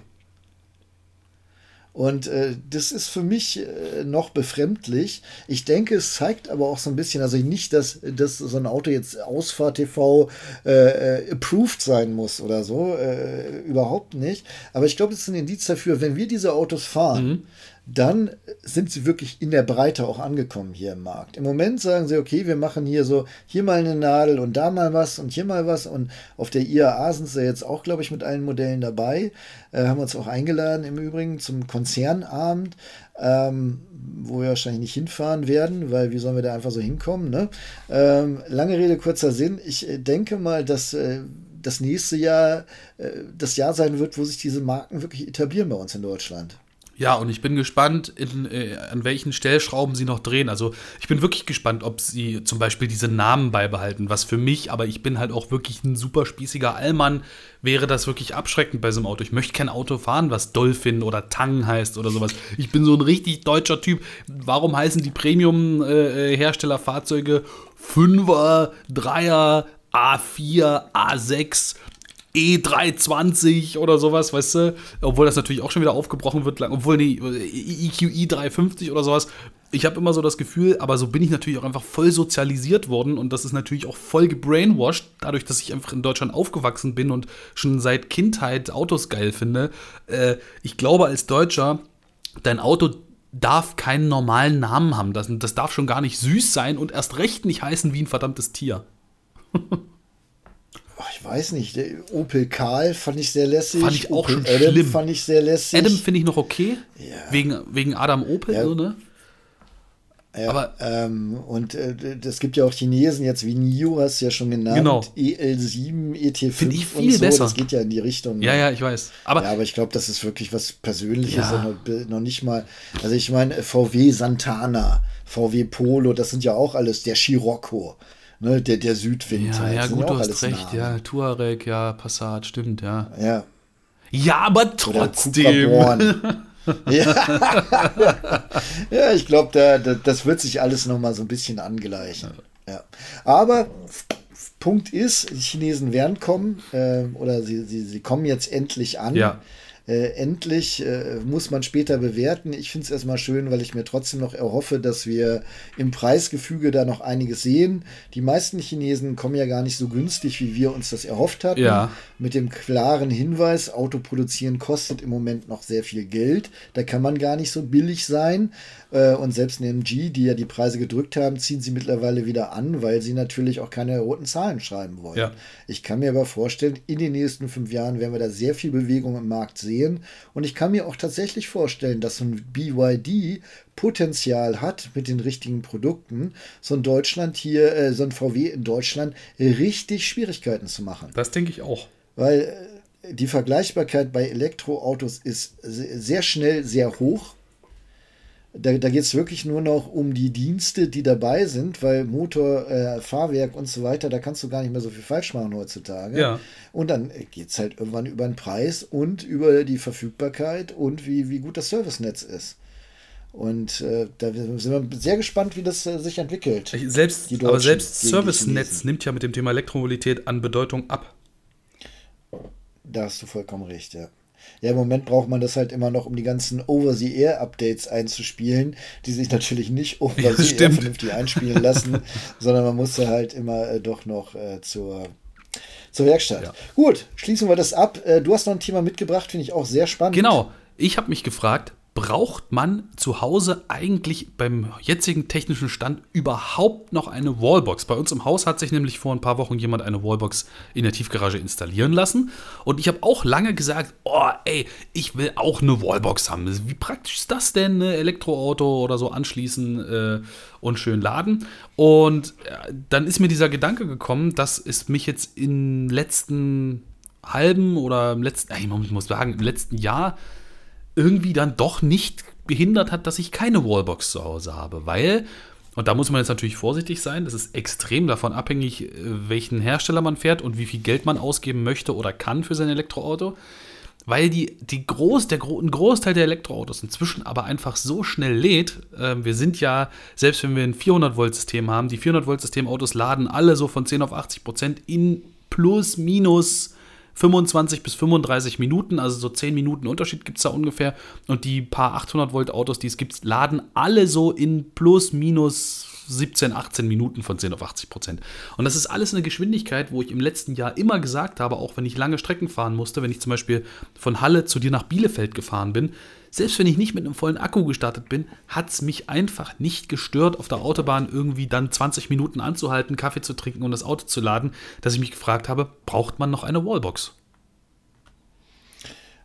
Und 1.98 2.28
äh, 2.28 2.56
das 2.70 2.91
ist 2.91 3.08
für 3.08 3.24
mich 3.24 3.58
äh, 3.58 4.04
noch 4.04 4.30
befremdlich. 4.30 5.24
Ich 5.48 5.66
denke, 5.66 5.95
es 5.95 6.14
zeigt 6.14 6.48
aber 6.48 6.68
auch 6.68 6.78
so 6.78 6.91
ein 6.91 6.95
bisschen, 6.95 7.24
also 7.24 7.38
nicht, 7.38 7.74
dass, 7.74 8.00
dass 8.04 8.38
so 8.38 8.56
ein 8.56 8.68
Auto 8.68 8.91
jetzt 8.91 9.20
Ausfahrt 9.20 9.78
TV 9.78 10.30
äh, 10.64 10.70
äh, 10.70 11.32
approved 11.32 11.82
sein 11.82 12.14
muss 12.14 12.39
oder 12.39 12.64
so, 12.64 12.95
äh, 12.95 13.62
überhaupt 13.62 14.14
nicht. 14.14 14.45
Aber 14.74 14.86
ich 14.86 14.95
glaube, 14.95 15.14
das 15.14 15.22
ist 15.22 15.30
ein 15.30 15.34
Indiz 15.34 15.66
dafür, 15.66 16.00
wenn 16.00 16.16
wir 16.16 16.28
diese 16.28 16.54
Autos 16.54 16.84
fahren, 16.86 17.48
dann 17.90 18.32
sind 18.64 18.92
sie 18.92 19.06
wirklich 19.06 19.42
in 19.42 19.50
der 19.50 19.64
Breite 19.64 20.08
auch 20.08 20.20
angekommen 20.20 20.74
hier 20.74 20.92
im 20.92 21.04
Markt. 21.04 21.38
Im 21.38 21.44
Moment 21.44 21.80
sagen 21.80 22.08
sie, 22.08 22.18
okay, 22.18 22.46
wir 22.46 22.58
machen 22.58 22.86
hier 22.86 23.06
so, 23.06 23.26
hier 23.46 23.64
mal 23.64 23.80
eine 23.80 23.96
Nadel 23.96 24.40
und 24.40 24.58
da 24.58 24.72
mal 24.72 24.94
was 24.94 25.20
und 25.20 25.32
hier 25.32 25.46
mal 25.46 25.66
was. 25.68 25.88
Und 25.88 26.12
auf 26.36 26.50
der 26.50 26.64
IAA 26.64 27.14
sind 27.14 27.30
sie 27.30 27.46
jetzt 27.46 27.64
auch, 27.64 27.84
glaube 27.84 28.02
ich, 28.02 28.12
mit 28.12 28.24
allen 28.24 28.44
Modellen 28.44 28.82
dabei. 28.82 29.32
Äh, 29.72 29.86
haben 29.86 30.02
uns 30.02 30.18
auch 30.18 30.28
eingeladen 30.28 30.84
im 30.84 30.98
Übrigen 30.98 31.40
zum 31.40 31.66
Konzernabend, 31.66 32.76
ähm, 33.18 33.80
wo 34.22 34.42
wir 34.42 34.50
wahrscheinlich 34.50 34.82
nicht 34.82 34.94
hinfahren 34.94 35.48
werden, 35.48 35.90
weil 35.90 36.12
wie 36.12 36.18
sollen 36.18 36.36
wir 36.36 36.44
da 36.44 36.54
einfach 36.54 36.72
so 36.72 36.82
hinkommen? 36.82 37.30
Ne? 37.30 37.48
Ähm, 37.90 38.44
lange 38.50 38.78
Rede, 38.78 38.98
kurzer 38.98 39.32
Sinn. 39.32 39.62
Ich 39.66 39.88
äh, 39.88 39.98
denke 39.98 40.36
mal, 40.36 40.66
dass 40.66 40.94
äh, 40.94 41.22
das 41.62 41.80
nächste 41.80 42.18
Jahr 42.18 42.66
äh, 42.98 43.12
das 43.38 43.56
Jahr 43.56 43.74
sein 43.74 43.98
wird, 43.98 44.18
wo 44.18 44.26
sich 44.26 44.38
diese 44.38 44.60
Marken 44.60 45.02
wirklich 45.02 45.26
etablieren 45.26 45.70
bei 45.70 45.78
uns 45.78 45.96
in 45.96 46.02
Deutschland. 46.02 46.58
Ja, 46.98 47.14
und 47.14 47.30
ich 47.30 47.41
bin 47.41 47.56
gespannt, 47.56 48.12
in, 48.16 48.52
äh, 48.52 48.76
an 48.91 49.04
welchen 49.04 49.32
Stellschrauben 49.32 49.93
sie 49.93 50.06
noch 50.06 50.18
drehen. 50.20 50.50
Also 50.50 50.74
ich 51.00 51.08
bin 51.08 51.22
wirklich 51.22 51.45
gespannt, 51.45 51.84
ob 51.84 52.02
sie 52.02 52.43
zum 52.43 52.58
Beispiel 52.58 52.88
diese 52.88 53.08
Namen 53.08 53.52
beibehalten, 53.52 54.10
was 54.10 54.24
für 54.24 54.38
mich, 54.38 54.72
aber 54.72 54.88
ich 54.88 55.04
bin 55.04 55.20
halt 55.20 55.32
auch 55.32 55.52
wirklich 55.52 55.84
ein 55.84 55.95
super 55.95 56.26
spießiger 56.26 56.76
Allmann, 56.76 57.22
wäre 57.62 57.86
das 57.86 58.08
wirklich 58.08 58.34
abschreckend 58.34 58.82
bei 58.82 58.89
so 58.89 59.00
einem 59.00 59.06
Auto. 59.06 59.24
Ich 59.24 59.32
möchte 59.32 59.54
kein 59.54 59.70
Auto 59.70 60.00
fahren, 60.00 60.32
was 60.32 60.54
Dolphin 60.54 61.04
oder 61.04 61.30
Tang 61.30 61.68
heißt 61.68 62.00
oder 62.00 62.10
sowas. 62.10 62.32
Ich 62.58 62.72
bin 62.72 62.84
so 62.84 62.95
ein 62.95 63.02
richtig 63.02 63.41
deutscher 63.41 63.80
Typ. 63.80 64.04
Warum 64.28 64.76
heißen 64.76 65.04
die 65.04 65.12
Premium-Hersteller-Fahrzeuge 65.12 67.43
5er, 67.93 68.72
3er, 68.91 69.66
A4, 69.93 70.91
A6? 70.93 71.76
E320 72.36 73.78
oder 73.78 73.98
sowas, 73.98 74.34
weißt 74.34 74.56
du? 74.56 74.76
Obwohl 75.02 75.26
das 75.26 75.36
natürlich 75.36 75.62
auch 75.62 75.72
schon 75.72 75.82
wieder 75.82 75.94
aufgebrochen 75.94 76.46
wird, 76.46 76.60
lang- 76.60 76.72
obwohl 76.72 76.98
nee, 76.98 77.14
EQI 77.20 78.28
350 78.28 78.92
oder 78.92 79.04
sowas. 79.04 79.28
Ich 79.72 79.86
habe 79.86 79.98
immer 79.98 80.14
so 80.14 80.22
das 80.22 80.38
Gefühl, 80.38 80.78
aber 80.80 80.98
so 80.98 81.08
bin 81.08 81.22
ich 81.24 81.30
natürlich 81.30 81.60
auch 81.60 81.64
einfach 81.64 81.82
voll 81.84 82.12
sozialisiert 82.12 82.88
worden 82.90 83.18
und 83.18 83.34
das 83.34 83.44
ist 83.44 83.52
natürlich 83.54 83.86
auch 83.86 83.98
voll 83.98 84.28
gebrainwashed, 84.28 85.06
dadurch, 85.20 85.44
dass 85.46 85.62
ich 85.62 85.74
einfach 85.74 85.92
in 85.92 86.02
Deutschland 86.02 86.34
aufgewachsen 86.34 86.96
bin 86.96 87.12
und 87.12 87.28
schon 87.54 87.80
seit 87.82 88.10
Kindheit 88.10 88.72
Autos 88.72 89.10
geil 89.10 89.32
finde. 89.34 89.72
Äh, 90.08 90.36
ich 90.64 90.78
glaube, 90.78 91.08
als 91.08 91.26
Deutscher, 91.26 91.80
dein 92.44 92.60
Auto 92.60 92.92
darf 93.34 93.76
keinen 93.76 94.08
normalen 94.08 94.60
Namen 94.62 94.96
haben. 94.96 95.12
Das, 95.12 95.28
das 95.30 95.54
darf 95.54 95.74
schon 95.74 95.86
gar 95.86 96.00
nicht 96.02 96.18
süß 96.18 96.54
sein 96.54 96.78
und 96.78 96.92
erst 96.94 97.18
recht 97.18 97.46
nicht 97.46 97.62
heißen 97.62 97.94
wie 97.94 98.02
ein 98.04 98.08
verdammtes 98.08 98.54
Tier. 98.54 98.86
Ich 101.12 101.24
weiß 101.24 101.52
nicht, 101.54 101.78
Opel 102.12 102.48
Karl 102.48 102.93
fand 102.93 103.20
ich 103.20 103.32
sehr 103.32 103.45
lässig. 103.48 103.82
Fand 103.82 103.93
ich 103.95 104.08
auch 104.12 104.18
Opel 104.24 104.36
schon 104.36 104.45
Adam 104.48 104.72
schlimm. 104.74 104.86
fand 104.88 105.10
ich 105.10 105.24
sehr 105.24 105.41
lässig. 105.41 105.78
Adam 105.80 105.93
finde 105.95 106.20
ich 106.20 106.26
noch 106.26 106.38
okay, 106.38 106.78
Ja. 106.98 107.16
wegen, 107.32 107.60
wegen 107.72 107.93
Adam 107.95 108.24
Opel, 108.24 108.56
Ja. 108.56 108.64
so, 108.64 108.74
ne? 108.76 108.95
ja, 110.38 110.50
aber- 110.50 110.74
ähm, 110.80 111.36
und 111.48 111.74
äh, 111.76 111.95
das 112.20 112.39
gibt 112.39 112.58
ja 112.58 112.66
auch 112.66 112.72
Chinesen 112.74 113.26
jetzt 113.26 113.43
wie 113.45 113.56
NIO, 113.56 114.00
hast 114.00 114.22
du 114.22 114.26
ja 114.26 114.32
schon 114.32 114.50
genannt. 114.52 114.78
Genau. 114.78 115.02
EL7, 115.16 116.14
ET5 116.16 116.52
Find 116.52 116.74
ich 116.74 116.95
und 116.95 117.02
viel 117.04 117.14
so. 117.14 117.20
besser. 117.20 117.43
Das 117.45 117.54
geht 117.56 117.72
ja 117.72 117.82
in 117.82 117.89
die 117.89 118.00
Richtung. 118.00 118.41
Ja, 118.41 118.56
ja, 118.56 118.72
ich 118.72 118.82
weiß. 118.82 119.12
Aber 119.24 119.43
ja, 119.43 119.52
aber 119.52 119.64
ich 119.64 119.74
glaube, 119.74 119.91
das 119.93 120.10
ist 120.10 120.24
wirklich 120.24 120.54
was 120.54 120.72
Persönliches 120.74 121.38
Ja. 121.52 121.76
noch, 121.88 122.08
noch 122.10 122.20
nicht 122.20 122.43
mal. 122.43 122.66
Also 123.04 123.16
ich 123.16 123.32
meine, 123.32 123.64
VW 123.64 124.12
Santana, 124.12 125.04
VW 125.26 125.64
Polo, 125.64 126.14
das 126.14 126.30
sind 126.32 126.43
ja 126.43 126.54
auch 126.54 126.76
alles 126.76 127.04
der 127.04 127.16
Scirocco. 127.16 127.95
Ne, 128.40 128.62
der, 128.62 128.78
der 128.78 128.96
Südwind. 128.96 129.56
Ja, 129.56 129.60
halt, 129.60 129.76
ja 129.76 129.88
gut, 129.88 130.10
du 130.10 130.20
hast 130.20 130.44
recht. 130.44 130.74
Namen. 130.74 130.78
Ja, 130.78 131.00
Tuareg, 131.00 131.66
ja, 131.66 131.94
Passat, 131.94 132.46
stimmt, 132.46 132.82
ja. 132.82 133.12
Ja. 133.20 133.44
Ja, 134.12 134.38
aber 134.40 134.76
trotzdem. 134.78 135.72
Ja. 136.90 137.16
ja, 138.92 139.14
ich 139.14 139.26
glaube, 139.26 139.52
da, 139.54 139.78
da, 139.78 139.94
das 139.94 140.26
wird 140.26 140.42
sich 140.42 140.62
alles 140.62 140.86
noch 140.86 141.00
mal 141.00 141.14
so 141.14 141.22
ein 141.22 141.28
bisschen 141.30 141.60
angleichen. 141.60 142.32
Ja. 142.68 142.84
Aber 143.24 143.68
Punkt 144.60 144.92
ist, 144.92 145.30
die 145.30 145.40
Chinesen 145.40 145.94
werden 145.94 146.20
kommen 146.20 146.62
äh, 146.74 147.06
oder 147.14 147.42
sie, 147.42 147.64
sie, 147.64 147.84
sie 147.84 148.02
kommen 148.02 148.26
jetzt 148.26 148.52
endlich 148.52 149.00
an. 149.00 149.16
Ja. 149.16 149.40
Äh, 149.88 150.10
endlich 150.16 150.86
äh, 150.86 151.16
muss 151.26 151.50
man 151.50 151.64
später 151.64 151.98
bewerten. 152.00 152.52
Ich 152.52 152.72
finde 152.72 152.84
es 152.84 152.92
erstmal 152.92 153.18
schön, 153.18 153.50
weil 153.52 153.62
ich 153.62 153.74
mir 153.74 153.86
trotzdem 153.86 154.20
noch 154.20 154.34
erhoffe, 154.34 154.80
dass 154.80 155.08
wir 155.08 155.44
im 155.78 155.92
Preisgefüge 155.92 156.72
da 156.72 156.84
noch 156.84 157.00
einiges 157.00 157.42
sehen. 157.42 157.86
Die 158.14 158.20
meisten 158.20 158.60
Chinesen 158.60 159.16
kommen 159.16 159.36
ja 159.36 159.46
gar 159.46 159.62
nicht 159.64 159.78
so 159.78 159.88
günstig, 159.88 160.42
wie 160.42 160.56
wir 160.56 160.74
uns 160.76 160.90
das 160.90 161.06
erhofft 161.06 161.46
hatten. 161.46 161.62
Ja. 161.62 161.90
Mit 162.20 162.34
dem 162.34 162.50
klaren 162.50 163.10
Hinweis, 163.10 163.70
Auto 163.74 164.00
produzieren 164.00 164.60
kostet 164.60 165.02
im 165.02 165.10
Moment 165.10 165.48
noch 165.48 165.64
sehr 165.64 165.84
viel 165.86 166.04
Geld. 166.04 166.50
Da 166.74 166.84
kann 166.84 167.02
man 167.02 167.18
gar 167.18 167.38
nicht 167.38 167.52
so 167.52 167.62
billig 167.62 168.06
sein. 168.06 168.52
Äh, 168.92 169.14
Und 169.14 169.34
selbst 169.34 169.62
in 169.62 169.68
MG, 169.68 170.10
die 170.10 170.26
ja 170.26 170.34
die 170.34 170.46
Preise 170.46 170.80
gedrückt 170.80 171.16
haben, 171.16 171.40
ziehen 171.40 171.62
sie 171.62 171.72
mittlerweile 171.72 172.26
wieder 172.26 172.52
an, 172.52 172.82
weil 172.82 173.02
sie 173.02 173.14
natürlich 173.14 173.62
auch 173.62 173.70
keine 173.70 174.00
roten 174.00 174.26
Zahlen 174.26 174.60
schreiben 174.60 175.02
wollen. 175.02 175.18
Ja. 175.18 175.32
Ich 175.66 175.82
kann 175.82 176.00
mir 176.00 176.10
aber 176.10 176.26
vorstellen, 176.26 176.78
in 176.88 176.98
den 176.98 177.14
nächsten 177.14 177.48
fünf 177.48 177.72
Jahren 177.72 178.02
werden 178.02 178.12
wir 178.12 178.20
da 178.20 178.30
sehr 178.30 178.54
viel 178.54 178.72
Bewegung 178.72 179.16
im 179.16 179.30
Markt 179.30 179.58
sehen. 179.58 179.77
Und 180.34 180.46
ich 180.46 180.56
kann 180.56 180.72
mir 180.72 180.88
auch 180.88 180.96
tatsächlich 180.96 181.48
vorstellen, 181.48 182.02
dass 182.02 182.18
so 182.18 182.26
ein 182.26 182.44
BYD 182.54 183.42
Potenzial 183.76 184.60
hat 184.62 184.90
mit 184.96 185.08
den 185.08 185.20
richtigen 185.20 185.62
Produkten, 185.62 186.34
so 186.62 186.76
ein 186.76 186.84
Deutschland 186.84 187.38
hier, 187.38 187.74
äh, 187.76 187.94
so 187.94 188.04
ein 188.04 188.12
VW 188.12 188.48
in 188.48 188.64
Deutschland 188.64 189.16
richtig 189.40 190.08
Schwierigkeiten 190.08 190.68
zu 190.68 190.84
machen. 190.84 191.10
Das 191.14 191.32
denke 191.32 191.52
ich 191.52 191.62
auch. 191.62 191.88
Weil 192.16 192.70
äh, 193.04 193.14
die 193.14 193.28
Vergleichbarkeit 193.28 194.12
bei 194.12 194.28
Elektroautos 194.28 195.20
ist 195.24 195.56
se- 195.62 196.00
sehr 196.00 196.22
schnell 196.24 196.64
sehr 196.64 197.00
hoch. 197.00 197.36
Da, 198.60 198.78
da 198.78 198.89
geht 198.89 199.01
es 199.01 199.16
wirklich 199.16 199.45
nur 199.45 199.62
noch 199.62 199.88
um 199.88 200.14
die 200.14 200.30
Dienste, 200.32 200.88
die 200.88 201.03
dabei 201.03 201.45
sind, 201.45 201.84
weil 201.84 202.05
Motor, 202.05 202.70
äh, 202.70 203.01
Fahrwerk 203.01 203.55
und 203.55 203.68
so 203.68 203.84
weiter, 203.84 204.10
da 204.10 204.20
kannst 204.20 204.43
du 204.43 204.49
gar 204.49 204.62
nicht 204.62 204.72
mehr 204.72 204.82
so 204.82 204.89
viel 204.89 205.03
falsch 205.03 205.34
machen 205.34 205.53
heutzutage. 205.55 206.20
Ja. 206.20 206.39
Und 206.72 206.89
dann 206.89 207.12
geht 207.32 207.49
es 207.49 207.60
halt 207.60 207.80
irgendwann 207.80 208.05
über 208.05 208.28
den 208.28 208.36
Preis 208.36 208.84
und 208.84 209.24
über 209.24 209.64
die 209.64 209.78
Verfügbarkeit 209.78 210.72
und 210.72 211.05
wie, 211.05 211.30
wie 211.30 211.39
gut 211.39 211.58
das 211.58 211.70
Servicenetz 211.70 212.24
ist. 212.24 212.58
Und 213.34 213.82
äh, 213.82 214.08
da 214.18 214.34
sind 214.34 214.72
wir 214.72 214.99
sehr 214.99 215.18
gespannt, 215.18 215.55
wie 215.55 215.64
das 215.64 215.86
äh, 215.86 215.99
sich 215.99 216.18
entwickelt. 216.18 216.76
Selbst, 216.88 217.32
aber 217.43 217.60
selbst 217.60 218.01
Servicenetz 218.01 218.84
nimmt 218.84 219.05
ja 219.05 219.12
mit 219.12 219.22
dem 219.22 219.32
Thema 219.34 219.51
Elektromobilität 219.51 220.28
an 220.28 220.41
Bedeutung 220.41 220.89
ab. 220.89 221.14
Da 222.84 223.03
hast 223.03 223.22
du 223.22 223.28
vollkommen 223.28 223.66
recht, 223.66 223.93
ja. 223.93 224.10
Ja, 224.62 224.72
im 224.72 224.76
Moment 224.76 225.06
braucht 225.06 225.30
man 225.30 225.41
das 225.41 225.56
halt 225.56 225.72
immer 225.72 225.91
noch, 225.91 226.06
um 226.06 226.16
die 226.16 226.24
ganzen 226.24 226.64
Over-the-Air-Updates 226.66 227.88
einzuspielen, 227.88 228.76
die 229.06 229.12
sich 229.12 229.32
natürlich 229.32 229.70
nicht 229.70 230.02
Over-the-Air 230.02 230.72
vernünftig 230.72 231.14
einspielen 231.14 231.62
lassen, 231.62 232.02
sondern 232.39 232.66
man 232.66 232.76
muss 232.76 232.95
da 232.95 233.08
halt 233.08 233.34
immer 233.34 233.70
äh, 233.70 233.80
doch 233.80 234.06
noch 234.06 234.36
äh, 234.36 234.62
zur, 234.62 235.08
zur 235.91 236.06
Werkstatt. 236.06 236.43
Ja. 236.43 236.54
Gut, 236.76 237.06
schließen 237.16 237.48
wir 237.48 237.56
das 237.56 237.74
ab. 237.74 238.00
Äh, 238.06 238.22
du 238.22 238.34
hast 238.34 238.48
noch 238.48 238.54
ein 238.54 238.60
Thema 238.60 238.82
mitgebracht, 238.82 239.32
finde 239.32 239.43
ich 239.43 239.54
auch 239.54 239.66
sehr 239.66 239.88
spannend. 239.88 240.16
Genau. 240.16 240.52
Ich 240.80 240.98
habe 240.98 241.10
mich 241.10 241.24
gefragt, 241.24 241.74
braucht 241.98 242.52
man 242.52 242.84
zu 242.95 243.22
Hause 243.22 243.64
eigentlich 243.70 244.28
beim 244.38 244.72
jetzigen 244.82 245.28
technischen 245.28 245.68
Stand 245.68 246.04
überhaupt 246.14 246.93
noch 246.93 247.08
eine 247.08 247.41
Wallbox? 247.41 247.86
Bei 247.86 247.95
uns 247.95 248.12
im 248.12 248.24
Haus 248.24 248.45
hat 248.45 248.60
sich 248.60 248.72
nämlich 248.72 249.00
vor 249.00 249.16
ein 249.16 249.20
paar 249.20 249.39
Wochen 249.39 249.58
jemand 249.58 249.82
eine 249.82 250.04
Wallbox 250.04 250.48
in 250.76 250.84
der 250.84 250.91
Tiefgarage 250.91 251.39
installieren 251.39 251.93
lassen. 251.93 252.30
Und 252.66 252.80
ich 252.80 252.88
habe 252.88 253.00
auch 253.02 253.26
lange 253.26 253.56
gesagt, 253.56 253.95
oh 254.04 254.30
ey, 254.45 254.68
ich 254.93 255.18
will 255.18 255.32
auch 255.38 255.64
eine 255.64 255.82
Wallbox 255.82 256.30
haben. 256.30 256.45
Wie 256.70 256.76
praktisch 256.76 257.18
ist 257.18 257.32
das 257.32 257.52
denn, 257.52 257.80
ne? 257.80 257.95
Elektroauto 257.95 258.84
oder 258.84 259.00
so 259.00 259.10
anschließen 259.10 259.80
äh, 259.80 260.22
und 260.62 260.78
schön 260.78 261.02
laden? 261.02 261.48
Und 261.76 262.36
äh, 262.45 262.74
dann 262.89 263.08
ist 263.08 263.20
mir 263.20 263.28
dieser 263.28 263.50
Gedanke 263.50 263.88
gekommen, 263.88 264.36
dass 264.36 264.60
es 264.60 264.88
mich 264.88 265.08
jetzt 265.08 265.36
im 265.36 265.89
letzten 265.89 266.84
halben 267.26 267.76
oder 267.76 268.12
im 268.12 268.22
letzten, 268.22 268.54
ich 268.54 268.91
muss 268.91 269.08
sagen, 269.08 269.34
im 269.34 269.39
letzten 269.39 269.78
Jahr 269.78 270.16
irgendwie 270.98 271.34
dann 271.34 271.56
doch 271.56 271.82
nicht 271.82 272.26
behindert 272.48 272.91
hat, 272.91 273.08
dass 273.08 273.20
ich 273.20 273.32
keine 273.32 273.64
Wallbox 273.64 274.12
zu 274.12 274.24
Hause 274.24 274.56
habe, 274.56 274.86
weil, 274.86 275.26
und 275.76 275.88
da 275.88 275.93
muss 275.93 276.10
man 276.10 276.20
jetzt 276.20 276.30
natürlich 276.30 276.58
vorsichtig 276.58 277.02
sein, 277.02 277.26
das 277.26 277.34
ist 277.34 277.56
extrem 277.56 278.08
davon 278.08 278.34
abhängig, 278.34 278.82
äh, 278.82 278.89
welchen 279.30 279.62
Hersteller 279.62 280.02
man 280.02 280.18
fährt 280.18 280.41
und 280.41 280.58
wie 280.58 280.66
viel 280.66 280.80
Geld 280.80 281.06
man 281.06 281.18
ausgeben 281.18 281.64
möchte 281.64 281.95
oder 281.95 282.12
kann 282.12 282.43
für 282.43 282.56
sein 282.56 282.70
Elektroauto, 282.70 283.38
weil 284.08 284.30
die, 284.30 284.58
die 284.62 284.88
Groß, 284.88 285.28
der, 285.28 285.43
ein 285.43 285.70
Großteil 285.70 286.14
der 286.14 286.24
Elektroautos 286.24 286.82
inzwischen 286.82 287.26
aber 287.26 287.43
einfach 287.43 287.76
so 287.76 288.04
schnell 288.04 288.34
lädt. 288.34 288.80
Ähm, 288.98 289.26
wir 289.26 289.36
sind 289.36 289.60
ja, 289.60 289.91
selbst 290.16 290.41
wenn 290.43 290.56
wir 290.56 290.64
ein 290.64 290.74
400-Volt-System 290.74 291.70
haben, 291.70 291.89
die 291.89 292.00
400-Volt-System-Autos 292.00 292.93
laden 292.93 293.28
alle 293.28 293.56
so 293.56 293.68
von 293.68 293.86
10 293.86 294.02
auf 294.02 294.14
80 294.14 294.43
Prozent 294.43 294.82
in 294.88 295.22
plus 295.50 295.98
minus 295.98 296.77
25 297.18 297.82
bis 297.82 297.95
35 297.95 298.59
Minuten, 298.59 298.99
also 298.99 299.18
so 299.18 299.30
10 299.30 299.55
Minuten 299.55 299.88
Unterschied 299.88 300.24
gibt 300.24 300.38
es 300.38 300.43
da 300.43 300.49
ungefähr. 300.49 300.93
Und 301.26 301.45
die 301.45 301.63
paar 301.63 301.95
800 301.95 302.32
Volt 302.32 302.51
Autos, 302.51 302.78
die 302.78 302.88
es 302.88 302.95
gibt, 302.95 303.26
laden 303.26 303.63
alle 303.74 304.05
so 304.05 304.32
in 304.32 304.72
plus 304.72 305.13
minus 305.13 305.88
17, 306.09 306.53
18 306.53 306.88
Minuten 306.88 307.24
von 307.24 307.39
10 307.39 307.53
auf 307.53 307.63
80 307.63 307.89
Prozent. 307.89 308.22
Und 308.55 308.65
das 308.65 308.76
ist 308.76 308.86
alles 308.86 309.13
eine 309.13 309.24
Geschwindigkeit, 309.24 309.91
wo 309.91 310.03
ich 310.03 310.11
im 310.11 310.20
letzten 310.20 310.53
Jahr 310.53 310.78
immer 310.78 310.99
gesagt 310.99 311.39
habe, 311.39 311.55
auch 311.55 311.76
wenn 311.76 311.86
ich 311.86 311.97
lange 311.97 312.20
Strecken 312.20 312.49
fahren 312.49 312.76
musste, 312.76 313.01
wenn 313.01 313.11
ich 313.11 313.20
zum 313.20 313.32
Beispiel 313.32 313.65
von 313.99 314.22
Halle 314.22 314.45
zu 314.45 314.59
dir 314.59 314.70
nach 314.70 314.84
Bielefeld 314.84 315.34
gefahren 315.34 315.74
bin, 315.74 315.93
selbst 316.30 316.60
wenn 316.60 316.68
ich 316.68 316.78
nicht 316.78 316.94
mit 316.94 317.06
einem 317.06 317.14
vollen 317.14 317.38
Akku 317.38 317.66
gestartet 317.66 318.10
bin, 318.10 318.26
hat 318.48 318.70
es 318.70 318.82
mich 318.82 319.10
einfach 319.10 319.60
nicht 319.60 319.90
gestört, 319.90 320.40
auf 320.40 320.48
der 320.48 320.60
Autobahn 320.60 321.10
irgendwie 321.12 321.48
dann 321.48 321.72
20 321.72 322.10
Minuten 322.10 322.42
anzuhalten, 322.42 322.96
Kaffee 322.96 323.22
zu 323.22 323.34
trinken 323.34 323.64
und 323.64 323.72
das 323.72 323.84
Auto 323.84 324.06
zu 324.06 324.22
laden, 324.22 324.52
dass 324.82 324.94
ich 324.94 325.00
mich 325.00 325.12
gefragt 325.12 325.50
habe, 325.50 325.70
braucht 325.86 326.20
man 326.20 326.30
noch 326.30 326.44
eine 326.44 326.66
Wallbox? 326.66 327.14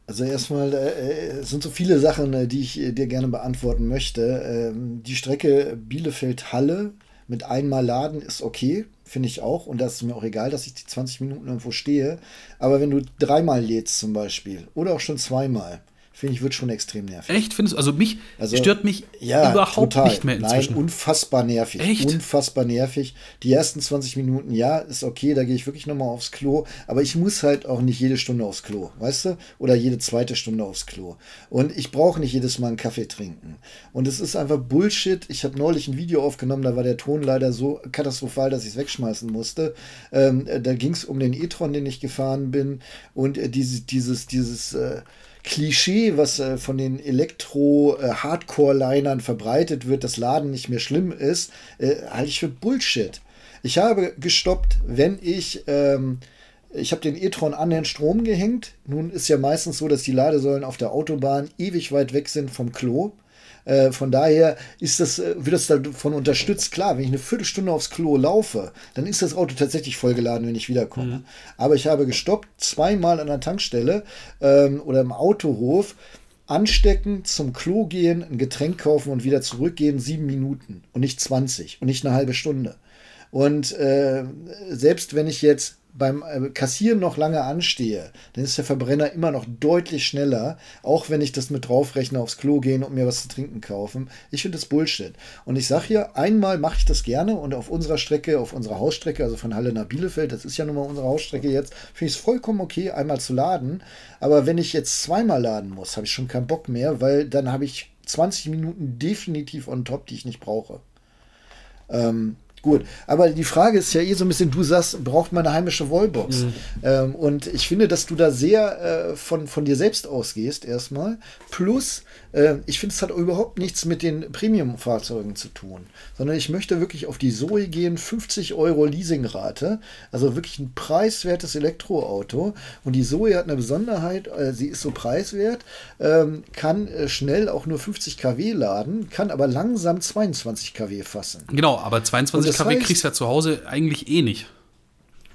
Also 0.07 0.25
erstmal 0.25 0.75
äh, 0.75 1.39
es 1.41 1.51
sind 1.51 1.63
so 1.63 1.71
viele 1.71 1.99
Sachen, 1.99 2.35
äh, 2.35 2.47
die 2.47 2.61
ich 2.61 2.79
äh, 2.81 2.93
dir 2.93 3.07
gerne 3.07 3.29
beantworten 3.29 3.89
möchte. 3.89 4.43
Ähm, 4.45 5.03
die 5.03 5.17
Strecke 5.17 5.77
Bielefeld-Halle 5.77 6.93
mit 7.29 7.45
einmal 7.45 7.85
laden 7.85 8.21
ist 8.21 8.43
okay, 8.43 8.85
finde 9.05 9.29
ich 9.29 9.41
auch. 9.41 9.67
Und 9.67 9.81
das 9.81 9.95
ist 9.95 10.03
mir 10.03 10.15
auch 10.15 10.25
egal, 10.25 10.51
dass 10.51 10.67
ich 10.67 10.75
die 10.75 10.85
20 10.85 11.21
Minuten 11.23 11.47
irgendwo 11.47 11.71
stehe. 11.71 12.19
Aber 12.59 12.81
wenn 12.81 12.91
du 12.91 13.01
dreimal 13.19 13.63
lädst 13.63 13.99
zum 14.01 14.13
Beispiel 14.13 14.67
oder 14.75 14.93
auch 14.93 15.01
schon 15.01 15.19
zweimal, 15.19 15.81
finde 16.13 16.35
ich, 16.35 16.43
wird 16.43 16.55
schon 16.55 16.69
extrem 16.69 17.07
nervig. 17.07 17.35
Echt, 17.35 17.55
findest 17.55 17.75
du? 17.75 17.79
Also 17.79 17.93
mich 17.93 18.19
Also, 18.39 18.57
stört 18.57 18.85
mich 18.85 19.05
Ja, 19.21 19.51
überhaupt 19.53 19.93
total. 19.93 20.09
nicht 20.09 20.25
mehr 20.25 20.37
inzwischen. 20.37 20.75
Nein, 20.75 20.83
unfassbar 20.83 21.43
nervig. 21.45 21.81
Echt? 21.81 22.07
Unfassbar 22.13 22.65
nervig. 22.65 23.15
Die 23.43 23.53
ersten 23.53 23.81
20 23.81 24.17
Minuten, 24.17 24.53
ja, 24.53 24.79
ist 24.79 25.05
okay, 25.05 25.35
da 25.35 25.45
gehe 25.45 25.55
ich 25.55 25.67
wirklich 25.67 25.87
nochmal 25.87 26.09
aufs 26.09 26.31
Klo. 26.31 26.65
Aber 26.87 27.03
ich 27.03 27.17
muss 27.17 27.43
halt 27.43 27.67
auch 27.67 27.81
nicht 27.81 27.99
jede 28.01 28.17
Stunde 28.19 28.45
aufs 28.45 28.63
Klo, 28.63 28.91
weißt 28.99 29.25
du? 29.25 29.37
Oder 29.59 29.75
jede 29.75 29.99
zweite 29.99 30.37
Stunde 30.37 30.65
aufs 30.65 30.87
Klo. 30.87 31.17
Und 31.51 31.77
ich 31.77 31.91
brauche 31.91 32.21
nicht 32.21 32.33
jedes 32.33 32.59
Mal 32.59 32.69
einen 32.69 32.77
Kaffee 32.77 33.07
trinken. 33.09 33.57
Und 33.93 34.07
es 34.07 34.21
ist 34.21 34.37
einfach 34.37 34.59
Bullshit. 34.59 35.25
Ich 35.29 35.45
habe 35.45 35.59
neulich 35.59 35.89
ein 35.89 35.97
Video 35.97 36.23
aufgenommen, 36.23 36.63
da 36.63 36.77
war 36.77 36.83
der 36.83 36.97
Ton 36.97 37.23
leider 37.23 37.53
so 37.53 37.81
katastrophal, 37.91 38.51
dass 38.51 38.63
ich 38.65 38.71
es 38.71 38.77
wegschmeißen 38.77 39.31
musste. 39.31 39.75
Ähm, 40.13 40.47
äh, 40.47 40.61
da 40.61 40.75
ging 40.75 40.93
es 40.93 41.05
um 41.05 41.19
den 41.19 41.33
e-tron, 41.33 41.73
den 41.73 41.87
ich 41.87 42.01
gefahren 42.01 42.51
bin. 42.51 42.81
Und 43.15 43.39
äh, 43.39 43.49
dieses, 43.49 43.87
dieses, 43.87 44.27
dieses 44.27 44.75
äh, 44.75 45.01
Klischee, 45.45 46.17
was 46.17 46.39
äh, 46.39 46.57
von 46.57 46.79
den 46.79 47.05
Elektro-Hardcore-Linern 47.05 49.21
verbreitet 49.21 49.89
wird, 49.89 50.05
dass 50.05 50.17
Laden 50.17 50.51
nicht 50.51 50.69
mehr 50.69 50.79
schlimm 50.79 51.13
ist, 51.13 51.53
äh, 51.79 51.97
halte 52.11 52.29
ich 52.29 52.41
für 52.41 52.49
Bullshit. 52.49 53.21
Ich 53.63 53.79
habe 53.79 54.15
gestoppt, 54.19 54.79
wenn 54.87 55.19
ich, 55.21 55.65
ähm, 55.67 56.19
ich 56.73 56.93
habe 56.93 57.03
den 57.03 57.17
e-tron 57.17 57.55
an 57.55 57.71
den 57.71 57.85
Strom 57.85 58.25
gehängt. 58.25 58.73
Nun 58.87 59.11
ist 59.11 59.29
ja 59.29 59.39
meistens 59.39 59.79
so, 59.79 59.89
dass 59.89 60.03
die 60.03 60.13
Ladesäulen 60.13 60.65
auf 60.65 60.77
der 60.77 60.93
Autobahn 60.93 61.51
ewig 61.59 61.93
weit 61.93 62.13
weg 62.13 62.29
sind 62.29 62.51
vom 62.51 62.73
Klo. 62.73 63.13
Äh, 63.65 63.93
von 63.93 64.11
daher 64.11 64.57
ist 64.81 65.01
das, 65.01 65.19
äh, 65.19 65.35
wird 65.37 65.55
das 65.55 65.67
davon 65.67 66.15
unterstützt. 66.15 66.73
Klar, 66.73 66.97
wenn 66.97 67.05
ich 67.05 67.11
eine 67.11 67.19
Viertelstunde 67.19 67.73
aufs 67.73 67.91
Klo 67.91 68.17
laufe, 68.17 68.73
dann 68.95 69.07
ist 69.07 69.23
das 69.23 69.35
Auto 69.35 69.55
tatsächlich 69.55 69.97
vollgeladen, 69.97 70.47
wenn 70.47 70.55
ich 70.55 70.69
wiederkomme. 70.69 71.23
Aber 71.57 71.75
ich 71.75 71.87
habe 71.87 72.07
gestoppt, 72.07 72.49
zweimal 72.59 73.21
an 73.21 73.29
der 73.29 73.41
Tankstelle 73.41 74.05
ähm, 74.41 74.81
oder 74.85 75.01
im 75.01 75.13
Autohof, 75.13 75.95
anstecken, 76.47 77.25
zum 77.25 77.53
Klo 77.53 77.87
gehen, 77.87 78.23
ein 78.23 78.37
Getränk 78.37 78.79
kaufen 78.79 79.11
und 79.11 79.25
wieder 79.25 79.41
zurückgehen, 79.41 79.99
sieben 79.99 80.27
Minuten 80.27 80.83
und 80.93 81.01
nicht 81.01 81.21
20 81.21 81.81
und 81.81 81.87
nicht 81.87 82.05
eine 82.05 82.15
halbe 82.15 82.35
Stunde. 82.35 82.77
Und 83.31 83.73
äh, 83.73 84.25
selbst 84.69 85.15
wenn 85.15 85.27
ich 85.27 85.41
jetzt 85.41 85.79
beim 85.95 86.23
äh, 86.23 86.49
Kassieren 86.51 86.99
noch 86.99 87.17
lange 87.17 87.43
anstehe, 87.43 88.11
dann 88.33 88.45
ist 88.45 88.57
der 88.57 88.65
Verbrenner 88.65 89.13
immer 89.13 89.31
noch 89.31 89.45
deutlich 89.47 90.07
schneller, 90.07 90.59
auch 90.83 91.11
wenn 91.11 91.21
ich 91.21 91.33
das 91.33 91.51
mit 91.51 91.69
draufrechne, 91.69 92.19
aufs 92.19 92.39
Klo 92.39 92.61
gehen 92.61 92.83
und 92.83 92.95
mir 92.95 93.07
was 93.07 93.23
zu 93.23 93.29
trinken 93.29 93.61
kaufen. 93.61 94.11
Ich 94.31 94.43
finde 94.43 94.59
das 94.59 94.67
Bullshit. 94.67 95.15
Und 95.45 95.57
ich 95.57 95.67
sage 95.67 95.87
hier, 95.87 96.17
einmal 96.17 96.59
mache 96.59 96.77
ich 96.79 96.85
das 96.85 97.03
gerne 97.03 97.37
und 97.37 97.55
auf 97.55 97.69
unserer 97.69 97.99
Strecke, 97.99 98.39
auf 98.39 98.53
unserer 98.53 98.79
Hausstrecke, 98.79 99.25
also 99.25 99.37
von 99.37 99.55
Halle 99.55 99.73
nach 99.73 99.87
Bielefeld, 99.87 100.33
das 100.33 100.45
ist 100.45 100.57
ja 100.57 100.65
nun 100.65 100.77
mal 100.77 100.83
unsere 100.83 101.07
Hausstrecke 101.07 101.51
jetzt, 101.51 101.75
finde 101.75 102.11
ich 102.11 102.17
es 102.17 102.23
vollkommen 102.23 102.61
okay, 102.61 102.91
einmal 102.91 103.21
zu 103.21 103.35
laden. 103.35 103.83
Aber 104.21 104.47
wenn 104.47 104.59
ich 104.59 104.73
jetzt 104.73 105.03
zweimal 105.03 105.43
laden 105.43 105.71
muss, 105.71 105.97
habe 105.97 106.07
ich 106.07 106.13
schon 106.13 106.29
keinen 106.29 106.47
Bock 106.47 106.69
mehr, 106.69 107.01
weil 107.01 107.29
dann 107.29 107.53
habe 107.53 107.65
ich 107.65 107.93
20 108.07 108.49
Minuten 108.49 108.99
definitiv 108.99 109.69
on 109.69 109.85
top, 109.85 110.07
die 110.07 110.15
ich 110.15 110.25
nicht 110.25 110.41
brauche. 110.41 110.81
Ähm, 111.89 112.37
Gut, 112.63 112.87
aber 113.09 113.29
die 113.31 113.43
Frage 113.43 113.81
ist 113.81 113.93
ja 113.93 114.01
eh 114.01 114.15
so 114.15 114.25
ein 114.25 114.29
bisschen, 114.29 114.53
du 114.53 114.63
sagst, 114.63 115.03
braucht 115.03 115.33
man 115.33 115.45
eine 115.45 115.55
heimische 115.55 115.91
Wallbox? 115.91 116.43
Mhm. 116.43 116.55
Ähm, 116.85 117.15
und 117.17 117.47
ich 117.49 117.67
finde, 117.67 117.89
dass 117.89 118.07
du 118.07 118.15
da 118.15 118.31
sehr 118.31 119.11
äh, 119.11 119.17
von, 119.17 119.49
von 119.49 119.65
dir 119.65 119.75
selbst 119.75 120.07
ausgehst, 120.07 120.65
erstmal. 120.65 121.19
Plus, 121.51 122.05
äh, 122.31 122.57
ich 122.67 122.79
finde, 122.79 122.95
es 122.95 123.03
hat 123.03 123.11
überhaupt 123.11 123.59
nichts 123.59 123.85
mit 123.85 124.03
den 124.03 124.31
Premium-Fahrzeugen 124.31 125.35
zu 125.35 125.49
tun, 125.49 125.87
sondern 126.17 126.37
ich 126.37 126.51
möchte 126.51 126.79
wirklich 126.79 127.07
auf 127.07 127.19
die 127.19 127.33
Zoe 127.33 127.67
gehen, 127.67 127.99
50 127.99 128.55
Euro 128.55 128.85
Leasingrate, 128.85 129.81
also 130.13 130.37
wirklich 130.37 130.61
ein 130.61 130.73
preiswertes 130.75 131.57
Elektroauto. 131.57 132.55
Und 132.85 132.93
die 132.93 133.03
Zoe 133.03 133.37
hat 133.37 133.45
eine 133.45 133.57
Besonderheit, 133.57 134.29
äh, 134.29 134.53
sie 134.53 134.69
ist 134.69 134.83
so 134.83 134.93
preiswert, 134.93 135.65
ähm, 135.99 136.45
kann 136.53 136.87
äh, 136.87 137.09
schnell 137.09 137.49
auch 137.49 137.67
nur 137.67 137.81
50 137.81 138.19
kW 138.19 138.53
laden, 138.53 139.11
kann 139.11 139.33
aber 139.33 139.49
langsam 139.49 140.01
22 140.01 140.75
kW 140.75 141.03
fassen. 141.03 141.43
Genau, 141.49 141.79
aber 141.79 142.05
22 142.05 142.52
das 142.59 142.67
KW 142.67 142.77
heißt, 142.77 142.87
kriegst 142.87 143.05
du 143.05 143.09
ja 143.09 143.15
zu 143.15 143.27
Hause 143.27 143.63
eigentlich 143.67 144.09
eh 144.09 144.23
nicht. 144.23 144.47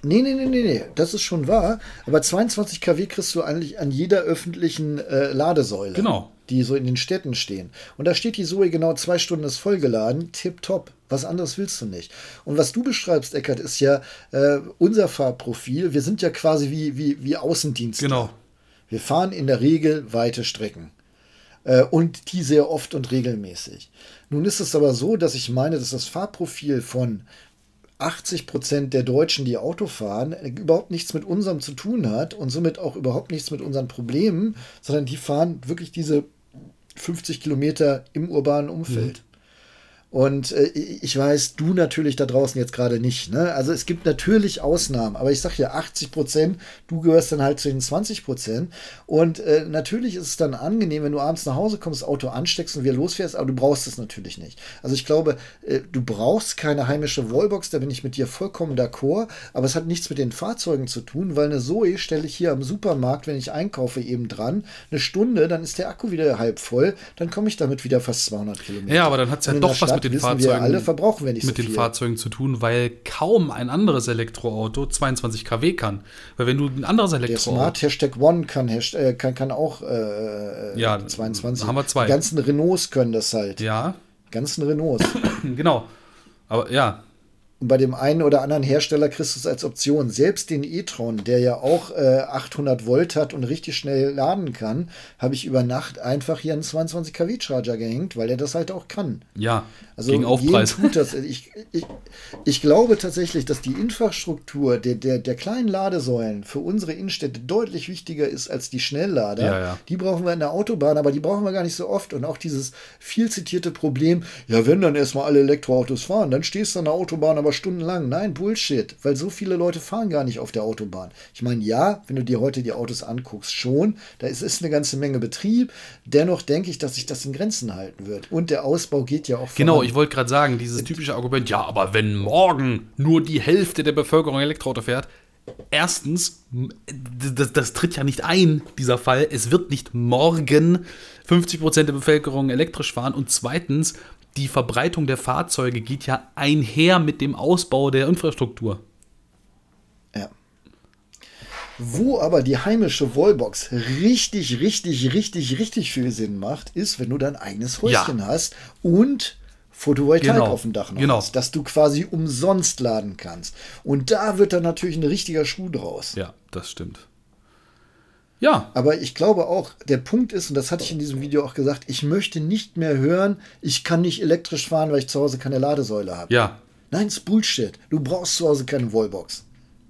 Nee, 0.04 0.22
nee, 0.22 0.34
nee, 0.34 0.46
nee, 0.46 0.64
nee, 0.64 0.84
das 0.96 1.14
ist 1.14 1.24
schon 1.24 1.48
wahr. 1.48 1.80
Aber 2.06 2.22
22 2.22 2.82
kW 2.82 3.08
kriegst 3.08 3.34
du 3.36 3.42
eigentlich 3.42 3.80
an 3.80 3.92
jeder 3.92 4.22
öffentlichen 4.22 5.00
äh, 5.00 5.32
Ladesäule. 5.32 5.94
Genau. 5.94 6.32
Die 6.50 6.64
so 6.64 6.76
in 6.76 6.86
den 6.86 6.98
Städten 6.98 7.36
stehen. 7.36 7.72
Und 7.98 8.06
da 8.06 8.14
steht 8.14 8.38
die 8.38 8.46
Zoe 8.46 8.70
genau 8.70 8.94
zwei 8.94 9.18
Stunden 9.18 9.44
ist 9.44 9.58
vollgeladen. 9.58 10.32
Tipptopp. 10.32 10.92
Was 11.10 11.26
anderes 11.26 11.58
willst 11.58 11.82
du 11.82 11.86
nicht. 11.86 12.12
Und 12.46 12.58
was 12.58 12.72
du 12.72 12.84
beschreibst, 12.84 13.34
Eckert, 13.34 13.60
ist 13.60 13.80
ja 13.80 14.02
äh, 14.32 14.60
unser 14.78 15.08
Fahrprofil. 15.08 15.94
Wir 15.94 16.02
sind 16.02 16.22
ja 16.22 16.30
quasi 16.30 16.70
wie, 16.70 16.98
wie, 16.98 17.24
wie 17.24 17.38
Außendienst. 17.38 18.00
Genau. 18.00 18.30
Wir 18.90 19.00
fahren 19.00 19.32
in 19.32 19.48
der 19.48 19.60
Regel 19.62 20.14
weite 20.14 20.44
Strecken. 20.44 20.92
Äh, 21.68 21.84
und 21.84 22.32
die 22.32 22.44
sehr 22.44 22.70
oft 22.70 22.96
und 22.96 23.12
regelmäßig. 23.12 23.92
Nun 24.30 24.46
ist 24.46 24.62
es 24.62 24.74
aber 24.74 24.94
so, 24.94 25.18
dass 25.18 25.36
ich 25.36 25.50
meine, 25.50 25.78
dass 25.78 25.90
das 25.90 26.06
Fahrprofil 26.06 26.82
von 26.82 27.24
80 28.00 28.48
Prozent 28.48 28.94
der 28.94 29.04
Deutschen, 29.04 29.44
die 29.44 29.58
Auto 29.58 29.88
fahren, 29.88 30.34
überhaupt 30.44 30.92
nichts 30.92 31.14
mit 31.14 31.26
unserem 31.26 31.60
zu 31.60 31.74
tun 31.74 32.10
hat 32.10 32.34
und 32.34 32.52
somit 32.52 32.80
auch 32.80 32.96
überhaupt 32.96 33.32
nichts 33.32 33.52
mit 33.52 33.60
unseren 33.60 33.90
Problemen, 33.90 34.56
sondern 34.82 35.06
die 35.06 35.18
fahren 35.18 35.60
wirklich 35.66 35.92
diese 35.92 36.24
50 36.96 37.42
Kilometer 37.42 38.06
im 38.14 38.30
urbanen 38.30 38.70
Umfeld. 38.70 39.20
Mhm. 39.20 39.27
Und 40.10 40.54
äh, 40.54 40.68
ich 40.68 41.18
weiß, 41.18 41.56
du 41.56 41.74
natürlich 41.74 42.16
da 42.16 42.26
draußen 42.26 42.60
jetzt 42.60 42.72
gerade 42.72 43.00
nicht. 43.00 43.32
Ne? 43.34 43.54
Also 43.54 43.74
es 43.74 43.86
gibt 43.86 44.06
natürlich 44.06 44.62
Ausnahmen, 44.62 45.18
aber 45.18 45.32
ich 45.32 45.42
sage 45.42 45.56
ja 45.58 45.72
80 45.72 46.12
Prozent, 46.12 46.62
du 46.88 47.02
gehörst 47.02 47.34
dann 47.34 47.42
halt 47.42 47.60
zu 47.60 47.68
den 47.68 47.82
20 47.82 48.24
Prozent. 48.24 48.74
Und 49.06 49.40
äh, 49.40 49.66
natürlich 49.68 50.16
ist 50.16 50.28
es 50.28 50.38
dann 50.38 50.54
angenehm, 50.54 51.04
wenn 51.04 51.12
du 51.12 51.20
abends 51.20 51.46
nach 51.46 51.56
Hause 51.56 51.78
kommst, 51.78 52.02
das 52.02 52.08
Auto 52.08 52.30
ansteckst 52.30 52.78
und 52.78 52.86
wieder 52.86 52.94
losfährst, 52.94 53.36
aber 53.36 53.48
du 53.48 53.54
brauchst 53.54 53.86
es 53.86 53.98
natürlich 53.98 54.38
nicht. 54.38 54.62
Also 54.82 54.96
ich 54.96 55.06
glaube, 55.06 55.38
äh, 55.66 55.82
du 55.92 56.02
brauchst 56.02 56.56
keine 56.56 56.88
heimische 56.88 57.30
Wallbox, 57.30 57.70
da 57.70 57.80
bin 57.80 57.92
ich 57.92 58.06
mit 58.06 58.16
dir 58.16 58.28
vollkommen 58.28 58.80
d'accord, 58.80 59.28
aber 59.54 59.66
es 59.66 59.76
hat 59.76 59.88
nichts 59.88 60.10
mit 60.10 60.20
den 60.20 60.32
Fahrzeugen 60.32 60.88
zu 60.88 61.02
tun, 61.02 61.36
weil 61.36 61.48
eine 61.48 61.60
Zoe 61.60 61.98
stelle 61.98 62.26
ich 62.26 62.36
hier 62.36 62.54
am 62.54 62.64
Supermarkt, 62.64 63.28
wenn 63.28 63.36
ich 63.36 63.52
einkaufe, 63.52 64.00
eben 64.00 64.30
dran. 64.30 64.64
Eine 64.90 65.02
Stunde, 65.02 65.50
dann 65.50 65.64
ist 65.64 65.80
der 65.80 65.90
Akku 65.90 66.12
wieder 66.12 66.40
halb 66.40 66.60
voll, 66.60 66.96
dann 67.18 67.30
komme 67.30 67.50
ich 67.50 67.58
damit 67.58 67.84
wieder 67.84 68.00
fast 68.00 68.26
200 68.26 68.60
Kilometer. 68.64 68.96
Ja, 68.96 69.06
aber 69.06 69.18
dann 69.18 69.30
hat 69.30 69.42
es 69.42 69.48
ja 69.48 69.54
doch 69.54 69.80
was 69.82 69.98
mit 69.98 70.07
den 70.10 70.20
Fahrzeugen, 70.20 70.62
alle 70.62 70.80
verbrauchen 70.80 71.26
wir 71.26 71.34
nicht 71.34 71.46
mit 71.46 71.58
so 71.58 71.64
den 71.64 71.72
Fahrzeugen 71.72 72.18
zu 72.18 72.30
tun, 72.30 72.62
weil 72.62 72.92
kaum 73.04 73.52
ein 73.52 73.70
anderes 73.70 74.08
Elektroauto 74.08 74.86
22 74.86 75.46
kW 75.46 75.74
kann. 75.74 76.02
Weil 76.36 76.48
wenn 76.48 76.58
du 76.58 76.68
ein 76.68 76.86
anderes 76.86 77.14
Elektroauto. 77.14 77.52
Der 77.52 77.60
Smart 77.60 77.82
Hashtag 77.82 78.18
One 78.20 78.46
kann, 78.46 78.70
äh, 78.70 79.14
kann, 79.14 79.36
kann 79.36 79.52
auch 79.52 79.82
äh, 79.82 80.80
ja, 80.80 81.06
22. 81.06 81.68
Haben 81.68 81.76
wir 81.76 81.88
zwei. 81.88 82.06
Die 82.06 82.12
ganzen 82.12 82.38
Renaults 82.38 82.92
können 82.92 83.12
das 83.12 83.34
halt. 83.34 83.60
Ja. 83.60 83.96
Die 84.28 84.32
ganzen 84.32 84.64
Renaults. 84.64 85.06
genau. 85.56 85.86
Aber 86.50 86.72
ja, 86.72 87.04
und 87.60 87.68
bei 87.70 87.78
dem 87.78 87.96
einen 87.96 88.22
oder 88.22 88.44
anderen 88.44 88.62
Hersteller 88.62 89.10
kriegst 89.10 89.36
du 89.36 89.40
es 89.40 89.48
als 89.48 89.64
Option. 89.64 90.12
Selbst 90.12 90.52
den 90.52 90.64
e-tron, 90.64 91.24
der 91.24 91.40
ja 91.40 91.56
auch 91.56 91.90
äh, 91.90 92.20
800 92.20 92.86
Volt 92.86 93.16
hat 93.16 93.34
und 93.34 93.44
richtig 93.44 93.78
schnell 93.78 94.12
laden 94.12 94.54
kann, 94.54 94.90
habe 95.18 95.34
ich 95.34 95.46
über 95.46 95.64
Nacht 95.64 95.98
einfach 95.98 96.40
hier 96.40 96.54
einen 96.54 96.62
22 96.62 97.14
kW 97.16 97.38
Charger 97.40 97.78
gehängt, 97.78 98.16
weil 98.16 98.30
er 98.30 98.38
das 98.38 98.54
halt 98.54 98.70
auch 98.72 98.88
kann. 98.88 99.24
Ja, 99.36 99.64
also 99.96 100.12
gegen 100.12 100.26
Aufpreis. 100.26 100.76
Tut 100.76 100.96
das. 100.96 101.16
Ich, 101.28 101.52
ich, 101.72 101.84
ich 102.46 102.62
glaube 102.62 102.98
tatsächlich, 102.98 103.44
dass 103.46 103.62
die 103.62 103.72
Infrastruktur 103.72 104.78
der, 104.78 104.96
der, 104.96 105.18
der 105.18 105.36
kleinen 105.36 105.68
Ladesäulen 105.68 106.44
für 106.44 106.60
unsere 106.60 106.94
Innenstädte 106.94 107.40
deutlich 107.40 107.90
wichtiger 107.90 108.28
ist 108.28 108.50
als 108.50 108.70
die 108.70 108.80
Schnelllader. 108.80 109.46
Ja, 109.46 109.60
ja. 109.60 109.80
Die 109.90 109.98
brauchen 109.98 110.24
wir 110.24 110.32
in 110.32 110.40
der 110.40 110.52
Autobahn, 110.52 110.98
aber 110.98 111.12
die 111.12 111.20
brauchen 111.20 111.44
wir 111.44 111.52
gar 111.52 111.64
nicht 111.64 111.76
so 111.76 111.90
oft. 111.90 112.14
Und 112.14 112.24
auch 112.24 112.38
dieses 112.38 112.72
viel 113.00 113.30
zitierte 113.30 113.72
Problem, 113.72 114.24
ja, 114.48 114.66
wenn 114.68 114.80
dann 114.80 114.96
erstmal 114.96 115.26
alle 115.26 115.40
Elektroautos 115.40 116.04
fahren, 116.04 116.30
dann 116.30 116.44
stehst 116.44 116.76
du 116.76 116.80
an 116.80 116.86
der 116.86 116.94
Autobahn, 116.94 117.38
aber 117.38 117.47
aber 117.48 117.54
stundenlang. 117.54 118.10
Nein, 118.10 118.34
Bullshit, 118.34 118.96
weil 119.04 119.16
so 119.16 119.30
viele 119.30 119.56
Leute 119.56 119.80
fahren 119.80 120.10
gar 120.10 120.26
nicht 120.26 120.40
auf 120.40 120.52
der 120.52 120.64
Autobahn. 120.64 121.12
Ich 121.34 121.42
meine, 121.42 121.64
ja, 121.64 122.04
wenn 122.08 122.18
du 122.18 122.24
dir 122.26 122.42
heute 122.42 122.62
die 122.62 122.74
Autos 122.74 123.04
anguckst, 123.04 123.56
schon, 123.56 123.96
da 124.20 124.28
ist, 124.28 124.42
ist 124.42 124.62
eine 124.62 124.70
ganze 124.70 124.98
Menge 124.98 125.20
Betrieb. 125.20 125.72
Dennoch 126.06 126.42
denke 126.42 126.70
ich, 126.70 126.78
dass 126.78 126.96
sich 126.96 127.06
das 127.06 127.24
in 127.24 127.32
Grenzen 127.32 127.74
halten 127.74 128.06
wird. 128.06 128.30
Und 128.34 128.50
der 128.50 128.66
Ausbau 128.66 129.06
geht 129.06 129.30
ja 129.30 129.38
auch 129.38 129.56
Genau, 129.56 129.82
ich 129.82 129.96
wollte 129.96 130.14
gerade 130.14 130.30
sagen, 130.30 130.58
dieses 130.58 130.84
typische 130.84 131.16
Argument, 131.16 131.50
ja, 131.50 131.64
aber 131.64 131.94
wenn 131.94 132.18
morgen 132.18 132.90
nur 132.98 133.24
die 133.24 133.40
Hälfte 133.40 133.84
der 133.84 133.94
Bevölkerung 133.94 134.42
Elektroauto 134.42 134.82
fährt, 134.82 135.08
erstens, 135.72 136.44
das, 137.18 137.54
das, 137.54 137.72
tritt 137.72 137.96
ja 137.96 138.04
nicht 138.04 138.26
ein, 138.26 138.62
dieser 138.78 138.98
Fall. 138.98 139.26
Es 139.32 139.52
wird 139.52 139.72
nicht 139.72 139.94
morgen 139.94 140.86
50% 141.30 141.84
der 141.84 141.94
Bevölkerung 141.94 142.50
elektrisch 142.50 142.92
fahren. 142.92 143.14
Und 143.14 143.32
zweitens, 143.32 143.94
die 144.38 144.48
Verbreitung 144.48 145.08
der 145.08 145.18
Fahrzeuge 145.18 145.82
geht 145.82 146.06
ja 146.06 146.30
einher 146.36 147.00
mit 147.00 147.22
dem 147.22 147.36
Ausbau 147.36 147.90
der 147.90 148.08
Infrastruktur. 148.08 148.80
Ja. 150.16 150.30
Wo 151.78 152.20
aber 152.20 152.44
die 152.44 152.58
heimische 152.58 153.16
Wallbox 153.16 153.72
richtig, 153.72 154.60
richtig, 154.60 155.14
richtig, 155.14 155.60
richtig 155.60 155.92
viel 155.92 156.12
Sinn 156.12 156.40
macht, 156.40 156.70
ist, 156.76 157.00
wenn 157.00 157.10
du 157.10 157.18
dein 157.18 157.36
eigenes 157.36 157.82
Häuschen 157.82 158.20
ja. 158.20 158.28
hast 158.28 158.56
und 158.84 159.38
Photovoltaik 159.72 160.34
genau. 160.34 160.48
auf 160.48 160.64
dem 160.64 160.74
Dach 160.74 160.92
noch 160.92 161.00
genau. 161.00 161.18
hast, 161.18 161.36
dass 161.36 161.52
du 161.52 161.64
quasi 161.64 162.08
umsonst 162.10 162.80
laden 162.80 163.16
kannst. 163.18 163.56
Und 163.84 164.10
da 164.10 164.38
wird 164.38 164.54
dann 164.54 164.64
natürlich 164.64 164.98
ein 164.98 165.04
richtiger 165.04 165.46
Schuh 165.46 165.70
draus. 165.70 166.16
Ja, 166.16 166.34
das 166.50 166.72
stimmt. 166.72 167.08
Ja. 168.40 168.72
Aber 168.74 169.00
ich 169.00 169.16
glaube 169.16 169.48
auch, 169.48 169.72
der 169.88 169.98
Punkt 169.98 170.34
ist, 170.34 170.50
und 170.50 170.56
das 170.56 170.72
hatte 170.72 170.84
ich 170.84 170.92
in 170.92 171.00
diesem 171.00 171.22
Video 171.22 171.44
auch 171.44 171.54
gesagt, 171.54 171.84
ich 171.88 172.04
möchte 172.04 172.40
nicht 172.40 172.78
mehr 172.78 172.98
hören, 172.98 173.38
ich 173.62 173.84
kann 173.84 174.02
nicht 174.02 174.22
elektrisch 174.22 174.70
fahren, 174.70 174.92
weil 174.92 175.00
ich 175.00 175.10
zu 175.10 175.20
Hause 175.20 175.38
keine 175.38 175.58
Ladesäule 175.58 176.16
habe. 176.16 176.34
Ja. 176.34 176.60
Nein, 176.92 177.08
ist 177.08 177.26
Bullshit. 177.26 177.74
Du 177.90 178.00
brauchst 178.00 178.38
zu 178.38 178.48
Hause 178.48 178.66
keine 178.66 178.94
Wallbox. 178.94 179.44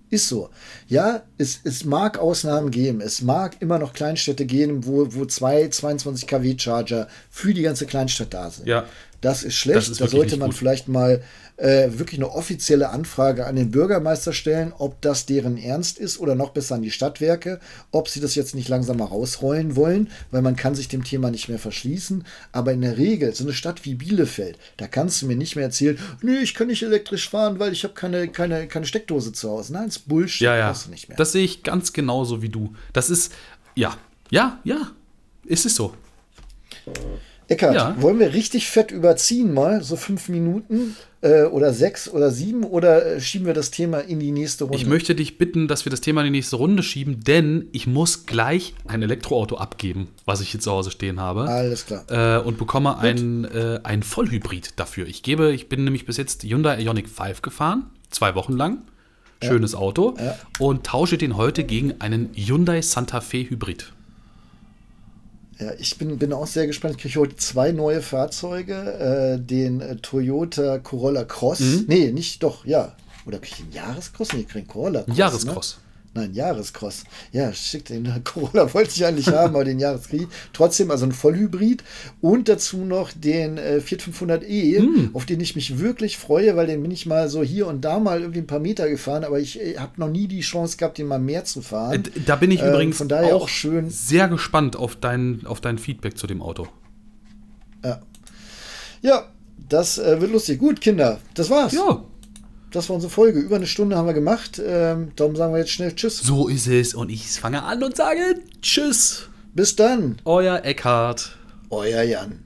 Ist 0.10 0.30
so. 0.30 0.50
Ja, 0.88 1.24
es, 1.38 1.60
es 1.66 1.84
mag 1.84 2.18
Ausnahmen 2.18 2.72
geben. 2.72 3.02
Es 3.02 3.22
mag 3.22 3.58
immer 3.60 3.78
noch 3.78 3.92
Kleinstädte 3.92 4.46
geben, 4.46 4.86
wo, 4.86 5.14
wo 5.14 5.26
zwei 5.26 5.68
22 5.68 6.28
kW 6.28 6.56
Charger 6.58 7.10
für 7.30 7.54
die 7.54 7.62
ganze 7.62 7.86
Kleinstadt 7.86 8.34
da 8.34 8.50
sind. 8.50 8.68
Ja. 8.68 8.86
Das 9.20 9.44
ist 9.44 9.56
schlecht. 9.56 9.78
Das 9.78 9.90
ist 9.90 10.00
da 10.00 10.08
sollte 10.08 10.38
man 10.38 10.54
vielleicht 10.54 10.88
mal 10.88 11.22
äh, 11.58 11.90
wirklich 11.98 12.20
eine 12.20 12.32
offizielle 12.32 12.90
Anfrage 12.90 13.46
an 13.48 13.56
den 13.56 13.72
Bürgermeister 13.72 14.32
stellen, 14.32 14.74
ob 14.78 15.02
das 15.02 15.26
deren 15.26 15.58
Ernst 15.58 15.98
ist 15.98 16.20
oder 16.20 16.36
noch 16.36 16.52
besser 16.52 16.76
an 16.76 16.84
die 16.84 16.92
Stadtwerke, 16.92 17.60
ob 17.92 18.08
sie 18.10 18.20
das 18.20 18.36
jetzt 18.36 18.56
nicht 18.56 18.70
langsam 18.70 18.98
mal 18.98 19.06
rausrollen 19.06 19.76
wollen, 19.76 20.10
weil 20.32 20.44
man 20.44 20.56
kann 20.56 20.76
sich 20.76 20.88
dem 20.88 21.04
Thema 21.04 21.32
nicht 21.32 21.50
mehr 21.50 21.60
verschließen. 21.60 22.26
Aber 22.52 22.74
in 22.74 22.82
der 22.82 22.98
Regel, 22.98 23.34
so 23.34 23.44
eine 23.44 23.54
Stadt 23.54 23.86
wie 23.86 23.96
Bielefeld, 23.96 24.58
da 24.78 24.88
kannst 24.88 25.22
du 25.22 25.26
mir 25.26 25.36
nicht 25.36 25.56
mehr 25.56 25.66
erzählen, 25.66 25.98
nee, 26.22 26.38
ich 26.38 26.54
kann 26.54 26.68
nicht 26.68 26.84
elektrisch 26.84 27.30
fahren, 27.30 27.60
weil 27.60 27.74
ich 27.74 27.84
habe 27.84 27.96
keine, 27.96 28.28
keine, 28.28 28.68
keine 28.68 28.86
Steckdose 28.86 29.34
zu 29.34 29.50
Hause. 29.50 29.74
Nein, 29.74 29.88
das 29.88 29.98
ist 29.98 30.08
Bullshit. 30.08 30.42
Ja, 30.42 30.56
ja. 30.56 30.74
Du 30.74 30.92
nicht 30.92 31.10
mehr. 31.10 31.18
Das 31.18 31.32
sehe 31.32 31.44
ich 31.44 31.64
ganz 31.64 31.92
genauso 31.92 32.42
wie 32.42 32.50
du. 32.50 32.76
Das 32.94 33.10
ist, 33.10 33.34
ja, 33.76 33.98
ja, 34.30 34.60
ja, 34.64 34.92
ist 35.46 35.66
es 35.66 35.76
so. 35.76 35.94
Eckart, 37.50 37.76
ja. 37.76 37.96
wollen 38.00 38.20
wir 38.20 38.34
richtig 38.34 38.68
fett 38.68 38.92
überziehen 38.92 39.54
mal, 39.54 39.82
so 39.82 39.96
fünf 39.96 40.28
Minuten 40.28 40.98
äh, 41.22 41.44
oder 41.44 41.72
sechs 41.74 42.10
oder 42.10 42.30
sieben 42.30 42.66
oder 42.66 43.06
äh, 43.06 43.22
schieben 43.22 43.48
wir 43.48 43.54
das 43.54 43.72
Thema 43.72 44.00
in 44.00 44.20
die 44.20 44.32
nächste 44.32 44.66
Runde? 44.66 44.78
Ich 44.78 44.86
möchte 44.86 45.16
dich 45.16 45.38
bitten, 45.38 45.70
dass 45.70 45.86
wir 45.86 45.90
das 45.90 46.02
Thema 46.02 46.22
in 46.22 46.26
die 46.26 46.38
nächste 46.40 46.58
Runde 46.58 46.84
schieben, 46.84 47.24
denn 47.24 47.70
ich 47.72 47.88
muss 47.88 48.26
gleich 48.26 48.74
ein 48.86 49.02
Elektroauto 49.02 49.56
abgeben, 49.56 50.10
was 50.26 50.42
ich 50.42 50.52
hier 50.52 50.60
zu 50.60 50.72
Hause 50.72 50.92
stehen 50.92 51.22
habe. 51.22 51.44
Alles 51.44 51.86
klar. 51.86 52.04
Äh, 52.10 52.42
und 52.42 52.58
bekomme 52.58 52.98
ein, 52.98 53.46
äh, 53.46 53.80
ein 53.84 54.04
Vollhybrid 54.04 54.78
dafür. 54.78 55.08
Ich 55.08 55.24
gebe, 55.24 55.54
ich 55.54 55.70
bin 55.70 55.86
nämlich 55.86 56.06
bis 56.06 56.18
jetzt 56.18 56.44
Hyundai 56.44 56.82
Ioniq 56.82 57.08
5 57.08 57.42
gefahren, 57.42 57.86
zwei 58.10 58.36
Wochen 58.36 58.54
lang. 58.54 58.80
Schönes 59.42 59.76
Auto. 59.76 60.16
Ja. 60.18 60.36
Und 60.58 60.84
tausche 60.86 61.18
den 61.18 61.38
heute 61.38 61.64
gegen 61.64 62.02
einen 62.02 62.32
Hyundai 62.34 62.82
Santa 62.82 63.22
Fe 63.22 63.48
Hybrid. 63.48 63.94
Ja, 65.60 65.72
ich 65.80 65.98
bin, 65.98 66.18
bin 66.18 66.34
auch 66.34 66.48
sehr 66.48 66.68
gespannt. 66.68 66.96
Ich 66.98 67.02
kriege 67.02 67.20
heute 67.20 67.36
zwei 67.36 67.72
neue 67.72 68.02
Fahrzeuge. 68.02 69.38
Äh, 69.38 69.44
den 69.44 69.82
äh, 69.82 69.96
Toyota 69.98 70.78
Corolla 70.80 71.24
Cross. 71.24 71.60
Mhm. 71.60 71.86
Nee, 71.88 72.12
nicht 72.12 72.44
doch, 72.44 72.66
ja. 72.66 72.96
Oder 73.26 73.40
kriege 73.40 73.56
ich 73.58 73.64
einen 73.64 73.72
Jahrescross? 73.74 74.34
Nee, 74.34 74.42
ich 74.42 74.48
kriege 74.48 74.60
einen 74.60 74.68
Corolla 74.68 75.04
Cross. 75.04 75.18
Jahrescross. 75.18 75.78
Ne? 76.18 76.24
Nein, 76.24 76.34
Jahrescross. 76.34 77.04
Ja, 77.32 77.54
schick, 77.54 77.86
den 77.86 78.12
Corolla 78.24 78.74
wollte 78.74 78.92
ich 78.96 79.06
eigentlich 79.06 79.28
haben, 79.28 79.54
aber 79.56 79.64
den 79.66 79.80
Jahreskrieg. 79.80 80.28
Trotzdem, 80.54 80.90
also 80.92 81.06
ein 81.06 81.12
Vollhybrid. 81.12 81.84
Und 82.22 82.50
dazu 82.50 82.78
noch 82.86 83.12
den 83.14 83.58
äh, 83.58 83.80
Fiat 83.82 84.02
500e, 84.02 84.78
Hm. 84.80 85.10
auf 85.14 85.26
den 85.26 85.40
ich 85.40 85.56
mich 85.56 85.80
wirklich 85.80 86.18
freue, 86.18 86.56
weil 86.56 86.68
den 86.68 86.82
bin 86.82 86.92
ich 86.92 87.06
mal 87.06 87.30
so 87.30 87.44
hier 87.44 87.68
und 87.68 87.82
da 87.86 88.00
mal 88.00 88.22
irgendwie 88.22 88.40
ein 88.40 88.48
paar 88.48 88.60
Meter 88.60 88.90
gefahren, 88.90 89.24
aber 89.24 89.40
ich 89.40 89.60
äh, 89.62 89.78
habe 89.78 89.92
noch 89.98 90.10
nie 90.10 90.28
die 90.28 90.42
Chance 90.42 90.78
gehabt, 90.78 90.98
den 90.98 91.08
mal 91.08 91.20
mehr 91.20 91.46
zu 91.46 91.62
fahren. 91.62 92.04
Äh, 92.06 92.20
Da 92.26 92.36
bin 92.36 92.52
ich 92.52 92.62
Ähm, 92.62 92.70
übrigens 92.70 92.98
von 92.98 93.08
daher 93.08 93.36
auch, 93.36 93.44
auch 93.44 93.50
schön. 93.50 93.90
sehr 93.90 94.28
gespannt 94.28 94.76
auf 94.76 94.96
dein, 94.96 95.46
auf 95.46 95.62
dein 95.62 95.78
Feedback 95.78 96.18
zu 96.18 96.28
dem 96.28 96.42
Auto. 96.42 96.68
Ja, 97.84 98.02
ja 99.02 99.26
das 99.70 99.98
äh, 99.98 100.20
wird 100.22 100.32
lustig. 100.32 100.60
Gut, 100.60 100.82
Kinder, 100.82 101.20
das 101.34 101.50
war's. 101.50 101.74
Ja, 101.74 102.04
Das 102.72 102.90
war 102.90 102.96
unsere 102.96 103.12
Folge. 103.12 103.40
Über 103.40 103.56
eine 103.56 103.68
Stunde 103.68 103.96
haben 103.96 104.08
wir 104.08 104.14
gemacht. 104.14 104.62
Ähm, 104.64 105.12
darum 105.16 105.36
sagen 105.36 105.54
wir 105.54 105.60
jetzt 105.60 105.72
schnell 105.72 105.94
Tschüss. 105.96 106.18
so 106.20 106.48
ist 106.48 106.68
es. 106.68 106.94
Und 106.94 107.10
ich 107.10 107.28
fange 107.32 107.64
an 107.64 107.82
und 107.84 107.96
sage 107.96 108.20
Tschüss. 108.62 109.30
Bis 109.54 109.76
dann, 109.76 110.18
Euer 110.26 110.64
Eckhart. 110.64 111.38
euer 111.70 112.04
Jan. 112.04 112.44